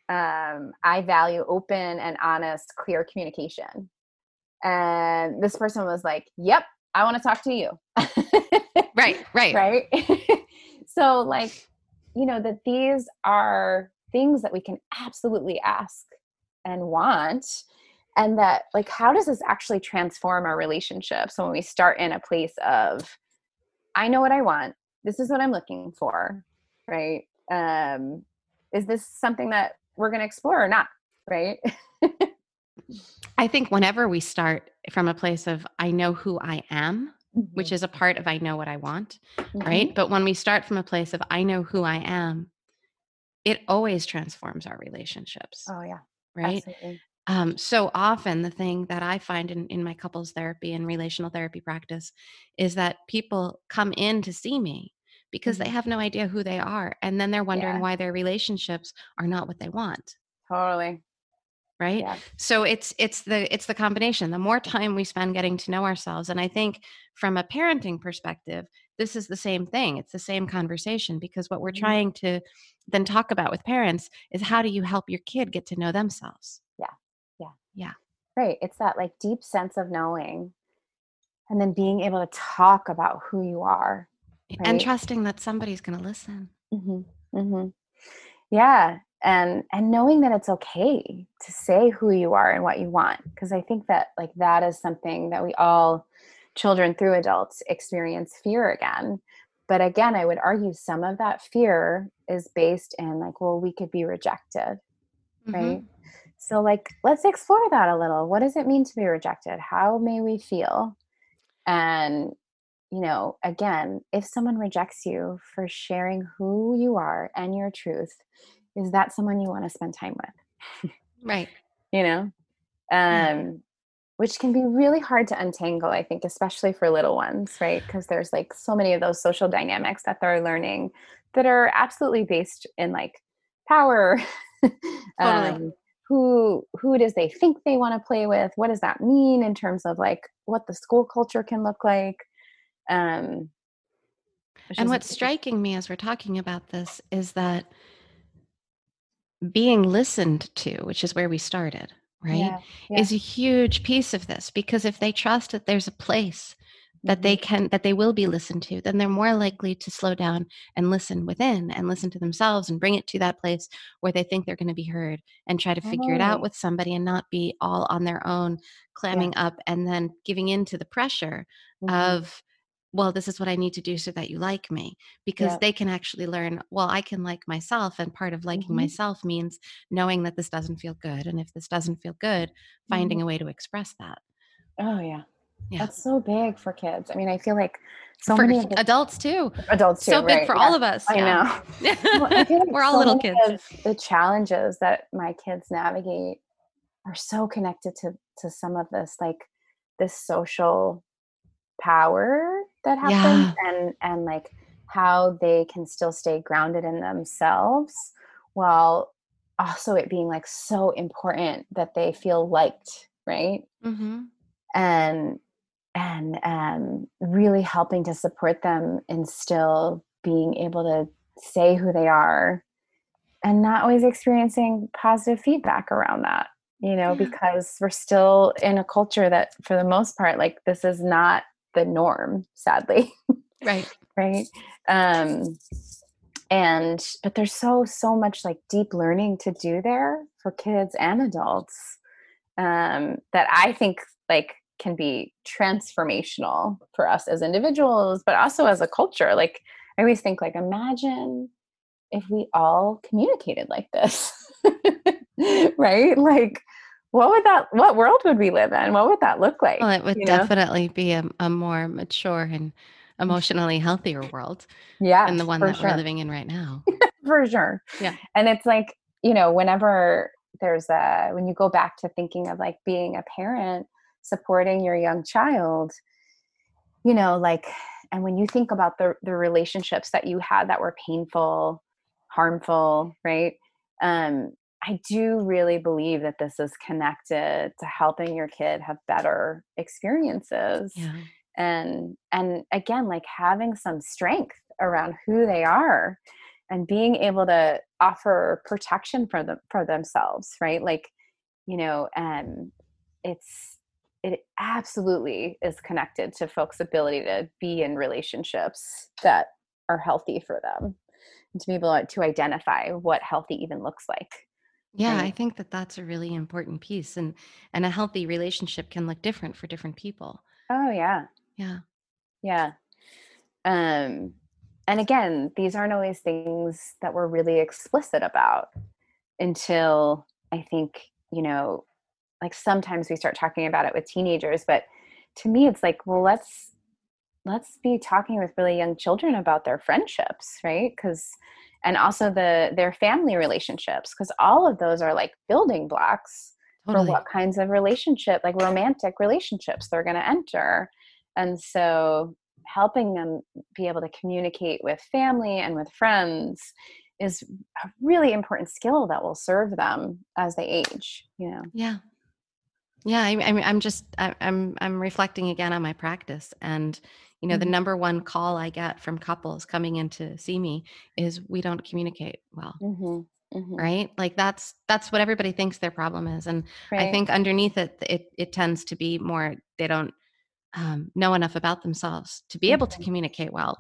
um, 0.08 0.72
I 0.84 1.02
value 1.02 1.44
open 1.48 2.00
and 2.00 2.18
honest, 2.22 2.74
clear 2.78 3.06
communication. 3.12 3.90
And 4.64 5.42
this 5.42 5.56
person 5.56 5.86
was 5.86 6.04
like, 6.04 6.28
Yep, 6.38 6.64
I 6.94 7.04
want 7.04 7.18
to 7.18 7.24
talk 7.24 7.44
to 7.44 7.54
you. 7.54 7.72
right, 8.96 9.26
right. 9.34 9.56
Right. 9.56 9.88
so, 10.88 11.22
like, 11.22 11.68
you 12.16 12.26
know, 12.26 12.42
that 12.42 12.60
these 12.66 13.08
are 13.24 13.92
things 14.12 14.42
that 14.44 14.54
we 14.54 14.62
can 14.62 14.78
absolutely 15.00 15.60
ask 15.62 16.06
and 16.64 16.88
want. 16.88 17.46
And 18.18 18.38
that, 18.40 18.64
like, 18.74 18.90
how 18.90 19.14
does 19.14 19.26
this 19.26 19.42
actually 19.48 19.80
transform 19.80 20.46
our 20.46 20.58
relationships 20.58 21.38
when 21.38 21.52
we 21.52 21.62
start 21.62 22.00
in 22.00 22.14
a 22.14 22.20
place 22.20 22.54
of, 22.66 23.18
I 23.94 24.08
know 24.08 24.22
what 24.22 24.32
I 24.32 24.42
want, 24.42 24.76
this 25.04 25.20
is 25.20 25.30
what 25.30 25.42
I'm 25.42 25.52
looking 25.52 25.92
for, 25.92 26.44
right? 26.88 27.28
Um, 27.52 28.24
is 28.74 28.86
this 28.86 29.06
something 29.06 29.50
that 29.50 29.74
we're 29.96 30.10
going 30.10 30.22
to 30.22 30.26
explore 30.26 30.64
or 30.64 30.68
not? 30.68 30.88
Right? 31.30 31.60
I 33.38 33.48
think 33.48 33.72
whenever 33.72 34.08
we 34.08 34.20
start 34.20 34.70
from 34.92 35.08
a 35.08 35.14
place 35.14 35.48
of 35.48 35.66
i 35.80 35.92
know 35.92 36.14
who 36.14 36.40
i 36.40 36.64
am 36.70 37.14
mm-hmm. 37.36 37.54
which 37.54 37.72
is 37.72 37.84
a 37.84 37.88
part 37.88 38.18
of 38.18 38.28
i 38.28 38.38
know 38.38 38.56
what 38.56 38.68
i 38.68 38.78
want 38.78 39.20
mm-hmm. 39.38 39.60
right? 39.60 39.96
But 39.96 40.10
when 40.10 40.24
we 40.24 40.34
start 40.34 40.66
from 40.66 40.78
a 40.78 40.84
place 40.84 41.14
of 41.14 41.22
i 41.32 41.44
know 41.44 41.64
who 41.64 41.84
i 41.84 41.98
am 41.98 42.48
it 43.44 43.62
always 43.68 44.06
transforms 44.06 44.66
our 44.66 44.78
relationships 44.78 45.66
oh 45.70 45.82
yeah. 45.82 46.00
right 46.36 46.64
um, 47.28 47.58
so 47.58 47.90
often 47.94 48.42
the 48.42 48.50
thing 48.50 48.86
that 48.86 49.04
i 49.04 49.18
find 49.18 49.52
in, 49.52 49.68
in 49.68 49.84
my 49.84 49.94
couples 49.94 50.32
therapy 50.32 50.74
and 50.74 50.86
relational 50.86 51.32
therapy 51.32 51.60
practice 51.60 52.12
is 52.58 52.76
that 52.76 52.98
people 53.08 53.60
come 53.70 53.94
in 53.98 54.22
to 54.22 54.34
see 54.34 54.60
me 54.60 54.92
because 55.32 55.58
mm-hmm. 55.58 55.66
they 55.66 55.70
have 55.70 55.86
no 55.86 56.00
idea 56.00 56.28
who 56.28 56.44
they 56.44 56.60
are 56.60 56.96
and 57.02 57.20
then 57.20 57.32
they're 57.32 57.44
wondering 57.44 57.76
yeah. 57.76 57.82
why 57.82 57.96
their 57.96 58.14
relationships 58.14 58.94
are 59.20 59.28
not 59.28 59.48
what 59.48 59.60
they 59.60 59.70
want 59.70 60.16
totally 60.48 61.02
right 61.80 62.00
yeah. 62.00 62.16
so 62.38 62.64
it's 62.64 62.94
it's 62.98 63.24
the 63.24 63.54
it's 63.54 63.66
the 63.66 63.74
combination 63.74 64.32
the 64.32 64.40
more 64.40 64.60
time 64.60 64.96
we 64.96 65.04
spend 65.04 65.34
getting 65.34 65.58
to 65.58 65.72
know 65.72 65.84
ourselves 65.84 66.30
and 66.30 66.40
i 66.40 66.48
think 66.48 66.82
from 67.16 67.38
a 67.38 67.44
parenting 67.44 68.00
perspective 68.00 68.66
this 68.98 69.16
is 69.16 69.28
the 69.28 69.36
same 69.36 69.66
thing 69.66 69.98
it's 69.98 70.14
the 70.14 70.20
same 70.20 70.48
conversation 70.48 71.20
because 71.20 71.50
what 71.50 71.60
we're 71.60 71.72
mm-hmm. 71.72 71.86
trying 71.86 72.12
to 72.14 72.40
then 72.88 73.04
talk 73.04 73.32
about 73.32 73.52
with 73.52 73.64
parents 73.64 74.10
is 74.32 74.42
how 74.42 74.62
do 74.62 74.70
you 74.70 74.84
help 74.84 75.10
your 75.10 75.20
kid 75.26 75.52
get 75.52 75.66
to 75.66 75.80
know 75.80 75.92
themselves 75.92 76.62
yeah 77.76 77.94
right 78.36 78.58
it's 78.62 78.78
that 78.78 78.98
like 78.98 79.12
deep 79.20 79.44
sense 79.44 79.78
of 79.78 79.92
knowing 79.92 80.52
and 81.50 81.62
then 81.62 81.74
being 81.74 82.02
able 82.02 82.26
to 82.26 82.38
talk 82.38 82.90
about 82.90 83.22
who 83.30 83.48
you 83.48 83.62
are 83.62 84.08
right? 84.52 84.68
and 84.68 84.82
trusting 84.82 85.24
that 85.24 85.40
somebody's 85.40 85.82
going 85.82 85.98
to 85.98 86.04
listen 86.04 86.50
mm-hmm. 86.74 87.02
Mm-hmm. 87.38 87.68
yeah 88.50 89.00
and 89.24 89.64
and 89.72 89.92
knowing 89.92 90.22
that 90.22 90.32
it's 90.32 90.50
okay 90.50 91.28
to 91.42 91.52
say 91.52 91.90
who 91.90 92.12
you 92.12 92.34
are 92.34 92.52
and 92.52 92.64
what 92.64 92.80
you 92.80 92.90
want 92.90 93.22
because 93.34 93.52
i 93.52 93.62
think 93.62 93.88
that 93.88 94.08
like 94.18 94.32
that 94.36 94.64
is 94.64 94.80
something 94.80 95.30
that 95.30 95.44
we 95.44 95.54
all 95.56 96.08
children 96.56 96.94
through 96.94 97.14
adults 97.14 97.62
experience 97.68 98.34
fear 98.44 98.72
again 98.72 99.20
but 99.68 99.82
again 99.82 100.16
i 100.16 100.26
would 100.26 100.38
argue 100.44 100.74
some 100.74 101.04
of 101.04 101.18
that 101.18 101.42
fear 101.42 102.10
is 102.30 102.48
based 102.56 102.96
in 102.98 103.20
like 103.20 103.42
well 103.42 103.60
we 103.60 103.74
could 103.74 103.92
be 103.92 104.06
rejected 104.06 104.80
mm-hmm. 105.48 105.54
right 105.54 105.84
so 106.38 106.62
like 106.62 106.90
let's 107.04 107.26
explore 107.26 107.70
that 107.72 107.90
a 107.90 107.98
little 107.98 108.28
what 108.28 108.40
does 108.40 108.56
it 108.56 108.68
mean 108.68 108.84
to 108.84 108.96
be 108.96 109.06
rejected 109.06 109.60
how 109.60 109.98
may 109.98 110.22
we 110.22 110.38
feel 110.38 110.96
and 111.68 112.32
you 112.92 113.02
know, 113.02 113.36
again, 113.44 114.02
if 114.14 114.24
someone 114.24 114.58
rejects 114.58 115.06
you 115.06 115.40
for 115.54 115.68
sharing 115.68 116.26
who 116.38 116.80
you 116.80 116.96
are 116.96 117.30
and 117.36 117.54
your 117.54 117.70
truth, 117.70 118.16
is 118.76 118.92
that 118.92 119.12
someone 119.12 119.42
you 119.42 119.50
want 119.50 119.66
to 119.66 119.70
spend 119.70 119.94
time 119.94 120.16
with? 120.16 120.92
right. 121.24 121.50
You 121.92 122.04
know? 122.04 122.32
um 122.92 123.62
which 124.18 124.40
can 124.40 124.54
be 124.54 124.64
really 124.64 125.00
hard 125.00 125.28
to 125.28 125.40
untangle 125.42 125.90
i 125.90 126.04
think 126.04 126.24
especially 126.24 126.72
for 126.72 126.90
little 126.90 127.16
ones 127.16 127.58
right 127.60 127.82
because 127.88 128.06
there's 128.06 128.32
like 128.32 128.54
so 128.54 128.76
many 128.76 128.94
of 128.94 129.02
those 129.02 129.20
social 129.20 129.50
dynamics 129.50 130.04
that 130.06 130.20
they're 130.22 130.44
learning 130.44 130.92
that 131.34 131.48
are 131.48 131.72
absolutely 131.74 132.24
based 132.24 132.68
in 132.78 132.92
like 132.92 133.22
power 133.68 134.22
Totally. 134.64 135.50
um, 135.50 135.74
who 136.08 136.66
who 136.80 136.98
does 136.98 137.14
they 137.14 137.30
think 137.30 137.58
they 137.66 137.78
want 137.78 137.94
to 137.94 138.06
play 138.06 138.28
with? 138.28 138.52
What 138.56 138.70
does 138.70 138.82
that 138.82 139.02
mean 139.02 139.44
in 139.44 139.56
terms 139.56 139.86
of 139.86 139.98
like 139.98 140.22
what 140.46 140.68
the 140.68 140.74
school 140.74 141.06
culture 141.06 141.44
can 141.44 141.64
look 141.64 141.84
like? 141.84 142.18
Um 142.90 143.50
And 144.78 144.90
what's 144.90 145.10
striking 145.10 145.62
me 145.62 145.76
as 145.76 145.90
we're 145.90 145.96
talking 145.96 146.38
about 146.38 146.70
this 146.70 147.02
is 147.12 147.34
that 147.34 147.66
being 149.52 149.84
listened 149.84 150.54
to, 150.56 150.78
which 150.84 151.04
is 151.04 151.14
where 151.14 151.30
we 151.30 151.38
started, 151.38 151.94
right, 152.24 152.36
yeah, 152.36 152.60
yeah. 152.90 153.00
is 153.00 153.12
a 153.12 153.18
huge 153.18 153.84
piece 153.84 154.14
of 154.14 154.28
this 154.28 154.50
because 154.50 154.86
if 154.86 155.00
they 155.00 155.12
trust 155.12 155.52
that 155.52 155.66
there's 155.66 155.88
a 155.88 155.92
place 155.92 156.56
that 157.06 157.22
they 157.22 157.36
Mhm. 157.36 157.42
can 157.42 157.68
that 157.70 157.84
they 157.84 157.94
will 157.94 158.14
be 158.14 158.28
listened 158.28 158.64
to 158.64 158.82
then 158.82 158.98
they're 158.98 159.10
more 159.10 159.34
likely 159.36 159.76
to 159.76 159.92
slow 159.92 160.16
down 160.16 160.46
and 160.76 160.90
listen 160.90 161.26
within 161.26 161.72
and 161.72 161.88
listen 161.88 162.10
to 162.10 162.20
themselves 162.20 162.70
and 162.70 162.80
bring 162.80 162.96
it 162.96 163.08
to 163.08 163.20
that 163.20 163.40
place 163.40 163.70
where 164.02 164.12
they 164.12 164.24
think 164.24 164.46
they're 164.46 164.56
going 164.56 164.68
to 164.68 164.74
be 164.74 164.86
heard 164.86 165.22
and 165.48 165.60
try 165.60 165.74
to 165.74 165.82
figure 165.82 166.14
it 166.14 166.22
out 166.22 166.42
with 166.42 166.56
somebody 166.56 166.94
and 166.96 167.06
not 167.06 167.26
be 167.32 167.56
all 167.62 167.86
on 167.90 168.04
their 168.04 168.26
own 168.28 168.58
clamming 168.96 169.34
up 169.38 169.56
and 169.68 169.88
then 169.88 170.10
giving 170.26 170.50
in 170.50 170.66
to 170.66 170.78
the 170.78 170.86
pressure 170.86 171.46
Mhm. 171.82 171.92
of 171.94 172.42
well 172.94 173.12
this 173.12 173.28
is 173.28 173.40
what 173.40 173.50
i 173.50 173.56
need 173.56 173.74
to 173.74 173.82
do 173.82 173.98
so 173.98 174.12
that 174.12 174.30
you 174.30 174.40
like 174.40 174.72
me 174.72 174.98
because 175.26 175.52
Yep. 175.52 175.60
they 175.60 175.72
can 175.72 175.90
actually 175.90 176.28
learn 176.28 176.62
well 176.72 176.90
i 176.90 177.02
can 177.02 177.24
like 177.24 177.42
myself 177.48 178.00
and 178.00 178.14
part 178.14 178.34
of 178.34 178.46
liking 178.46 178.76
Mhm. 178.76 178.76
myself 178.76 179.24
means 179.24 179.60
knowing 179.92 180.24
that 180.24 180.36
this 180.36 180.50
doesn't 180.50 180.78
feel 180.78 180.96
good 180.96 181.28
and 181.28 181.40
if 181.40 181.54
this 181.54 181.68
doesn't 181.68 182.02
feel 182.02 182.16
good 182.20 182.52
finding 182.90 183.22
a 183.22 183.26
way 183.26 183.38
to 183.38 183.48
express 183.48 183.94
that 184.00 184.20
oh 184.80 185.00
yeah 185.00 185.24
yeah. 185.70 185.80
That's 185.80 186.02
so 186.02 186.20
big 186.20 186.60
for 186.60 186.74
kids. 186.74 187.12
I 187.12 187.16
mean 187.16 187.30
i 187.30 187.38
feel 187.38 187.56
like 187.56 187.80
so 188.22 188.36
for 188.36 188.48
many 188.48 188.66
the 188.66 188.80
adults 188.80 189.18
too. 189.18 189.52
Adults 189.70 190.06
too, 190.06 190.12
so 190.12 190.22
big 190.22 190.48
for 190.48 190.56
yeah. 190.56 190.62
all 190.62 190.76
of 190.76 190.82
us. 190.82 191.06
I 191.10 191.16
yeah. 191.16 191.62
know. 191.82 191.96
Well, 192.20 192.28
I 192.32 192.36
like 192.50 192.72
we're 192.72 192.82
all 192.82 192.94
so 192.94 192.98
little 193.00 193.20
kids. 193.20 193.38
the 193.84 193.94
challenges 193.94 194.78
that 194.80 195.08
my 195.14 195.34
kids 195.34 195.68
navigate 195.70 196.40
are 197.06 197.16
so 197.16 197.48
connected 197.48 197.96
to 197.98 198.14
to 198.40 198.50
some 198.50 198.76
of 198.78 198.88
this 198.92 199.18
like 199.20 199.46
this 200.00 200.18
social 200.18 201.04
power 201.82 202.62
that 202.84 202.98
happens 202.98 203.56
and 203.68 203.94
and 204.02 204.26
like 204.26 204.50
how 204.88 205.38
they 205.42 205.66
can 205.66 205.86
still 205.86 206.12
stay 206.12 206.42
grounded 206.42 206.84
in 206.84 207.02
themselves 207.02 207.94
while 208.54 209.12
also 209.60 209.96
it 209.96 210.10
being 210.10 210.28
like 210.28 210.48
so 210.48 210.92
important 210.92 211.66
that 211.76 211.94
they 211.96 212.14
feel 212.14 212.48
liked 212.48 213.10
right? 213.28 213.62
Hmm 213.84 214.24
and 214.76 215.40
and 215.96 216.38
um, 216.44 217.08
really 217.22 217.62
helping 217.62 218.04
to 218.04 218.14
support 218.14 218.62
them 218.62 219.00
in 219.08 219.26
still 219.26 220.04
being 220.24 220.56
able 220.56 220.84
to 220.84 221.42
say 221.42 221.76
who 221.76 221.92
they 221.94 222.08
are 222.08 222.64
and 223.44 223.62
not 223.62 223.84
always 223.84 224.04
experiencing 224.04 224.90
positive 224.96 225.40
feedback 225.40 225.92
around 225.92 226.24
that 226.24 226.48
you 226.80 226.96
know 226.96 227.16
Yeah. 227.20 227.26
because 227.28 227.78
we're 227.80 227.90
still 227.90 228.54
in 228.62 228.78
a 228.78 228.84
culture 228.84 229.30
that 229.30 229.54
for 229.64 229.76
the 229.76 229.84
most 229.84 230.18
part 230.18 230.38
like 230.38 230.58
this 230.66 230.84
is 230.84 231.02
not 231.02 231.44
the 231.74 231.86
norm 231.86 232.46
sadly 232.54 233.12
right 233.64 233.88
right 234.18 234.46
um 234.88 235.58
and 236.50 237.06
but 237.24 237.36
there's 237.36 237.54
so 237.54 237.86
so 237.86 238.16
much 238.16 238.46
like 238.46 238.58
deep 238.70 238.94
learning 238.94 239.38
to 239.38 239.52
do 239.52 239.82
there 239.82 240.24
for 240.42 240.52
kids 240.52 240.96
and 241.00 241.22
adults 241.22 241.98
um 242.58 243.18
that 243.34 243.48
i 243.52 243.74
think 243.74 244.00
like 244.30 244.56
can 244.80 244.96
be 244.96 245.34
transformational 245.46 246.78
for 246.94 247.08
us 247.08 247.28
as 247.28 247.42
individuals 247.42 248.24
but 248.26 248.36
also 248.36 248.66
as 248.66 248.82
a 248.82 248.88
culture 248.88 249.36
like 249.36 249.62
i 249.98 250.02
always 250.02 250.22
think 250.22 250.42
like 250.42 250.56
imagine 250.56 251.50
if 252.12 252.24
we 252.30 252.48
all 252.54 253.02
communicated 253.08 253.68
like 253.70 253.90
this 253.92 254.32
right 255.78 256.18
like 256.18 256.62
what 257.12 257.30
would 257.30 257.44
that 257.44 257.68
what 257.72 257.96
world 257.96 258.22
would 258.26 258.38
we 258.38 258.50
live 258.50 258.74
in 258.74 258.94
what 258.94 259.08
would 259.08 259.20
that 259.22 259.40
look 259.40 259.62
like 259.62 259.80
well 259.80 259.90
it 259.90 260.04
would 260.04 260.18
you 260.18 260.26
know? 260.26 260.38
definitely 260.38 260.88
be 260.90 261.12
a, 261.12 261.24
a 261.40 261.50
more 261.50 261.88
mature 261.88 262.42
and 262.42 262.72
mm-hmm. 262.72 263.24
emotionally 263.24 263.80
healthier 263.80 264.22
world 264.34 264.66
yeah 265.00 265.26
than 265.26 265.38
the 265.38 265.46
one 265.46 265.60
that 265.62 265.78
sure. 265.78 265.90
we're 265.90 265.96
living 265.96 266.20
in 266.20 266.30
right 266.30 266.48
now 266.48 266.84
for 267.26 267.46
sure. 267.48 267.82
Yeah. 268.00 268.16
And 268.36 268.48
it's 268.48 268.66
like, 268.66 268.96
you 269.24 269.34
know, 269.34 269.52
whenever 269.52 270.32
there's 270.62 270.90
a, 270.90 271.32
when 271.34 271.48
you 271.48 271.54
go 271.54 271.70
back 271.70 271.98
to 271.98 272.10
thinking 272.10 272.48
of 272.48 272.60
like 272.60 272.78
being 272.86 273.16
a 273.16 273.24
parent, 273.36 273.88
supporting 274.26 274.84
your 274.84 274.96
young 274.96 275.24
child, 275.24 275.92
you 277.04 277.14
know, 277.14 277.38
like, 277.38 277.66
and 278.12 278.24
when 278.24 278.38
you 278.38 278.48
think 278.48 278.72
about 278.72 278.98
the, 278.98 279.16
the 279.24 279.36
relationships 279.36 280.12
that 280.12 280.28
you 280.28 280.40
had 280.40 280.70
that 280.70 280.82
were 280.82 280.96
painful, 281.08 281.84
harmful, 282.28 283.16
right? 283.24 283.54
Um, 284.02 284.52
I 284.84 285.00
do 285.10 285.40
really 285.40 285.80
believe 285.80 286.22
that 286.22 286.36
this 286.40 286.60
is 286.60 286.72
connected 286.86 287.74
to 287.80 287.86
helping 287.86 288.36
your 288.36 288.48
kid 288.48 288.82
have 288.82 288.98
better 289.08 289.64
experiences 289.78 290.94
yeah 290.96 291.14
and 291.58 292.18
and 292.32 292.64
again 292.72 293.08
like 293.08 293.24
having 293.26 293.76
some 293.76 294.02
strength 294.02 294.56
around 294.82 295.16
who 295.26 295.46
they 295.46 295.64
are 295.64 296.18
and 296.70 296.88
being 296.88 297.16
able 297.16 297.46
to 297.46 297.80
offer 298.02 298.62
protection 298.66 299.28
for 299.28 299.44
them 299.44 299.58
for 299.70 299.86
themselves 299.86 300.56
right 300.60 300.82
like 300.82 301.10
you 301.66 301.78
know 301.78 302.10
and 302.16 302.72
it's 303.24 303.75
it 304.34 304.42
absolutely 304.60 305.58
is 305.62 305.80
connected 305.82 306.34
to 306.34 306.48
folks 306.48 306.80
ability 306.80 307.22
to 307.22 307.50
be 307.60 307.82
in 307.82 307.96
relationships 307.96 309.10
that 309.24 309.48
are 309.90 309.98
healthy 309.98 310.44
for 310.46 310.60
them 310.64 310.96
and 311.54 311.62
to 311.62 311.68
be 311.68 311.76
able 311.76 312.02
to 312.08 312.24
identify 312.24 312.90
what 312.92 313.22
healthy 313.22 313.56
even 313.56 313.84
looks 313.84 314.06
like 314.10 314.32
yeah 314.94 315.18
i 315.18 315.30
think 315.30 315.58
that 315.58 315.70
that's 315.70 315.98
a 315.98 316.06
really 316.06 316.34
important 316.34 316.82
piece 316.82 317.18
and 317.18 317.34
and 317.74 317.86
a 317.86 317.90
healthy 317.90 318.26
relationship 318.26 318.90
can 318.90 319.08
look 319.08 319.22
different 319.22 319.56
for 319.56 319.68
different 319.68 319.96
people. 319.96 320.42
Oh 320.70 320.92
yeah. 320.92 321.26
Yeah. 321.58 321.80
Yeah. 322.42 322.72
Um, 323.64 324.34
and 324.88 325.00
again, 325.00 325.52
these 325.56 325.76
aren't 325.76 325.94
always 325.94 326.20
things 326.20 326.94
that 327.02 327.14
we're 327.14 327.28
really 327.28 327.60
explicit 327.60 328.24
about 328.24 328.70
until 329.40 330.26
I 330.52 330.66
think, 330.70 331.02
you 331.32 331.42
know, 331.42 331.86
like 332.46 332.54
sometimes 332.54 333.10
we 333.10 333.16
start 333.16 333.36
talking 333.36 333.66
about 333.66 333.86
it 333.86 333.94
with 333.96 334.06
teenagers, 334.06 334.64
but 334.68 334.84
to 335.38 335.50
me 335.50 335.68
it's 335.68 335.82
like, 335.82 336.06
well, 336.06 336.22
let's 336.22 336.72
let's 337.44 337.78
be 337.84 338.00
talking 338.00 338.40
with 338.40 338.52
really 338.58 338.78
young 338.78 338.96
children 338.96 339.36
about 339.36 339.66
their 339.66 339.80
friendships, 339.80 340.60
right? 340.64 340.96
Cuz 340.98 341.32
and 341.86 341.96
also 341.96 342.30
the 342.30 342.72
their 342.76 342.92
family 342.92 343.36
relationships 343.38 344.14
because 344.14 344.32
all 344.40 344.68
of 344.68 344.78
those 344.80 345.02
are 345.02 345.14
like 345.14 345.32
building 345.48 345.88
blocks 345.88 346.56
totally 346.86 347.06
for 347.06 347.12
what 347.12 347.26
kinds 347.32 347.58
of 347.58 347.70
relationship 347.70 348.42
like 348.44 348.62
romantic 348.62 349.14
relationships 349.20 349.88
they're 349.88 350.04
going 350.04 350.16
to 350.16 350.28
enter 350.28 350.90
and 351.38 351.60
so 351.60 352.36
helping 352.66 353.14
them 353.14 353.42
be 353.76 353.88
able 353.88 354.02
to 354.02 354.10
communicate 354.20 354.82
with 354.84 355.00
family 355.12 355.60
and 355.60 355.76
with 355.76 355.88
friends 355.92 356.60
is 357.20 357.44
a 357.84 357.90
really 358.02 358.34
important 358.34 358.70
skill 358.70 359.08
that 359.08 359.24
will 359.24 359.36
serve 359.36 359.76
them 359.78 360.20
as 360.38 360.56
they 360.56 360.66
age 360.66 361.26
you 361.38 361.50
know 361.50 361.62
Yeah. 361.74 361.98
Yeah, 363.06 363.22
I, 363.22 363.30
I 363.40 363.52
mean, 363.52 363.64
I'm 363.64 363.80
just, 363.80 364.06
I, 364.18 364.34
I'm, 364.42 364.76
I'm 364.82 365.00
reflecting 365.00 365.50
again 365.50 365.74
on 365.74 365.82
my 365.84 365.94
practice, 365.94 366.54
and 366.62 367.00
you 367.42 367.48
know, 367.50 367.58
the 367.58 367.66
Mhm. 367.66 367.70
number 367.70 367.96
one 367.96 368.22
call 368.22 368.58
I 368.58 368.72
get 368.72 369.00
from 369.00 369.20
couples 369.20 369.66
coming 369.66 369.98
in 369.98 370.10
to 370.12 370.38
see 370.38 370.58
me 370.58 370.86
is 371.16 371.42
we 371.48 371.62
don't 371.62 371.84
communicate 371.84 372.40
well, 372.54 372.82
mm-hmm. 372.82 373.22
Mm-hmm. 373.58 373.76
right? 373.80 374.12
Like 374.18 374.36
that's 374.36 374.74
that's 374.88 375.12
what 375.12 375.22
everybody 375.22 375.52
thinks 375.52 375.78
their 375.78 375.92
problem 375.92 376.28
is, 376.28 376.48
and 376.48 376.64
I 376.98 377.06
think 377.08 377.30
underneath 377.30 377.78
it, 377.78 377.98
it 378.10 378.32
it 378.38 378.54
tends 378.54 378.86
to 378.86 378.96
be 378.96 379.20
more 379.20 379.56
they 379.78 379.88
don't 379.88 380.14
um, 380.76 381.12
know 381.16 381.34
enough 381.36 381.56
about 381.56 381.84
themselves 381.84 382.44
to 382.50 382.60
be 382.60 382.72
able 382.72 382.88
to 382.88 383.00
Mhm. 383.00 383.04
communicate 383.04 383.54
well, 383.54 383.78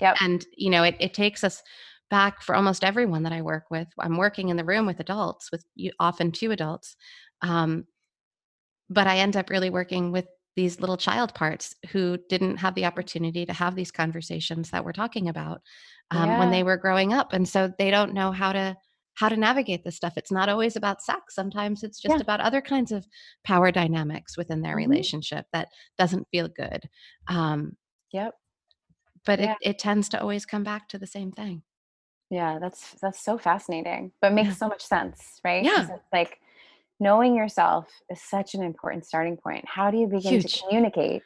Yep. 0.00 0.16
and 0.20 0.46
you 0.56 0.70
know, 0.70 0.82
it 0.84 0.96
it 1.00 1.14
takes 1.14 1.44
us 1.44 1.62
back 2.10 2.42
for 2.42 2.54
almost 2.54 2.84
everyone 2.84 3.24
that 3.24 3.32
I 3.32 3.42
work 3.42 3.64
with. 3.70 3.88
I'm 3.98 4.16
working 4.16 4.48
in 4.48 4.56
the 4.56 4.64
room 4.64 4.86
with 4.86 5.00
adults, 5.00 5.50
with 5.52 5.64
you, 5.74 5.92
often 6.00 6.32
two 6.32 6.50
adults. 6.52 6.96
Um, 7.42 7.86
but 8.90 9.06
I 9.06 9.18
end 9.18 9.36
up 9.36 9.50
really 9.50 9.70
working 9.70 10.12
with 10.12 10.26
these 10.56 10.80
little 10.80 10.96
child 10.96 11.34
parts 11.34 11.74
who 11.90 12.18
didn't 12.28 12.56
have 12.56 12.74
the 12.74 12.84
opportunity 12.84 13.46
to 13.46 13.52
have 13.52 13.76
these 13.76 13.92
conversations 13.92 14.70
that 14.70 14.84
we're 14.84 14.92
talking 14.92 15.28
about 15.28 15.60
um, 16.10 16.36
when 16.38 16.50
they 16.50 16.62
were 16.64 16.76
growing 16.76 17.12
up, 17.12 17.32
and 17.32 17.48
so 17.48 17.72
they 17.78 17.90
don't 17.90 18.14
know 18.14 18.32
how 18.32 18.52
to 18.52 18.76
how 19.14 19.28
to 19.28 19.36
navigate 19.36 19.82
this 19.82 19.96
stuff. 19.96 20.12
It's 20.16 20.30
not 20.30 20.48
always 20.48 20.76
about 20.76 21.02
sex. 21.02 21.34
Sometimes 21.34 21.82
it's 21.82 22.00
just 22.00 22.14
Yeah. 22.16 22.22
about 22.22 22.40
other 22.40 22.60
kinds 22.60 22.92
of 22.92 23.04
power 23.44 23.72
dynamics 23.72 24.36
within 24.36 24.62
their 24.62 24.74
Mhm. 24.76 24.88
relationship 24.88 25.46
that 25.52 25.68
doesn't 25.96 26.28
feel 26.30 26.46
good. 26.48 26.88
Um, 27.26 27.76
Yep. 28.12 28.34
but 29.26 29.40
Yeah. 29.40 29.52
it, 29.60 29.70
it 29.70 29.78
tends 29.80 30.08
to 30.10 30.20
always 30.20 30.46
come 30.46 30.62
back 30.62 30.88
to 30.90 30.98
the 30.98 31.06
same 31.06 31.32
thing. 31.32 31.62
Yeah, 32.30 32.58
that's 32.60 32.94
that's 33.02 33.20
so 33.20 33.38
fascinating, 33.38 34.12
but 34.20 34.32
makes 34.32 34.50
Yeah. 34.50 34.54
so 34.54 34.68
much 34.68 34.82
sense, 34.82 35.40
right 35.44 35.64
Yeah. 35.64 35.88
It's 35.94 36.12
like 36.12 36.40
knowing 37.00 37.34
yourself 37.36 37.86
is 38.10 38.20
such 38.22 38.54
an 38.54 38.62
important 38.62 39.04
starting 39.06 39.36
point. 39.36 39.64
How 39.66 39.90
do 39.90 39.98
you 39.98 40.06
begin 40.06 40.32
Huge. 40.34 40.52
to 40.54 40.60
communicate 40.66 41.22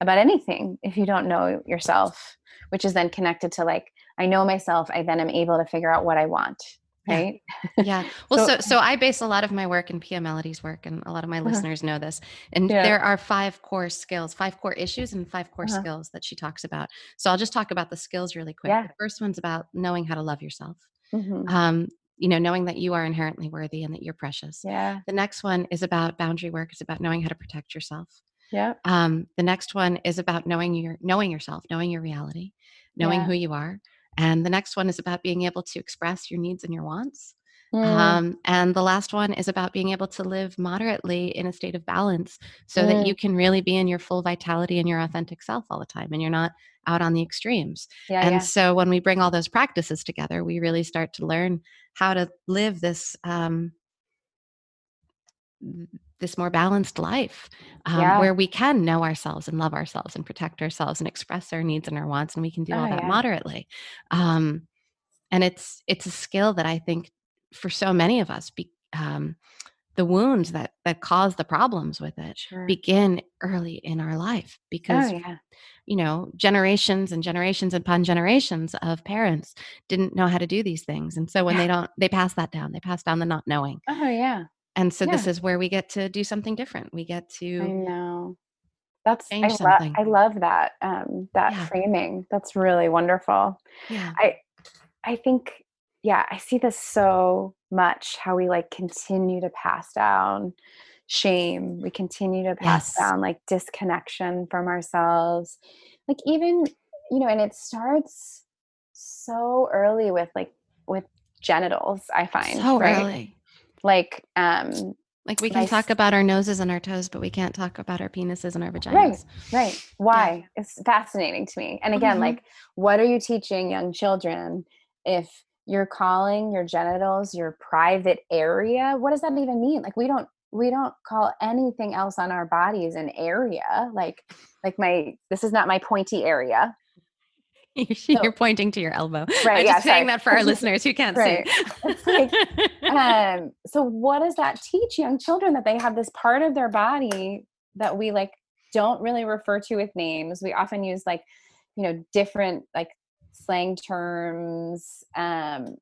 about 0.00 0.18
anything 0.18 0.78
if 0.82 0.96
you 0.96 1.06
don't 1.06 1.28
know 1.28 1.62
yourself? 1.66 2.36
Which 2.70 2.84
is 2.84 2.92
then 2.92 3.08
connected 3.10 3.52
to 3.52 3.64
like, 3.64 3.86
I 4.18 4.26
know 4.26 4.44
myself, 4.44 4.90
I 4.92 5.02
then 5.02 5.20
am 5.20 5.30
able 5.30 5.58
to 5.58 5.64
figure 5.64 5.92
out 5.92 6.04
what 6.04 6.16
I 6.18 6.26
want. 6.26 6.62
Right. 7.06 7.42
yeah 7.76 8.04
well 8.30 8.46
So- 8.46 8.54
so, 8.54 8.60
so 8.60 8.78
i 8.78 8.96
base 8.96 9.20
a 9.20 9.26
lot 9.26 9.44
of 9.44 9.52
my 9.52 9.66
work 9.66 9.90
in 9.90 10.00
Pia 10.00 10.22
Mellody's 10.22 10.62
work 10.62 10.86
and 10.86 11.02
a 11.04 11.12
lot 11.12 11.22
of 11.22 11.28
my 11.28 11.40
Uh-huh. 11.40 11.50
listeners 11.50 11.82
know 11.82 11.98
this 11.98 12.18
and 12.54 12.70
Yeah. 12.70 12.82
there 12.82 12.98
are 12.98 13.18
five 13.18 13.60
core 13.60 13.90
skills 13.90 14.32
five 14.32 14.58
core 14.58 14.72
issues 14.72 15.12
and 15.12 15.30
five 15.30 15.50
core 15.50 15.66
Uh-huh. 15.68 15.80
skills 15.80 16.08
that 16.14 16.24
she 16.24 16.34
talks 16.34 16.64
about 16.64 16.88
so 17.18 17.30
i'll 17.30 17.36
just 17.36 17.52
talk 17.52 17.70
about 17.70 17.90
the 17.90 17.96
skills 17.98 18.34
really 18.34 18.54
quick 18.54 18.70
Yeah. 18.70 18.84
the 18.86 18.94
first 18.98 19.20
one's 19.20 19.36
about 19.36 19.66
knowing 19.74 20.06
how 20.06 20.14
to 20.14 20.22
love 20.22 20.40
yourself 20.40 20.78
Mhm. 21.12 21.46
um, 21.50 21.88
you 22.16 22.28
know 22.28 22.38
knowing 22.38 22.64
that 22.66 22.76
you 22.76 22.94
are 22.94 23.04
inherently 23.04 23.48
worthy 23.48 23.82
and 23.84 23.94
that 23.94 24.02
you're 24.02 24.14
precious 24.14 24.60
Yeah. 24.64 25.00
the 25.06 25.12
next 25.12 25.42
one 25.42 25.66
is 25.70 25.82
about 25.82 26.18
boundary 26.18 26.50
work 26.50 26.70
it's 26.72 26.80
about 26.80 27.00
knowing 27.00 27.22
how 27.22 27.28
to 27.28 27.34
protect 27.34 27.74
yourself 27.74 28.08
Yeah. 28.52 28.74
um, 28.84 29.26
the 29.36 29.42
next 29.42 29.74
one 29.74 29.96
is 30.04 30.18
about 30.18 30.46
knowing 30.46 30.74
your 30.74 30.96
knowing 31.00 31.30
yourself 31.30 31.64
knowing 31.70 31.90
your 31.90 32.02
reality 32.02 32.52
knowing 32.96 33.20
Yeah. 33.20 33.26
who 33.26 33.32
you 33.32 33.52
are 33.52 33.80
and 34.16 34.46
the 34.46 34.50
next 34.50 34.76
one 34.76 34.88
is 34.88 34.98
about 34.98 35.22
being 35.22 35.42
able 35.42 35.62
to 35.62 35.78
express 35.78 36.30
your 36.30 36.40
needs 36.40 36.64
and 36.64 36.72
your 36.72 36.84
wants 36.84 37.34
Mm. 37.74 37.86
um, 37.86 38.38
and 38.44 38.72
the 38.72 38.82
last 38.82 39.12
one 39.12 39.32
is 39.32 39.48
about 39.48 39.72
being 39.72 39.88
able 39.90 40.06
to 40.06 40.22
live 40.22 40.56
moderately 40.58 41.36
in 41.36 41.48
a 41.48 41.52
state 41.52 41.74
of 41.74 41.84
balance 41.84 42.38
so 42.68 42.86
that 42.86 42.98
Mm. 42.98 43.06
you 43.06 43.14
can 43.16 43.34
really 43.34 43.62
be 43.62 43.76
in 43.76 43.88
your 43.88 43.98
full 43.98 44.22
vitality 44.22 44.78
and 44.78 44.88
your 44.88 45.00
authentic 45.00 45.42
self 45.42 45.64
all 45.68 45.80
the 45.80 45.86
time 45.86 46.10
and 46.12 46.22
you're 46.22 46.30
not 46.30 46.52
out 46.86 47.02
on 47.02 47.12
the 47.12 47.22
extremes. 47.22 47.88
yeah. 48.08 48.22
and 48.22 48.32
yeah. 48.32 48.38
so 48.38 48.74
when 48.74 48.88
we 48.88 49.00
bring 49.00 49.20
all 49.20 49.30
those 49.30 49.48
practices 49.48 50.04
together, 50.04 50.42
we 50.44 50.58
really 50.60 50.82
start 50.82 51.12
to 51.14 51.26
learn 51.26 51.60
how 51.94 52.14
to 52.14 52.30
live 52.46 52.80
this. 52.80 53.16
Um, 53.24 53.72
this 56.20 56.36
more 56.38 56.50
balanced 56.50 56.98
life 56.98 57.48
um, 57.86 58.00
Yeah. 58.00 58.18
where 58.18 58.34
we 58.34 58.46
can 58.46 58.84
know 58.84 59.02
ourselves 59.02 59.48
and 59.48 59.58
love 59.58 59.74
ourselves 59.74 60.14
and 60.14 60.24
protect 60.24 60.60
ourselves 60.62 61.00
and 61.00 61.08
express 61.08 61.52
our 61.52 61.62
needs 61.62 61.88
and 61.88 61.96
our 61.98 62.06
wants 62.06 62.34
and 62.34 62.42
we 62.42 62.50
can 62.50 62.64
do 62.64 62.74
all 62.74 62.86
Oh, 62.86 62.90
that 62.90 63.02
yeah. 63.02 63.08
moderately 63.08 63.66
um, 64.10 64.66
and 65.30 65.42
it's 65.42 65.82
it's 65.86 66.06
a 66.06 66.10
skill 66.10 66.52
that 66.54 66.66
i 66.66 66.78
think 66.78 67.10
for 67.54 67.70
so 67.70 67.92
many 67.92 68.20
of 68.20 68.30
us 68.30 68.50
be, 68.50 68.70
um, 68.92 69.36
the 69.96 70.04
wounds 70.04 70.52
that 70.52 70.72
that 70.84 71.00
cause 71.00 71.36
the 71.36 71.44
problems 71.44 72.00
with 72.00 72.18
it 72.18 72.38
Sure. 72.38 72.66
begin 72.66 73.22
early 73.42 73.74
in 73.76 74.00
our 74.00 74.16
life 74.16 74.58
because 74.70 75.12
oh 75.12 75.16
yeah. 75.16 75.36
you 75.86 75.96
know 75.96 76.30
generations 76.36 77.12
and 77.12 77.22
generations 77.22 77.74
upon 77.74 78.04
generations 78.04 78.74
of 78.82 79.04
parents 79.04 79.54
didn't 79.88 80.16
know 80.16 80.26
how 80.26 80.38
to 80.38 80.46
do 80.46 80.62
these 80.62 80.84
things 80.84 81.16
and 81.16 81.30
so 81.30 81.44
when 81.44 81.56
they 81.56 81.66
don't 81.66 81.90
they 81.98 82.08
pass 82.08 82.34
that 82.34 82.50
down 82.50 82.72
they 82.72 82.80
pass 82.80 83.02
down 83.02 83.18
the 83.18 83.26
not 83.26 83.44
knowing 83.46 83.80
Oh 83.88 84.08
yeah. 84.08 84.44
and 84.76 84.92
so 84.92 85.06
this 85.06 85.26
is 85.26 85.40
where 85.40 85.58
we 85.58 85.68
get 85.68 85.88
to 85.90 86.08
do 86.08 86.24
something 86.24 86.54
different 86.54 86.92
we 86.92 87.04
get 87.04 87.28
to 87.40 87.60
I 87.62 87.68
know. 87.68 88.36
That's 89.04 89.26
I, 89.30 89.48
lo- 89.60 89.92
I 89.98 90.02
love 90.04 90.40
that 90.40 90.72
um 90.80 91.28
that 91.34 91.52
Yeah. 91.52 91.66
framing. 91.66 92.26
That's 92.30 92.56
really 92.56 92.88
wonderful. 92.88 93.60
yeah 93.90 94.12
I 94.16 94.36
I 95.04 95.16
think 95.16 95.52
yeah, 96.02 96.24
I 96.30 96.36
see 96.36 96.58
this 96.58 96.78
so 96.78 97.54
much 97.74 98.16
how 98.18 98.36
we 98.36 98.48
like 98.48 98.70
continue 98.70 99.40
to 99.42 99.50
pass 99.50 99.92
down 99.92 100.54
shame. 101.06 101.80
We 101.82 101.90
continue 101.90 102.44
to 102.44 102.56
pass 102.56 102.94
Yes. 102.94 102.96
down 102.96 103.20
like 103.20 103.38
disconnection 103.46 104.46
from 104.50 104.68
ourselves. 104.68 105.58
Like 106.08 106.18
even, 106.26 106.64
you 107.10 107.18
know, 107.18 107.28
and 107.28 107.40
it 107.40 107.54
starts 107.54 108.44
so 108.92 109.68
early 109.72 110.10
with 110.10 110.30
like 110.34 110.52
with 110.86 111.04
genitals, 111.42 112.02
I 112.14 112.26
find. 112.26 112.56
so 112.58 112.78
right? 112.78 112.96
early 112.96 113.36
Like 113.82 114.24
um 114.36 114.94
like 115.26 115.40
we 115.40 115.50
can 115.50 115.60
Nice. 115.60 115.70
talk 115.70 115.90
about 115.90 116.14
our 116.14 116.22
noses 116.22 116.60
and 116.60 116.70
our 116.70 116.80
toes 116.80 117.08
but 117.08 117.20
we 117.20 117.30
can't 117.30 117.54
talk 117.54 117.78
about 117.78 118.00
our 118.00 118.08
penises 118.10 118.54
and 118.54 118.62
our 118.64 118.70
vaginas 118.70 118.94
Right. 118.94 119.18
Right. 119.52 119.80
Why? 119.98 120.44
It's 120.56 120.80
fascinating 120.82 121.46
to 121.46 121.58
me. 121.58 121.80
And 121.82 121.94
again, 121.94 122.18
Mhm. 122.18 122.20
like, 122.20 122.44
what 122.74 123.00
are 123.00 123.04
you 123.04 123.20
teaching 123.20 123.70
young 123.70 123.92
children 123.92 124.64
if 125.04 125.30
you're 125.66 125.86
calling 125.86 126.52
your 126.52 126.64
genitals 126.64 127.34
your 127.34 127.56
private 127.60 128.20
area? 128.30 128.94
What 128.98 129.10
does 129.10 129.20
that 129.22 129.32
even 129.32 129.60
mean? 129.60 129.82
Like, 129.82 129.96
we 129.96 130.06
don't 130.06 130.28
we 130.52 130.70
don't 130.70 130.94
call 131.06 131.32
anything 131.42 131.94
else 131.94 132.18
on 132.18 132.30
our 132.30 132.46
bodies 132.46 132.94
an 132.94 133.10
area. 133.16 133.90
Like, 133.92 134.22
like 134.62 134.78
my 134.78 135.14
this 135.30 135.42
is 135.44 135.52
not 135.52 135.66
my 135.68 135.78
pointy 135.78 136.24
area. 136.24 136.76
you're 137.74 138.30
pointing 138.32 138.70
to 138.70 138.80
your 138.80 138.92
elbow 138.92 139.26
Right, 139.44 139.58
i'm 139.58 139.64
yeah, 139.64 139.72
just 139.72 139.82
saying 139.82 140.04
sorry. 140.04 140.06
that 140.06 140.22
for 140.22 140.30
our 140.30 140.44
listeners 140.44 140.84
who 140.84 140.94
can't 140.94 141.16
Right. 141.16 141.48
see 141.84 141.90
like, 142.06 142.32
um 142.88 143.50
so 143.66 143.82
what 143.82 144.20
does 144.20 144.36
that 144.36 144.62
teach 144.62 144.96
young 144.96 145.18
children 145.18 145.54
that 145.54 145.64
they 145.64 145.76
have 145.78 145.96
this 145.96 146.08
part 146.14 146.42
of 146.42 146.54
their 146.54 146.68
body 146.68 147.46
that 147.74 147.96
we 147.98 148.12
like 148.12 148.30
don't 148.72 149.00
really 149.02 149.24
refer 149.24 149.58
to 149.58 149.74
with 149.74 149.90
names 149.96 150.40
we 150.40 150.52
often 150.52 150.84
use 150.84 151.02
like 151.04 151.22
you 151.74 151.82
know 151.82 152.04
different 152.12 152.62
like 152.76 152.90
slang 153.44 153.76
terms 153.76 155.04
um 155.16 155.76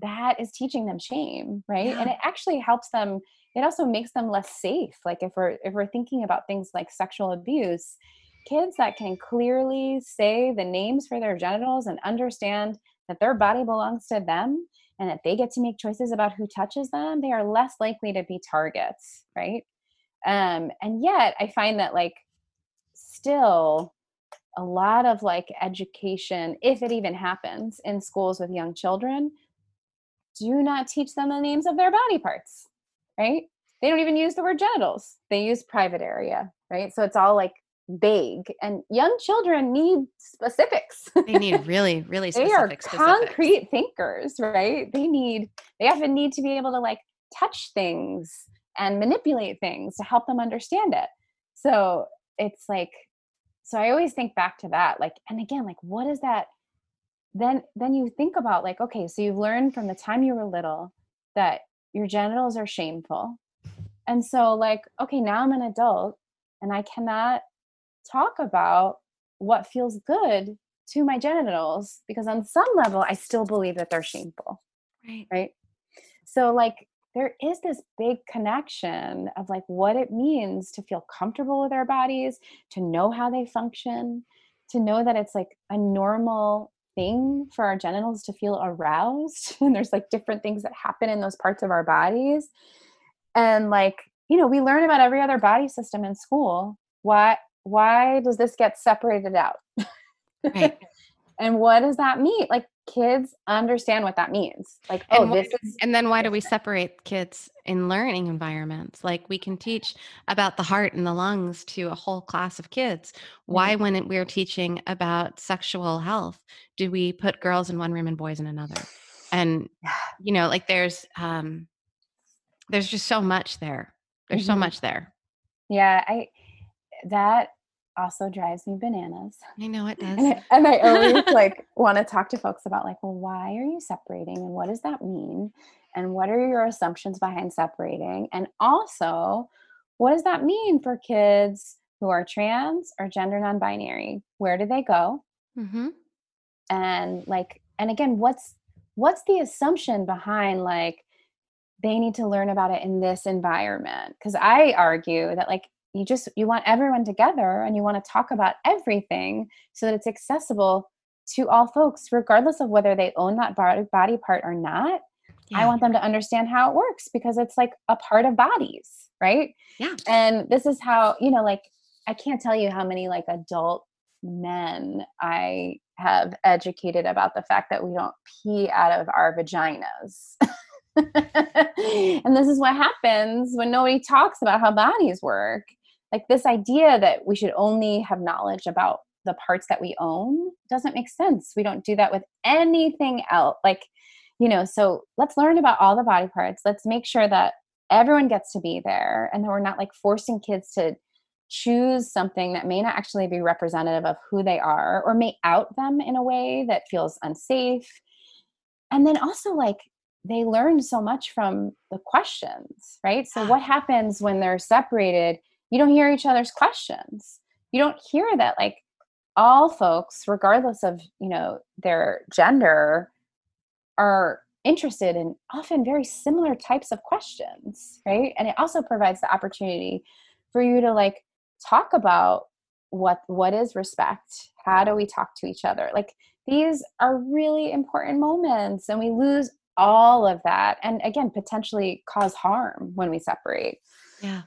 that 0.00 0.38
is 0.38 0.52
teaching 0.52 0.86
them 0.86 0.98
shame 0.98 1.64
right 1.68 1.96
and 1.96 2.10
it 2.10 2.16
actually 2.22 2.58
helps 2.58 2.90
them 2.90 3.20
it 3.54 3.62
also 3.62 3.86
makes 3.86 4.12
them 4.12 4.30
less 4.30 4.60
safe 4.60 4.98
like 5.04 5.18
if 5.22 5.32
we're 5.36 5.56
if 5.64 5.72
we're 5.72 5.86
thinking 5.86 6.24
about 6.24 6.46
things 6.46 6.70
like 6.74 6.90
sexual 6.90 7.32
abuse 7.32 7.96
kids 8.48 8.76
that 8.78 8.96
can 8.96 9.16
clearly 9.16 10.00
say 10.04 10.52
the 10.56 10.64
names 10.64 11.06
for 11.06 11.20
their 11.20 11.36
genitals 11.36 11.86
and 11.86 11.98
understand 12.04 12.78
that 13.08 13.18
their 13.20 13.34
body 13.34 13.64
belongs 13.64 14.06
to 14.06 14.22
them 14.24 14.66
and 14.98 15.10
that 15.10 15.20
they 15.24 15.36
get 15.36 15.50
to 15.52 15.60
make 15.60 15.78
choices 15.78 16.12
about 16.12 16.32
who 16.34 16.46
touches 16.46 16.90
them, 16.90 17.20
they 17.20 17.32
are 17.32 17.44
less 17.44 17.74
likely 17.80 18.12
to 18.12 18.22
be 18.22 18.40
targets, 18.50 19.24
right? 19.36 19.62
Um, 20.24 20.70
and 20.80 21.02
yet, 21.02 21.34
I 21.38 21.52
find 21.54 21.78
that 21.78 21.94
like 21.94 22.14
still 22.94 23.92
a 24.56 24.64
lot 24.64 25.06
of 25.06 25.22
like 25.22 25.46
education, 25.60 26.56
if 26.62 26.82
it 26.82 26.92
even 26.92 27.14
happens 27.14 27.80
in 27.84 28.00
schools 28.00 28.40
with 28.40 28.50
young 28.50 28.74
children, 28.74 29.32
do 30.38 30.62
not 30.62 30.86
teach 30.88 31.14
them 31.14 31.28
the 31.28 31.40
names 31.40 31.66
of 31.66 31.76
their 31.76 31.90
body 31.90 32.18
parts, 32.18 32.68
right? 33.18 33.44
They 33.82 33.90
don't 33.90 34.00
even 34.00 34.16
use 34.16 34.34
the 34.34 34.42
word 34.42 34.58
genitals. 34.58 35.16
They 35.30 35.44
use 35.44 35.62
private 35.62 36.00
area, 36.00 36.50
right? 36.70 36.92
So 36.94 37.02
it's 37.02 37.16
all 37.16 37.36
like 37.36 37.52
vague. 37.88 38.46
And 38.62 38.82
young 38.90 39.16
children 39.20 39.72
need 39.72 40.06
specifics. 40.18 41.08
they 41.26 41.34
need 41.34 41.66
really 41.66 42.02
really 42.08 42.30
they 42.30 42.50
are 42.50 42.68
specifics. 42.70 42.86
concrete 42.96 43.68
thinkers 43.70 44.34
right 44.40 44.92
they 44.92 45.06
need 45.06 45.48
they 45.78 45.88
often 45.88 46.14
need 46.14 46.32
to 46.32 46.42
be 46.42 46.56
able 46.56 46.72
to 46.72 46.80
like 46.80 46.98
touch 47.38 47.70
things 47.74 48.44
and 48.78 48.98
manipulate 48.98 49.58
things 49.60 49.96
to 49.96 50.02
help 50.02 50.26
them 50.26 50.40
understand 50.40 50.94
it 50.94 51.08
so 51.54 52.06
it's 52.38 52.64
like 52.68 52.90
so 53.66 53.78
i 53.78 53.90
always 53.90 54.14
think 54.14 54.34
back 54.34 54.56
to 54.58 54.68
that 54.68 55.00
like 55.00 55.14
and 55.28 55.40
again 55.40 55.66
like 55.66 55.82
what 55.82 56.06
is 56.06 56.20
that? 56.20 56.46
Then 57.34 57.62
then 57.74 57.92
you 57.92 58.08
think 58.16 58.36
about 58.36 58.64
like 58.64 58.80
okay 58.80 59.06
so 59.08 59.20
you've 59.20 59.36
learned 59.36 59.74
from 59.74 59.88
the 59.88 59.94
time 59.94 60.22
you 60.22 60.34
were 60.34 60.46
little 60.46 60.94
that 61.34 61.62
your 61.92 62.06
genitals 62.06 62.56
are 62.56 62.66
shameful. 62.66 63.38
And 64.06 64.24
so 64.24 64.54
like 64.54 64.82
okay 65.00 65.20
now 65.20 65.42
i'm 65.42 65.52
an 65.52 65.62
adult 65.62 66.16
and 66.62 66.72
i 66.72 66.82
cannot 66.82 67.42
talk 68.10 68.34
about 68.38 68.98
what 69.38 69.66
feels 69.66 69.98
good 70.06 70.56
to 70.92 71.04
my 71.04 71.18
genitals 71.18 72.02
because 72.06 72.26
on 72.26 72.44
some 72.44 72.68
level 72.76 73.04
I 73.06 73.14
still 73.14 73.44
believe 73.44 73.76
that 73.76 73.90
they're 73.90 74.02
shameful, 74.02 74.62
right. 75.06 75.26
right? 75.32 75.50
So 76.24 76.54
like 76.54 76.88
there 77.16 77.34
is 77.40 77.58
this 77.62 77.80
big 77.96 78.18
connection 78.30 79.30
of 79.38 79.48
like 79.48 79.64
what 79.68 79.96
it 79.96 80.10
means 80.10 80.70
to 80.70 80.82
feel 80.82 81.04
comfortable 81.10 81.62
with 81.62 81.72
our 81.72 81.86
bodies, 81.86 82.38
to 82.72 82.80
know 82.80 83.10
how 83.10 83.30
they 83.30 83.46
function, 83.46 84.22
to 84.68 84.78
know 84.78 85.02
that 85.02 85.16
it's 85.16 85.34
like 85.34 85.56
a 85.70 85.78
normal 85.78 86.70
thing 86.94 87.48
for 87.56 87.64
our 87.64 87.76
genitals 87.76 88.22
to 88.24 88.34
feel 88.34 88.60
aroused 88.62 89.56
and 89.60 89.74
there's 89.74 89.92
like 89.92 90.10
different 90.10 90.42
things 90.42 90.62
that 90.62 90.72
happen 90.74 91.08
in 91.08 91.22
those 91.22 91.36
parts 91.36 91.62
of 91.62 91.70
our 91.70 91.82
bodies. 91.82 92.50
And 93.34 93.70
like, 93.70 93.96
you 94.28 94.36
know, 94.36 94.46
we 94.46 94.60
learn 94.60 94.84
about 94.84 95.00
every 95.00 95.22
other 95.22 95.38
body 95.38 95.68
system 95.68 96.04
in 96.04 96.14
school. 96.14 96.78
Why 97.00 97.38
why 97.64 98.20
does 98.20 98.36
this 98.36 98.54
get 98.56 98.78
separated 98.78 99.34
out? 99.34 99.56
right 100.54 100.78
and 101.40 101.58
what 101.58 101.80
does 101.80 101.96
that 101.96 102.20
mean 102.20 102.46
like 102.50 102.66
kids 102.86 103.34
understand 103.46 104.04
what 104.04 104.16
that 104.16 104.30
means. 104.30 104.78
Like 104.88 105.04
And 105.10 105.22
oh 105.22 105.26
why 105.30 105.42
this 105.42 105.48
is 105.62 105.76
and 105.82 105.94
then 105.94 106.08
why 106.08 106.22
do 106.22 106.30
we 106.30 106.40
separate 106.40 107.04
kids 107.04 107.50
in 107.64 107.88
learning 107.88 108.26
environments? 108.28 109.02
Like 109.04 109.28
we 109.28 109.38
can 109.38 109.56
teach 109.56 109.94
about 110.28 110.56
the 110.56 110.62
heart 110.62 110.94
and 110.94 111.06
the 111.06 111.14
lungs 111.14 111.64
to 111.66 111.88
a 111.88 111.94
whole 111.94 112.20
class 112.20 112.58
of 112.58 112.70
kids. 112.70 113.12
Why 113.46 113.76
when 113.76 114.06
we're 114.08 114.24
teaching 114.24 114.80
about 114.86 115.40
sexual 115.40 115.98
health? 115.98 116.38
Do 116.76 116.90
we 116.90 117.12
put 117.12 117.40
girls 117.40 117.70
in 117.70 117.78
one 117.78 117.92
room 117.92 118.06
and 118.06 118.16
boys 118.16 118.40
in 118.40 118.46
another? 118.46 118.88
And 119.32 119.68
you 120.20 120.32
know 120.32 120.48
like 120.48 120.66
there's 120.66 121.04
um 121.16 121.68
there's 122.68 122.88
just 122.88 123.06
so 123.06 123.20
much 123.20 123.58
there. 123.60 123.94
There's 124.28 124.46
so 124.46 124.54
Mhm. 124.54 124.58
much 124.58 124.80
there. 124.80 125.12
Yeah 125.68 126.04
i 126.06 126.28
that 127.08 127.50
also 127.96 128.28
drives 128.28 128.66
me 128.66 128.76
bananas. 128.80 129.36
I 129.60 129.66
know 129.66 129.86
it 129.86 129.98
does. 130.00 130.18
And 130.18 130.34
I, 130.34 130.42
and 130.50 130.66
I 130.66 130.78
always 130.78 131.24
like 131.32 131.66
want 131.76 131.98
to 131.98 132.04
talk 132.04 132.28
to 132.30 132.38
folks 132.38 132.66
about 132.66 132.84
like 132.84 133.02
well 133.02 133.14
why 133.14 133.50
are 133.56 133.64
you 133.64 133.80
separating 133.80 134.38
and 134.38 134.50
what 134.50 134.68
does 134.68 134.82
that 134.82 135.02
mean? 135.02 135.52
And 135.94 136.12
what 136.12 136.28
are 136.28 136.46
your 136.46 136.66
assumptions 136.66 137.18
behind 137.18 137.52
separating? 137.52 138.28
And 138.32 138.48
also 138.60 139.48
what 139.98 140.12
does 140.12 140.24
that 140.24 140.44
mean 140.44 140.82
for 140.82 140.98
kids 140.98 141.76
who 142.00 142.10
are 142.10 142.24
trans 142.24 142.92
or 143.00 143.08
gender 143.08 143.40
non-binary? 143.40 144.22
Where 144.38 144.58
do 144.58 144.66
they 144.66 144.82
go? 144.82 145.22
Mm-hmm. 145.58 145.88
and 146.68 147.26
like 147.26 147.62
and 147.78 147.90
again 147.90 148.18
what's 148.18 148.56
what's 148.94 149.22
the 149.26 149.40
assumption 149.40 150.04
behind 150.04 150.62
like 150.62 151.02
they 151.82 151.98
need 151.98 152.14
to 152.16 152.26
learn 152.26 152.50
about 152.50 152.72
it 152.72 152.82
in 152.82 153.00
this 153.00 153.24
environment? 153.24 154.16
Because 154.18 154.34
i 154.34 154.72
argue 154.72 155.34
that 155.34 155.48
like 155.48 155.64
you 155.98 156.04
just 156.04 156.28
you 156.36 156.46
want 156.46 156.64
everyone 156.66 157.04
together 157.04 157.62
and 157.62 157.76
you 157.76 157.82
want 157.82 158.02
to 158.02 158.10
talk 158.10 158.30
about 158.30 158.54
everything 158.64 159.48
so 159.72 159.86
that 159.86 159.94
it's 159.94 160.06
accessible 160.06 160.90
to 161.34 161.48
all 161.48 161.66
folks 161.66 162.06
regardless 162.12 162.60
of 162.60 162.68
whether 162.68 162.94
they 162.94 163.12
own 163.16 163.36
that 163.36 163.56
body, 163.56 164.16
part 164.24 164.42
or 164.44 164.54
not. 164.54 165.00
I 165.54 165.66
want 165.66 165.80
them 165.80 165.92
to 165.92 166.02
understand 166.02 166.48
how 166.48 166.70
it 166.70 166.74
works 166.74 167.08
because 167.12 167.38
it's 167.38 167.56
like 167.56 167.70
a 167.88 167.96
part 167.96 168.24
of 168.24 168.36
bodies 168.36 169.08
right? 169.20 169.54
Yeah. 169.78 169.94
and 170.06 170.48
this 170.50 170.66
is 170.66 170.78
how 170.82 171.16
you 171.20 171.30
know 171.30 171.42
like 171.42 171.62
i 172.06 172.12
can't 172.12 172.40
tell 172.40 172.54
you 172.54 172.70
how 172.70 172.84
many 172.84 173.08
like 173.08 173.24
adult 173.28 173.84
men 174.22 175.04
i 175.22 175.76
have 175.98 176.34
educated 176.44 177.06
about 177.06 177.34
the 177.34 177.42
fact 177.42 177.70
that 177.70 177.82
we 177.82 177.94
don't 177.94 178.14
pee 178.42 178.68
out 178.70 178.92
of 178.92 179.08
our 179.14 179.36
vaginas. 179.36 180.36
And 182.24 182.34
this 182.34 182.48
is 182.48 182.58
what 182.58 182.74
happens 182.74 183.50
when 183.52 183.70
nobody 183.70 184.00
talks 184.00 184.38
about 184.40 184.60
how 184.60 184.72
bodies 184.72 185.20
work 185.20 185.64
like 186.12 186.24
this 186.28 186.46
idea 186.46 186.98
that 187.00 187.26
we 187.26 187.36
should 187.36 187.52
only 187.56 188.00
have 188.00 188.20
knowledge 188.20 188.66
about 188.66 189.00
the 189.24 189.34
parts 189.46 189.66
that 189.68 189.80
we 189.80 189.94
own 189.98 190.50
doesn't 190.70 190.94
make 190.94 191.08
sense. 191.08 191.52
We 191.56 191.62
don't 191.62 191.84
do 191.84 191.96
that 191.96 192.12
with 192.12 192.22
anything 192.44 193.22
else 193.30 193.56
like 193.64 193.82
you 194.38 194.48
know 194.48 194.64
so 194.64 195.02
let's 195.16 195.36
learn 195.36 195.58
about 195.58 195.80
all 195.80 195.96
the 195.96 196.02
body 196.02 196.28
parts. 196.28 196.62
Let's 196.64 196.86
make 196.86 197.06
sure 197.06 197.28
that 197.28 197.54
everyone 197.90 198.28
gets 198.28 198.52
to 198.52 198.60
be 198.60 198.80
there 198.84 199.30
and 199.32 199.44
that 199.44 199.48
we're 199.48 199.60
not 199.60 199.78
like 199.78 199.94
forcing 199.94 200.40
kids 200.40 200.72
to 200.72 200.96
choose 201.48 202.12
something 202.12 202.52
that 202.52 202.66
may 202.66 202.82
not 202.82 202.96
actually 202.96 203.28
be 203.28 203.40
representative 203.40 204.04
of 204.04 204.16
who 204.30 204.42
they 204.42 204.58
are 204.58 205.02
or 205.04 205.14
may 205.14 205.36
out 205.44 205.74
them 205.76 206.00
in 206.00 206.16
a 206.16 206.22
way 206.22 206.64
that 206.68 206.82
feels 206.90 207.18
unsafe. 207.22 207.88
And 208.90 209.06
then 209.06 209.16
also 209.16 209.54
like 209.54 209.76
they 210.28 210.44
learn 210.44 210.82
so 210.82 211.00
much 211.00 211.30
from 211.32 211.70
the 211.90 211.98
questions 212.04 212.98
right? 213.04 213.26
So 213.26 213.42
ah. 213.42 213.46
what 213.46 213.62
happens 213.62 214.20
when 214.20 214.40
they're 214.40 214.58
separated 214.58 215.38
you 215.70 215.78
don't 215.78 215.90
hear 215.90 216.10
each 216.10 216.26
other's 216.26 216.50
questions. 216.50 217.40
You 217.72 217.80
don't 217.82 218.00
hear 218.10 218.28
that 218.36 218.54
like 218.58 218.76
all 219.36 219.68
folks 219.68 220.22
regardless 220.26 220.82
of 220.82 221.00
you 221.20 221.28
know 221.28 221.58
their 221.82 222.22
gender 222.34 223.10
are 223.98 224.40
interested 224.64 225.14
in 225.14 225.34
often 225.54 225.84
very 225.84 226.02
similar 226.02 226.54
types 226.54 226.90
of 226.90 227.02
questions 227.02 228.00
right? 228.06 228.32
And 228.38 228.48
it 228.48 228.54
also 228.58 228.82
provides 228.82 229.20
the 229.20 229.32
opportunity 229.32 230.02
for 230.52 230.62
you 230.62 230.80
to 230.80 230.92
like 230.92 231.22
talk 231.64 231.92
about 231.92 232.44
what 232.90 233.20
what 233.26 233.52
is 233.52 233.76
respect? 233.76 234.50
How 234.64 234.84
do 234.84 234.94
we 234.94 235.06
talk 235.06 235.30
to 235.36 235.46
each 235.46 235.64
other? 235.64 235.90
Like 235.92 236.14
these 236.46 236.82
are 237.00 237.18
really 237.18 237.72
important 237.72 238.20
moments 238.20 238.88
and 238.88 238.98
we 238.98 239.10
lose 239.10 239.50
all 239.76 240.26
of 240.26 240.40
that 240.44 240.78
and 240.82 241.00
again 241.04 241.30
potentially 241.30 242.02
cause 242.08 242.34
harm 242.34 242.92
when 242.94 243.10
we 243.10 243.18
separate. 243.18 243.78
Yeah. 244.22 244.42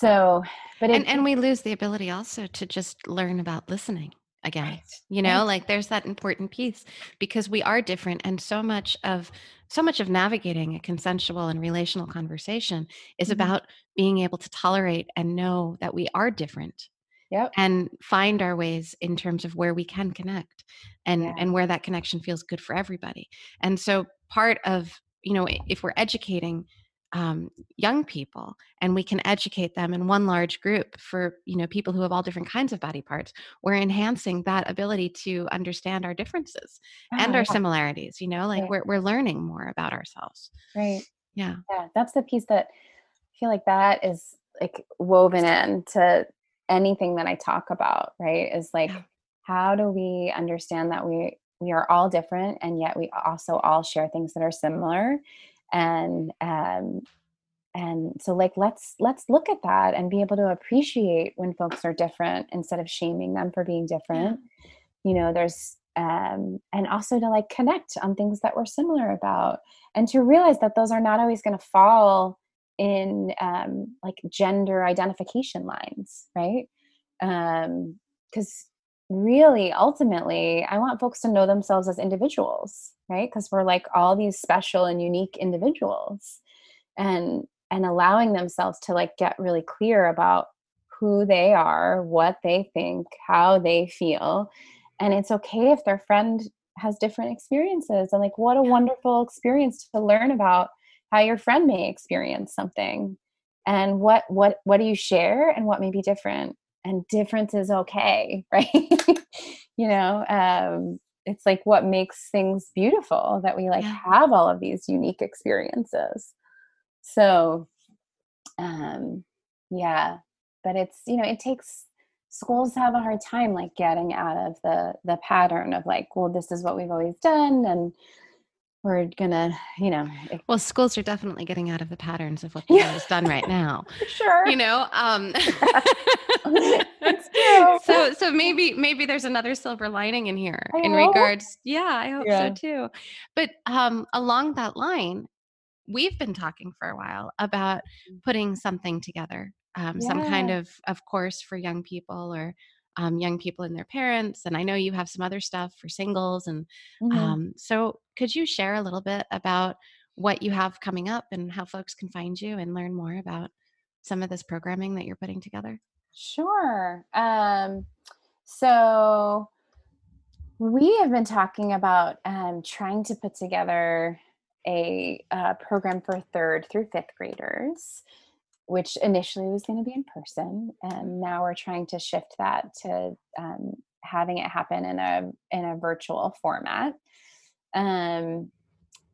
So 0.00 0.42
but 0.80 0.90
it, 0.90 0.94
And 0.94 1.06
and 1.06 1.24
we 1.24 1.34
lose 1.36 1.62
the 1.62 1.72
ability 1.72 2.10
also 2.10 2.46
to 2.46 2.66
just 2.66 3.06
learn 3.06 3.40
about 3.40 3.68
listening 3.68 4.12
again. 4.44 4.64
Right, 4.66 4.82
You 5.08 5.22
know, 5.22 5.44
right. 5.44 5.44
like 5.44 5.66
there's 5.66 5.88
that 5.88 6.06
important 6.06 6.50
piece 6.50 6.84
because 7.18 7.48
we 7.48 7.62
are 7.62 7.82
different 7.82 8.22
and 8.24 8.40
so 8.40 8.62
much 8.62 8.96
of 9.04 9.30
so 9.68 9.82
much 9.82 10.00
of 10.00 10.08
navigating 10.08 10.74
a 10.74 10.80
consensual 10.80 11.48
and 11.48 11.60
relational 11.60 12.06
conversation 12.06 12.86
is 13.18 13.30
Mhm. 13.30 13.32
about 13.32 13.66
being 13.96 14.18
able 14.18 14.38
to 14.38 14.50
tolerate 14.50 15.08
and 15.16 15.36
know 15.36 15.76
that 15.80 15.94
we 15.94 16.08
are 16.14 16.30
different 16.30 16.88
yep 17.30 17.54
and 17.56 17.90
find 18.02 18.42
our 18.42 18.56
ways 18.56 18.94
in 19.00 19.16
terms 19.16 19.44
of 19.44 19.54
where 19.56 19.74
we 19.74 19.84
can 19.84 20.12
connect 20.12 20.64
and 21.06 21.22
Yeah. 21.22 21.34
and 21.38 21.52
where 21.52 21.66
that 21.66 21.82
connection 21.82 22.20
feels 22.20 22.42
good 22.42 22.60
for 22.60 22.76
everybody 22.76 23.28
and 23.62 23.78
so 23.80 24.06
part 24.30 24.58
of 24.64 24.92
you 25.22 25.34
know 25.34 25.46
if 25.68 25.82
we're 25.82 25.92
educating 25.96 26.66
um, 27.12 27.50
young 27.76 28.04
people 28.04 28.54
and 28.80 28.94
we 28.94 29.02
can 29.02 29.24
educate 29.26 29.74
them 29.74 29.92
in 29.94 30.06
one 30.06 30.26
large 30.26 30.60
group 30.60 30.98
for 30.98 31.36
you 31.44 31.56
know 31.56 31.66
people 31.66 31.92
who 31.92 32.02
have 32.02 32.12
all 32.12 32.22
different 32.22 32.48
kinds 32.48 32.72
of 32.72 32.80
body 32.80 33.02
parts. 33.02 33.32
We're 33.62 33.74
enhancing 33.74 34.42
that 34.44 34.70
ability 34.70 35.10
to 35.24 35.48
understand 35.50 36.04
our 36.04 36.14
differences 36.14 36.80
and 37.12 37.34
Ah, 37.34 37.38
our 37.38 37.40
yeah, 37.40 37.52
similarities 37.52 38.20
you 38.20 38.28
know 38.28 38.46
like 38.46 38.62
Right. 38.62 38.70
we're, 38.70 38.82
we're 38.84 39.00
learning 39.00 39.42
more 39.42 39.66
about 39.68 39.92
ourselves. 39.92 40.50
Right. 40.74 41.02
Yeah. 41.34 41.56
Yeah 41.70 41.88
that's 41.94 42.12
the 42.12 42.22
piece 42.22 42.46
that 42.48 42.68
i 42.70 43.38
feel 43.38 43.48
like 43.48 43.64
that 43.64 44.04
is 44.04 44.36
like 44.60 44.86
woven 44.98 45.44
in 45.44 45.82
to 45.92 46.26
anything 46.68 47.16
that 47.16 47.26
i 47.26 47.34
talk 47.34 47.70
about 47.70 48.12
right 48.20 48.54
is 48.54 48.70
like 48.74 48.90
Yeah. 48.90 49.02
how 49.42 49.74
do 49.74 49.88
we 49.88 50.32
understand 50.36 50.92
that 50.92 51.06
we 51.08 51.38
we 51.60 51.72
are 51.72 51.90
all 51.90 52.08
different 52.08 52.58
and 52.62 52.80
yet 52.80 52.96
we 52.96 53.10
also 53.26 53.56
all 53.56 53.82
share 53.82 54.08
things 54.08 54.32
that 54.34 54.42
are 54.42 54.52
similar 54.52 55.18
and 55.72 56.32
um 56.40 57.00
and 57.74 58.20
so 58.20 58.34
like 58.34 58.52
let's 58.56 58.94
let's 58.98 59.24
look 59.28 59.48
at 59.48 59.62
that 59.62 59.94
and 59.94 60.10
be 60.10 60.20
able 60.20 60.36
to 60.36 60.48
appreciate 60.48 61.34
when 61.36 61.54
folks 61.54 61.84
are 61.84 61.92
different 61.92 62.48
instead 62.52 62.80
of 62.80 62.90
shaming 62.90 63.34
them 63.34 63.50
for 63.52 63.64
being 63.64 63.86
different. 63.86 64.40
You 65.04 65.14
know 65.14 65.32
there's 65.32 65.76
um 65.96 66.58
and 66.72 66.86
also 66.88 67.18
to 67.20 67.28
like 67.28 67.48
connect 67.48 67.94
on 68.02 68.14
things 68.14 68.40
that 68.40 68.56
we're 68.56 68.66
similar 68.66 69.10
about 69.10 69.58
and 69.94 70.08
to 70.08 70.22
realize 70.22 70.58
that 70.60 70.74
those 70.74 70.90
are 70.90 71.00
not 71.00 71.20
always 71.20 71.42
going 71.42 71.58
to 71.58 71.64
fall 71.64 72.38
in 72.78 73.32
um 73.40 73.96
like 74.02 74.16
gender 74.28 74.84
identification 74.84 75.64
lines 75.64 76.26
right? 76.34 76.66
Um 77.22 77.96
because 78.30 78.66
really 79.10 79.72
ultimately 79.72 80.64
i 80.70 80.78
want 80.78 81.00
folks 81.00 81.20
to 81.20 81.28
know 81.28 81.44
themselves 81.44 81.88
as 81.88 81.98
individuals 81.98 82.92
right? 83.10 83.28
Because 83.28 83.50
we're 83.50 83.64
like 83.64 83.86
all 83.94 84.16
these 84.16 84.38
special 84.38 84.86
and 84.86 85.02
unique 85.02 85.36
individuals 85.38 86.40
and 86.96 87.44
and 87.70 87.84
allowing 87.86 88.32
themselves 88.32 88.78
to 88.80 88.92
like 88.92 89.16
get 89.16 89.38
really 89.38 89.62
clear 89.62 90.06
about 90.06 90.46
who 90.98 91.24
they 91.24 91.52
are 91.54 92.02
what 92.02 92.36
they 92.44 92.70
think 92.74 93.06
how 93.26 93.58
they 93.58 93.86
feel 93.86 94.50
and 95.00 95.14
it's 95.14 95.30
okay 95.30 95.72
if 95.72 95.84
their 95.84 96.02
friend 96.06 96.42
has 96.76 96.96
different 96.98 97.32
experiences 97.32 98.10
and 98.12 98.20
like 98.20 98.36
what 98.36 98.56
a 98.56 98.62
wonderful 98.62 99.22
experience 99.22 99.88
to 99.94 100.00
learn 100.00 100.30
about 100.30 100.68
how 101.10 101.20
your 101.20 101.38
friend 101.38 101.66
may 101.66 101.88
experience 101.88 102.54
something 102.54 103.16
and 103.66 103.98
what 103.98 104.24
what 104.28 104.58
what 104.64 104.78
do 104.78 104.84
you 104.84 104.94
share 104.94 105.50
and 105.50 105.64
what 105.64 105.80
may 105.80 105.90
be 105.90 106.02
different 106.02 106.56
and 106.84 107.06
difference 107.08 107.54
is 107.54 107.70
okay 107.70 108.44
right? 108.52 108.68
You 109.76 109.88
know 109.88 110.24
um 110.28 111.00
it's 111.26 111.44
like 111.46 111.60
what 111.64 111.84
makes 111.84 112.28
things 112.30 112.70
beautiful 112.74 113.40
that 113.44 113.56
we 113.56 113.68
like 113.70 113.84
Yeah. 113.84 113.96
have 114.04 114.32
all 114.32 114.48
of 114.48 114.60
these 114.60 114.88
unique 114.88 115.20
experiences 115.22 116.32
so 117.02 117.68
um 118.58 119.24
yeah 119.70 120.18
but 120.64 120.76
it's 120.76 121.00
you 121.06 121.16
know 121.16 121.24
it 121.28 121.40
takes 121.40 121.86
schools 122.28 122.74
have 122.74 122.94
a 122.94 123.00
hard 123.00 123.20
time 123.20 123.52
like 123.52 123.74
getting 123.76 124.12
out 124.14 124.36
of 124.36 124.56
the 124.62 124.94
the 125.04 125.18
pattern 125.26 125.72
of 125.74 125.84
like 125.86 126.08
well 126.14 126.28
this 126.28 126.52
is 126.52 126.62
what 126.62 126.76
we've 126.76 126.90
always 126.90 127.16
done 127.22 127.64
and 127.66 127.92
we're 128.82 129.06
gonna 129.18 129.50
you 129.78 129.90
know 129.90 130.08
it- 130.30 130.40
well 130.48 130.58
schools 130.58 130.96
are 130.96 131.02
definitely 131.02 131.44
getting 131.44 131.68
out 131.70 131.80
of 131.82 131.88
the 131.90 131.96
patterns 131.96 132.44
of 132.44 132.54
what 132.54 132.64
always 132.70 133.04
done 133.06 133.24
right 133.26 133.46
now 133.48 133.84
sure 134.06 134.46
you 134.46 134.56
know 134.56 134.86
um 134.92 135.32
so 137.84 138.12
so 138.16 138.30
maybe 138.30 138.72
maybe 138.74 139.06
there's 139.06 139.24
another 139.24 139.54
silver 139.54 139.88
lining 139.88 140.26
in 140.28 140.36
here 140.36 140.70
I 140.74 140.78
in 140.78 140.92
hope. 140.92 141.08
regards 141.14 141.58
yeah 141.64 141.90
i 142.04 142.10
hope 142.10 142.26
Yeah. 142.26 142.48
so 142.48 142.54
too 142.54 142.88
but 143.36 143.50
um 143.66 144.06
along 144.14 144.54
that 144.54 144.76
line 144.76 145.26
we've 145.88 146.18
been 146.18 146.34
talking 146.34 146.72
for 146.78 146.88
a 146.88 146.96
while 146.96 147.30
about 147.38 147.82
putting 148.24 148.56
something 148.56 149.00
together 149.00 149.52
um 149.76 150.00
some 150.00 150.22
kind 150.22 150.48
Mm. 150.50 150.58
Of 150.60 150.68
of 150.88 151.04
course 151.04 151.42
for 151.42 151.56
young 151.56 151.82
people 151.82 152.34
or 152.34 152.54
um, 152.96 153.18
young 153.18 153.38
people 153.38 153.64
and 153.64 153.76
their 153.76 153.84
parents 153.84 154.42
and 154.46 154.56
i 154.56 154.62
know 154.62 154.74
you 154.74 154.92
have 154.92 155.08
some 155.08 155.24
other 155.24 155.40
stuff 155.40 155.72
for 155.78 155.88
singles 155.88 156.46
and 156.46 156.66
Mhm. 157.02 157.16
um, 157.16 157.52
so 157.56 158.00
could 158.16 158.34
you 158.34 158.44
share 158.46 158.74
a 158.74 158.82
little 158.82 159.00
bit 159.00 159.26
about 159.30 159.76
what 160.16 160.42
you 160.42 160.50
have 160.50 160.80
coming 160.80 161.08
up 161.08 161.24
and 161.32 161.50
how 161.52 161.64
folks 161.64 161.94
can 161.94 162.08
find 162.08 162.40
you 162.40 162.58
and 162.58 162.74
learn 162.74 162.92
more 162.94 163.16
about 163.16 163.50
some 164.02 164.22
of 164.22 164.28
this 164.28 164.42
programming 164.42 164.94
that 164.96 165.04
you're 165.04 165.16
putting 165.16 165.40
together 165.40 165.80
Sure. 166.12 167.04
Um, 167.14 167.86
so 168.44 169.48
we 170.58 170.98
have 170.98 171.10
been 171.10 171.24
talking 171.24 171.72
about 171.72 172.16
um, 172.24 172.62
trying 172.62 173.04
to 173.04 173.14
put 173.14 173.34
together 173.34 174.20
a 174.66 175.24
uh, 175.30 175.54
program 175.54 176.02
for 176.02 176.22
third 176.32 176.66
through 176.70 176.88
fifth 176.92 177.10
graders, 177.16 178.02
which 178.70 178.96
initially 179.02 179.48
was 179.48 179.64
going 179.66 179.78
to 179.78 179.84
be 179.84 179.94
in 179.94 180.04
person, 180.14 180.70
and 180.82 181.20
now 181.20 181.42
we're 181.42 181.54
trying 181.54 181.86
to 181.88 181.98
shift 181.98 182.34
that 182.38 182.72
to 182.82 183.16
um, 183.38 183.72
having 184.04 184.38
it 184.38 184.48
happen 184.48 184.84
in 184.84 184.98
a 184.98 185.30
in 185.50 185.64
a 185.64 185.76
virtual 185.76 186.34
format. 186.40 186.94
Um, 187.74 188.50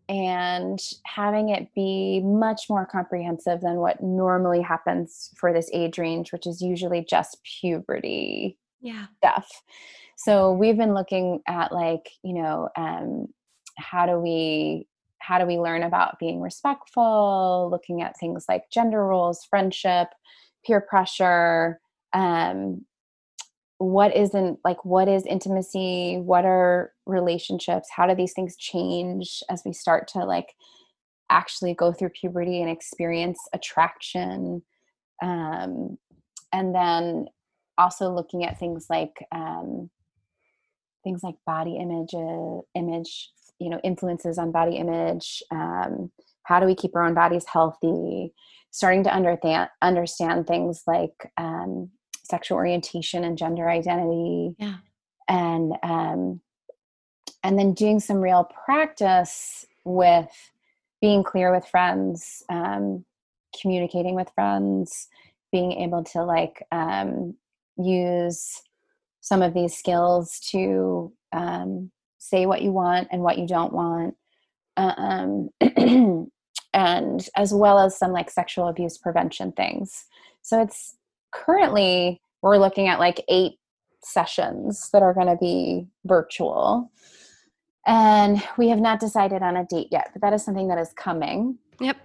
and 0.09 0.79
having 1.05 1.49
it 1.49 1.75
be 1.75 2.21
much 2.21 2.67
more 2.71 2.87
comprehensive 2.87 3.61
than 3.61 3.77
what 3.77 4.01
normally 4.01 4.63
happens 4.63 5.31
for 5.37 5.53
this 5.53 5.69
age 5.73 5.99
range, 5.99 6.33
which 6.33 6.47
is 6.47 6.61
usually 6.63 7.05
just 7.05 7.39
puberty 7.61 8.57
Yeah. 8.81 9.07
stuff. 9.17 9.49
So 10.17 10.53
we've 10.53 10.77
been 10.77 10.95
looking 10.95 11.43
at 11.49 11.73
like, 11.73 12.09
you 12.23 12.35
know, 12.35 12.69
um, 12.77 13.27
how 13.77 14.07
do 14.07 14.21
we 14.21 14.87
how 15.19 15.39
do 15.39 15.47
we 15.47 15.59
learn 15.59 15.83
about 15.83 16.19
being 16.19 16.41
respectful, 16.41 17.69
looking 17.71 18.03
at 18.03 18.19
things 18.19 18.45
like 18.49 18.71
gender 18.71 19.05
roles, 19.05 19.45
friendship, 19.49 20.09
peer 20.65 20.81
pressure, 20.81 21.81
um, 22.13 22.85
what 23.79 24.17
isn't 24.17 24.59
like 24.65 24.85
what 24.85 25.09
is 25.09 25.27
intimacy, 25.27 26.19
what 26.19 26.45
are 26.45 26.93
relationships, 27.05 27.89
how 27.95 28.07
do 28.07 28.15
these 28.15 28.33
things 28.33 28.57
change 28.57 29.43
as 29.51 29.63
we 29.67 29.73
start 29.73 30.09
to 30.09 30.21
like 30.21 30.55
actually 31.29 31.75
go 31.75 31.93
through 31.93 32.09
puberty 32.09 32.63
and 32.63 32.71
experience 32.71 33.39
attraction. 33.53 34.63
Um, 35.23 35.99
and 36.53 36.75
then 36.75 37.27
also 37.77 38.11
looking 38.11 38.45
at 38.45 38.59
things 38.59 38.87
like 38.89 39.27
um, 39.33 39.91
things 41.05 41.23
like 41.23 41.37
body 41.45 41.77
image 41.77 42.15
uh, 42.15 42.61
image 42.75 43.31
you 43.59 43.71
know 43.71 43.81
influences 43.83 44.39
on 44.39 44.53
body 44.53 44.77
image 44.77 45.43
um, 45.51 46.11
how 46.45 46.61
do 46.61 46.67
we 46.67 46.75
keep 46.75 46.95
our 46.95 47.05
own 47.05 47.15
bodies 47.15 47.45
healthy 47.47 48.33
starting 48.71 49.03
to 49.05 49.13
understand 49.13 49.69
understand 49.83 50.47
things 50.47 50.83
like 50.87 51.33
um, 51.39 51.91
sexual 52.25 52.57
orientation 52.57 53.25
and 53.25 53.39
gender 53.39 53.69
identity 53.69 54.55
Yeah. 54.59 54.77
and 55.29 55.73
um, 55.83 56.41
and 57.43 57.59
then 57.59 57.75
doing 57.75 58.01
some 58.01 58.19
real 58.19 58.49
practice 58.65 59.65
with 59.85 60.31
being 61.01 61.23
clear 61.23 61.53
with 61.55 61.67
friends 61.67 62.43
um, 62.49 63.05
communicating 63.61 64.15
with 64.15 64.29
friends 64.35 65.09
being 65.53 65.73
able 65.73 66.03
to 66.05 66.23
like 66.25 66.67
um, 66.73 67.35
use 67.79 68.61
some 69.21 69.43
of 69.43 69.55
these 69.55 69.77
skills 69.77 70.41
to 70.51 71.13
um, 71.33 71.91
say 72.29 72.47
what 72.47 72.63
you 72.63 72.73
want 72.73 73.09
and 73.11 73.23
what 73.23 73.39
you 73.39 73.47
don't 73.47 73.73
want. 73.73 74.15
Um, 74.77 75.51
and 76.75 77.29
as 77.37 77.55
well 77.55 77.79
as 77.79 77.99
some 77.99 78.13
like 78.13 78.31
sexual 78.31 78.69
abuse 78.69 78.99
prevention 78.99 79.53
things. 79.53 80.05
So 80.43 80.61
it's 80.61 80.97
currently 81.33 82.21
we're 82.43 82.59
looking 82.59 82.89
at 82.89 82.99
like 82.99 83.25
eight 83.29 83.55
sessions 84.03 84.91
that 84.93 85.03
are 85.03 85.15
going 85.15 85.27
to 85.27 85.37
be 85.37 85.87
virtual. 86.05 86.91
And 87.87 88.43
we 88.59 88.69
have 88.69 88.81
not 88.81 89.01
decided 89.01 89.43
on 89.43 89.57
a 89.57 89.65
date 89.65 89.89
yet 89.91 90.11
but 90.13 90.21
that 90.23 90.33
is 90.33 90.45
something 90.45 90.69
that 90.69 90.79
is 90.79 90.93
coming. 90.97 91.59
Yep. 91.81 91.97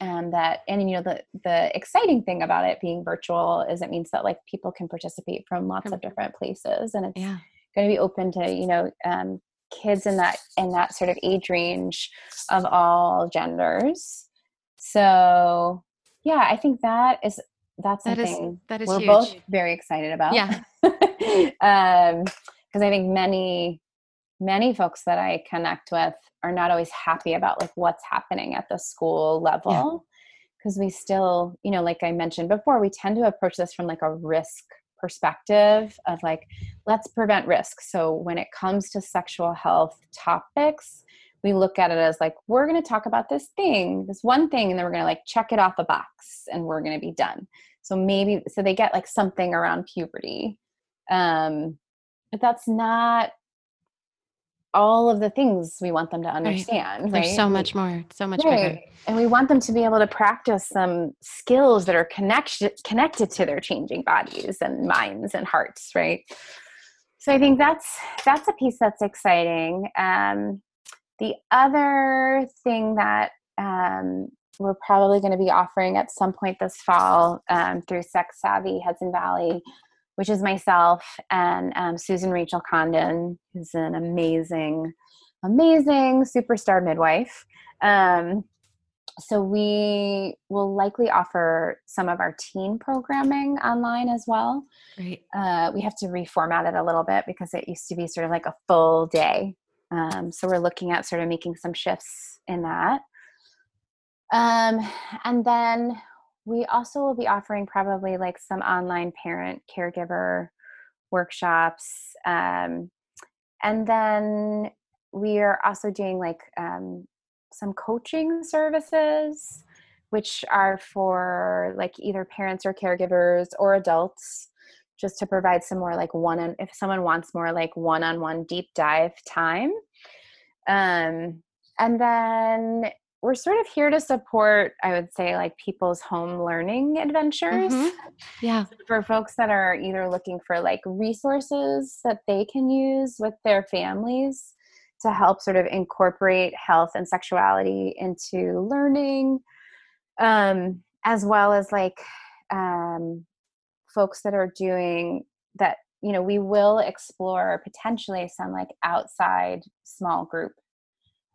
and 0.00 0.32
that 0.32 0.60
and 0.66 0.88
you 0.88 0.96
know 0.96 1.02
the 1.02 1.22
the 1.44 1.74
exciting 1.76 2.22
thing 2.22 2.42
about 2.42 2.64
it 2.68 2.80
being 2.80 3.04
virtual 3.04 3.64
is 3.70 3.80
it 3.80 3.90
means 3.90 4.10
that 4.10 4.24
like 4.24 4.38
people 4.50 4.72
can 4.72 4.88
participate 4.88 5.44
from 5.48 5.68
lots 5.68 5.92
of 5.92 6.00
different 6.00 6.34
places. 6.34 6.94
And 6.94 7.06
it's 7.06 7.20
Yeah. 7.20 7.38
Going 7.74 7.88
to 7.88 7.92
be 7.94 7.98
open 7.98 8.32
to 8.32 8.50
you 8.52 8.66
know 8.66 8.90
um, 9.04 9.40
kids 9.82 10.06
in 10.06 10.16
that 10.16 10.36
in 10.56 10.70
that 10.70 10.94
sort 10.94 11.10
of 11.10 11.18
age 11.22 11.48
range 11.50 12.10
of 12.50 12.64
all 12.66 13.28
genders 13.32 14.26
so 14.76 15.82
yeah 16.24 16.46
i 16.50 16.56
think 16.56 16.80
that 16.82 17.18
is 17.24 17.40
that's 17.82 18.04
That 18.04 18.18
is 18.18 18.28
something 18.30 18.60
that 18.68 18.80
is 18.82 18.88
we're 18.88 18.98
huge. 19.00 19.08
both 19.08 19.34
very 19.48 19.72
excited 19.72 20.12
about 20.12 20.34
Yeah. 20.34 20.60
um 20.84 22.24
because 22.66 22.82
i 22.82 22.90
think 22.90 23.10
many 23.12 23.80
many 24.40 24.74
folks 24.74 25.02
that 25.06 25.18
i 25.18 25.42
connect 25.48 25.90
with 25.90 26.14
are 26.42 26.52
not 26.52 26.70
always 26.70 26.90
happy 26.90 27.34
about 27.34 27.60
like 27.60 27.72
what's 27.74 28.02
happening 28.08 28.54
at 28.54 28.68
the 28.68 28.78
school 28.78 29.40
level 29.42 30.04
because 30.58 30.78
we 30.78 30.90
still 30.90 31.56
you 31.62 31.70
know 31.70 31.82
like 31.82 32.02
i 32.02 32.12
mentioned 32.12 32.48
before 32.48 32.80
we 32.80 32.90
tend 32.90 33.16
to 33.16 33.22
approach 33.22 33.56
this 33.56 33.72
from 33.74 33.86
like 33.86 34.02
a 34.02 34.14
risk 34.14 34.64
perspective 35.04 35.98
of 36.06 36.18
like 36.22 36.46
let's 36.86 37.08
prevent 37.08 37.46
risk. 37.46 37.82
So 37.82 38.14
when 38.14 38.38
it 38.38 38.48
comes 38.58 38.88
to 38.92 39.02
sexual 39.02 39.52
health 39.52 39.98
topics 40.16 41.02
we 41.42 41.52
look 41.52 41.78
at 41.78 41.90
it 41.90 41.98
as 41.98 42.16
like 42.22 42.34
we're 42.46 42.66
going 42.66 42.82
to 42.82 42.88
talk 42.88 43.04
about 43.04 43.28
this 43.28 43.48
thing 43.54 44.06
this 44.08 44.20
one 44.22 44.48
thing 44.48 44.70
and 44.70 44.78
then 44.78 44.84
we're 44.86 44.90
going 44.90 45.02
to 45.02 45.12
like 45.12 45.20
check 45.26 45.52
it 45.52 45.58
off 45.58 45.74
a 45.76 45.84
box 45.84 46.44
and 46.50 46.64
we're 46.64 46.80
going 46.80 46.98
to 46.98 47.06
be 47.06 47.12
done. 47.12 47.46
So 47.82 47.96
maybe 47.96 48.42
so 48.48 48.62
they 48.62 48.74
get 48.74 48.94
like 48.94 49.06
something 49.06 49.52
around 49.52 49.86
puberty. 49.92 50.58
Um 51.10 51.76
but 52.32 52.40
that's 52.40 52.66
not 52.66 53.32
all 54.74 55.08
of 55.08 55.20
the 55.20 55.30
things 55.30 55.78
we 55.80 55.92
want 55.92 56.10
them 56.10 56.22
to 56.22 56.28
understand 56.28 57.04
right, 57.04 57.22
There's 57.22 57.36
so 57.36 57.48
much 57.48 57.74
more. 57.74 58.04
So 58.12 58.26
much 58.26 58.42
bigger. 58.42 58.80
and 59.06 59.16
we 59.16 59.26
want 59.26 59.48
them 59.48 59.60
to 59.60 59.72
be 59.72 59.84
able 59.84 59.98
to 60.00 60.06
practice 60.06 60.68
some 60.68 61.12
skills 61.22 61.86
that 61.86 61.94
are 61.94 62.04
connected 62.04 62.72
connected 62.84 63.30
to 63.30 63.46
their 63.46 63.60
changing 63.60 64.02
bodies 64.02 64.58
and 64.60 64.86
minds 64.86 65.34
and 65.34 65.46
hearts 65.46 65.92
right 65.94 66.22
so 67.18 67.32
i 67.32 67.38
think 67.38 67.58
that's 67.58 67.86
that's 68.24 68.48
a 68.48 68.52
piece 68.54 68.76
that's 68.78 69.00
exciting 69.00 69.88
um, 69.96 70.60
the 71.20 71.34
other 71.52 72.46
thing 72.64 72.96
that 72.96 73.30
um, 73.56 74.28
we're 74.58 74.74
probably 74.84 75.20
going 75.20 75.32
to 75.32 75.38
be 75.38 75.50
offering 75.50 75.96
at 75.96 76.10
some 76.10 76.32
point 76.32 76.56
this 76.60 76.76
fall 76.78 77.42
um, 77.48 77.80
through 77.82 78.02
sex 78.02 78.40
savvy 78.40 78.80
hudson 78.84 79.12
valley 79.12 79.62
which 80.16 80.28
is 80.28 80.42
myself 80.42 81.04
and 81.30 81.72
um, 81.76 81.98
susan 81.98 82.30
rachel 82.30 82.60
condon 82.68 83.38
who's 83.52 83.70
an 83.74 83.94
amazing 83.94 84.92
amazing 85.44 86.24
superstar 86.24 86.82
midwife 86.84 87.44
um, 87.82 88.44
so 89.20 89.42
we 89.42 90.34
will 90.48 90.74
likely 90.74 91.08
offer 91.08 91.80
some 91.86 92.08
of 92.08 92.20
our 92.20 92.34
teen 92.38 92.78
programming 92.78 93.58
online 93.58 94.08
as 94.08 94.24
well. 94.26 94.64
Great. 94.96 95.22
Uh, 95.36 95.70
we 95.72 95.82
have 95.82 95.94
to 95.96 96.06
reformat 96.06 96.68
it 96.68 96.74
a 96.74 96.82
little 96.82 97.04
bit 97.04 97.24
because 97.26 97.54
it 97.54 97.68
used 97.68 97.86
to 97.88 97.94
be 97.94 98.08
sort 98.08 98.24
of 98.24 98.30
like 98.30 98.46
a 98.46 98.54
full 98.66 99.06
day. 99.06 99.54
Um, 99.92 100.32
so 100.32 100.48
we're 100.48 100.58
looking 100.58 100.90
at 100.90 101.06
sort 101.06 101.22
of 101.22 101.28
making 101.28 101.54
some 101.56 101.74
shifts 101.74 102.40
in 102.48 102.62
that. 102.62 103.02
Um, 104.32 104.80
and 105.24 105.44
then 105.44 106.00
we 106.44 106.64
also 106.66 107.00
will 107.00 107.14
be 107.14 107.26
offering 107.26 107.66
probably 107.66 108.16
like 108.16 108.38
some 108.38 108.60
online 108.60 109.12
parent 109.22 109.62
caregiver 109.74 110.48
workshops. 111.10 112.14
Um, 112.26 112.90
and 113.62 113.86
then 113.86 114.70
we 115.12 115.38
are 115.38 115.58
also 115.64 115.90
doing 115.90 116.18
like 116.18 116.40
um, 116.58 117.06
some 117.52 117.72
coaching 117.72 118.42
services 118.42 119.64
which 120.10 120.44
are 120.48 120.78
for 120.78 121.74
like 121.76 121.94
either 121.98 122.24
parents 122.24 122.64
or 122.64 122.72
caregivers 122.72 123.48
or 123.58 123.74
adults 123.74 124.48
just 124.96 125.18
to 125.18 125.26
provide 125.26 125.64
some 125.64 125.78
more 125.78 125.96
like 125.96 126.14
one 126.14 126.38
on 126.38 126.54
if 126.60 126.70
someone 126.72 127.02
wants 127.02 127.34
more 127.34 127.52
like 127.52 127.76
one-on-one 127.76 128.44
deep 128.44 128.68
dive 128.76 129.12
time 129.26 129.72
um 130.68 131.42
and 131.80 132.00
then 132.00 132.84
we're 133.24 133.34
sort 133.34 133.58
of 133.58 133.66
here 133.74 133.88
to 133.88 133.98
support 133.98 134.74
i 134.82 134.90
would 134.92 135.10
say 135.12 135.34
like 135.34 135.56
people's 135.56 136.02
home 136.02 136.42
learning 136.44 136.98
adventures 136.98 137.72
Mhm. 137.72 137.90
Yeah. 138.42 138.64
for 138.86 139.02
folks 139.02 139.34
that 139.36 139.48
are 139.48 139.74
either 139.74 140.08
looking 140.10 140.38
for 140.46 140.60
like 140.60 140.80
resources 140.84 142.00
that 142.04 142.18
they 142.28 142.44
can 142.44 142.68
use 142.68 143.16
with 143.18 143.32
their 143.42 143.62
families 143.64 144.52
to 145.00 145.10
help 145.10 145.40
sort 145.40 145.56
of 145.56 145.64
incorporate 145.66 146.52
health 146.54 146.90
and 146.94 147.08
sexuality 147.08 147.94
into 147.98 148.60
learning 148.70 149.40
um, 150.20 150.82
as 151.06 151.24
well 151.24 151.52
as 151.52 151.72
like 151.72 151.98
um, 152.52 153.24
folks 153.94 154.20
that 154.22 154.34
are 154.34 154.52
doing 154.56 155.24
that 155.58 155.78
you 156.02 156.12
know 156.12 156.22
we 156.22 156.38
will 156.38 156.78
explore 156.78 157.62
potentially 157.64 158.28
some 158.28 158.52
like 158.52 158.68
outside 158.84 159.62
small 159.84 160.26
group 160.26 160.52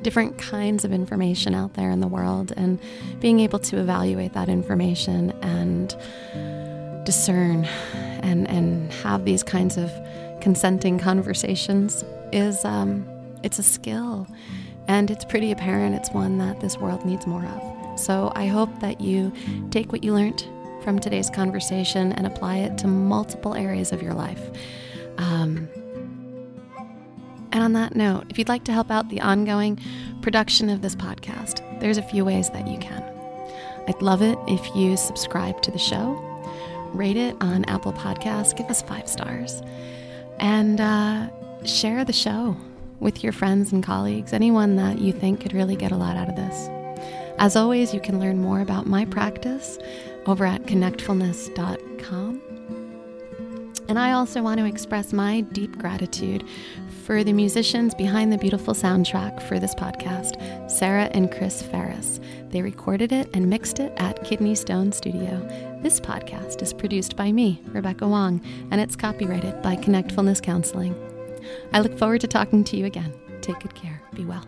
different 0.03 0.37
kinds 0.37 0.85
of 0.85 0.91
information 0.91 1.55
out 1.55 1.73
there 1.75 1.89
in 1.89 2.01
the 2.01 2.07
world, 2.07 2.51
and 2.55 2.77
being 3.19 3.39
able 3.39 3.57
to 3.57 3.79
evaluate 3.79 4.33
that 4.33 4.49
information 4.49 5.31
and 5.41 5.95
discern 7.05 7.65
and, 8.21 8.47
and 8.49 8.91
have 8.93 9.25
these 9.25 9.43
kinds 9.43 9.77
of 9.77 9.91
consenting 10.43 10.99
conversations 10.99 12.03
is 12.33 12.65
um, 12.65 13.07
it's 13.43 13.59
a 13.59 13.63
skill. 13.63 14.27
And 14.89 15.09
it's 15.09 15.23
pretty 15.23 15.53
apparent 15.53 15.95
it's 15.95 16.09
one 16.11 16.37
that 16.39 16.59
this 16.59 16.77
world 16.77 17.05
needs 17.05 17.25
more 17.25 17.45
of. 17.45 17.99
So 17.99 18.31
i 18.35 18.47
hope 18.47 18.81
that 18.81 18.99
you 18.99 19.31
take 19.71 19.93
what 19.93 20.03
you 20.03 20.13
learned 20.13 20.45
from 20.83 20.99
today's 20.99 21.29
conversation 21.29 22.11
and 22.11 22.27
apply 22.27 22.57
it 22.57 22.77
to 22.79 22.87
multiple 22.87 23.55
areas 23.55 23.93
of 23.93 24.01
your 24.03 24.13
life. 24.13 24.41
Um, 25.17 25.69
and 27.53 27.63
on 27.63 27.71
that 27.73 27.95
note 27.95 28.25
if 28.29 28.37
you'd 28.37 28.49
like 28.49 28.65
to 28.65 28.73
help 28.73 28.91
out 28.91 29.07
the 29.07 29.21
ongoing 29.21 29.79
production 30.21 30.69
of 30.69 30.81
this 30.81 30.95
podcast 30.95 31.79
there's 31.79 31.97
a 31.97 32.03
few 32.03 32.25
ways 32.25 32.49
that 32.49 32.67
you 32.67 32.77
can. 32.79 33.01
I'd 33.87 34.01
love 34.01 34.21
it 34.21 34.37
if 34.47 34.75
you 34.75 34.97
subscribe 34.97 35.61
to 35.61 35.71
the 35.71 35.79
show 35.79 36.19
rate 36.93 37.17
it 37.17 37.35
on 37.41 37.65
apple 37.65 37.93
podcasts 37.93 38.55
give 38.55 38.67
us 38.67 38.81
five 38.81 39.07
stars 39.07 39.61
and 40.39 40.79
uh, 40.81 41.29
share 41.65 42.03
the 42.05 42.13
show 42.13 42.57
with 42.99 43.23
your 43.23 43.33
friends 43.33 43.71
and 43.71 43.83
colleagues, 43.83 44.33
anyone 44.33 44.75
that 44.77 44.99
you 44.99 45.11
think 45.11 45.41
could 45.41 45.53
really 45.53 45.75
get 45.75 45.91
a 45.91 45.97
lot 45.97 46.15
out 46.15 46.29
of 46.29 46.35
this. 46.35 46.69
As 47.37 47.55
always, 47.55 47.93
you 47.93 47.99
can 47.99 48.19
learn 48.19 48.39
more 48.39 48.61
about 48.61 48.85
my 48.85 49.05
practice 49.05 49.77
over 50.25 50.45
at 50.45 50.63
connectfulness.com. 50.63 52.41
And 53.89 53.99
I 53.99 54.13
also 54.13 54.41
want 54.41 54.59
to 54.59 54.65
express 54.65 55.11
my 55.11 55.41
deep 55.41 55.77
gratitude 55.77 56.45
for 57.03 57.23
the 57.23 57.33
musicians 57.33 57.93
behind 57.93 58.31
the 58.31 58.37
beautiful 58.37 58.73
soundtrack 58.73 59.41
for 59.41 59.59
this 59.59 59.75
podcast, 59.75 60.71
Sarah 60.71 61.09
and 61.11 61.29
Chris 61.31 61.61
Ferris. 61.61 62.21
They 62.49 62.61
recorded 62.61 63.11
it 63.11 63.29
and 63.33 63.49
mixed 63.49 63.79
it 63.79 63.91
at 63.97 64.23
Kidney 64.23 64.55
Stone 64.55 64.93
Studio. 64.93 65.72
This 65.83 65.99
podcast 65.99 66.61
is 66.61 66.71
produced 66.71 67.17
by 67.17 67.33
me, 67.33 67.61
Rebecca 67.65 68.07
Wong, 68.07 68.39
and 68.71 68.79
it's 68.79 68.95
copyrighted 68.95 69.61
by 69.61 69.75
Connectfulness 69.75 70.41
Counseling. 70.41 70.95
I 71.73 71.81
look 71.81 71.99
forward 71.99 72.21
to 72.21 72.27
talking 72.27 72.63
to 72.63 72.77
you 72.77 72.85
again. 72.85 73.13
Take 73.41 73.59
good 73.59 73.75
care. 73.75 74.01
Be 74.13 74.23
well. 74.23 74.47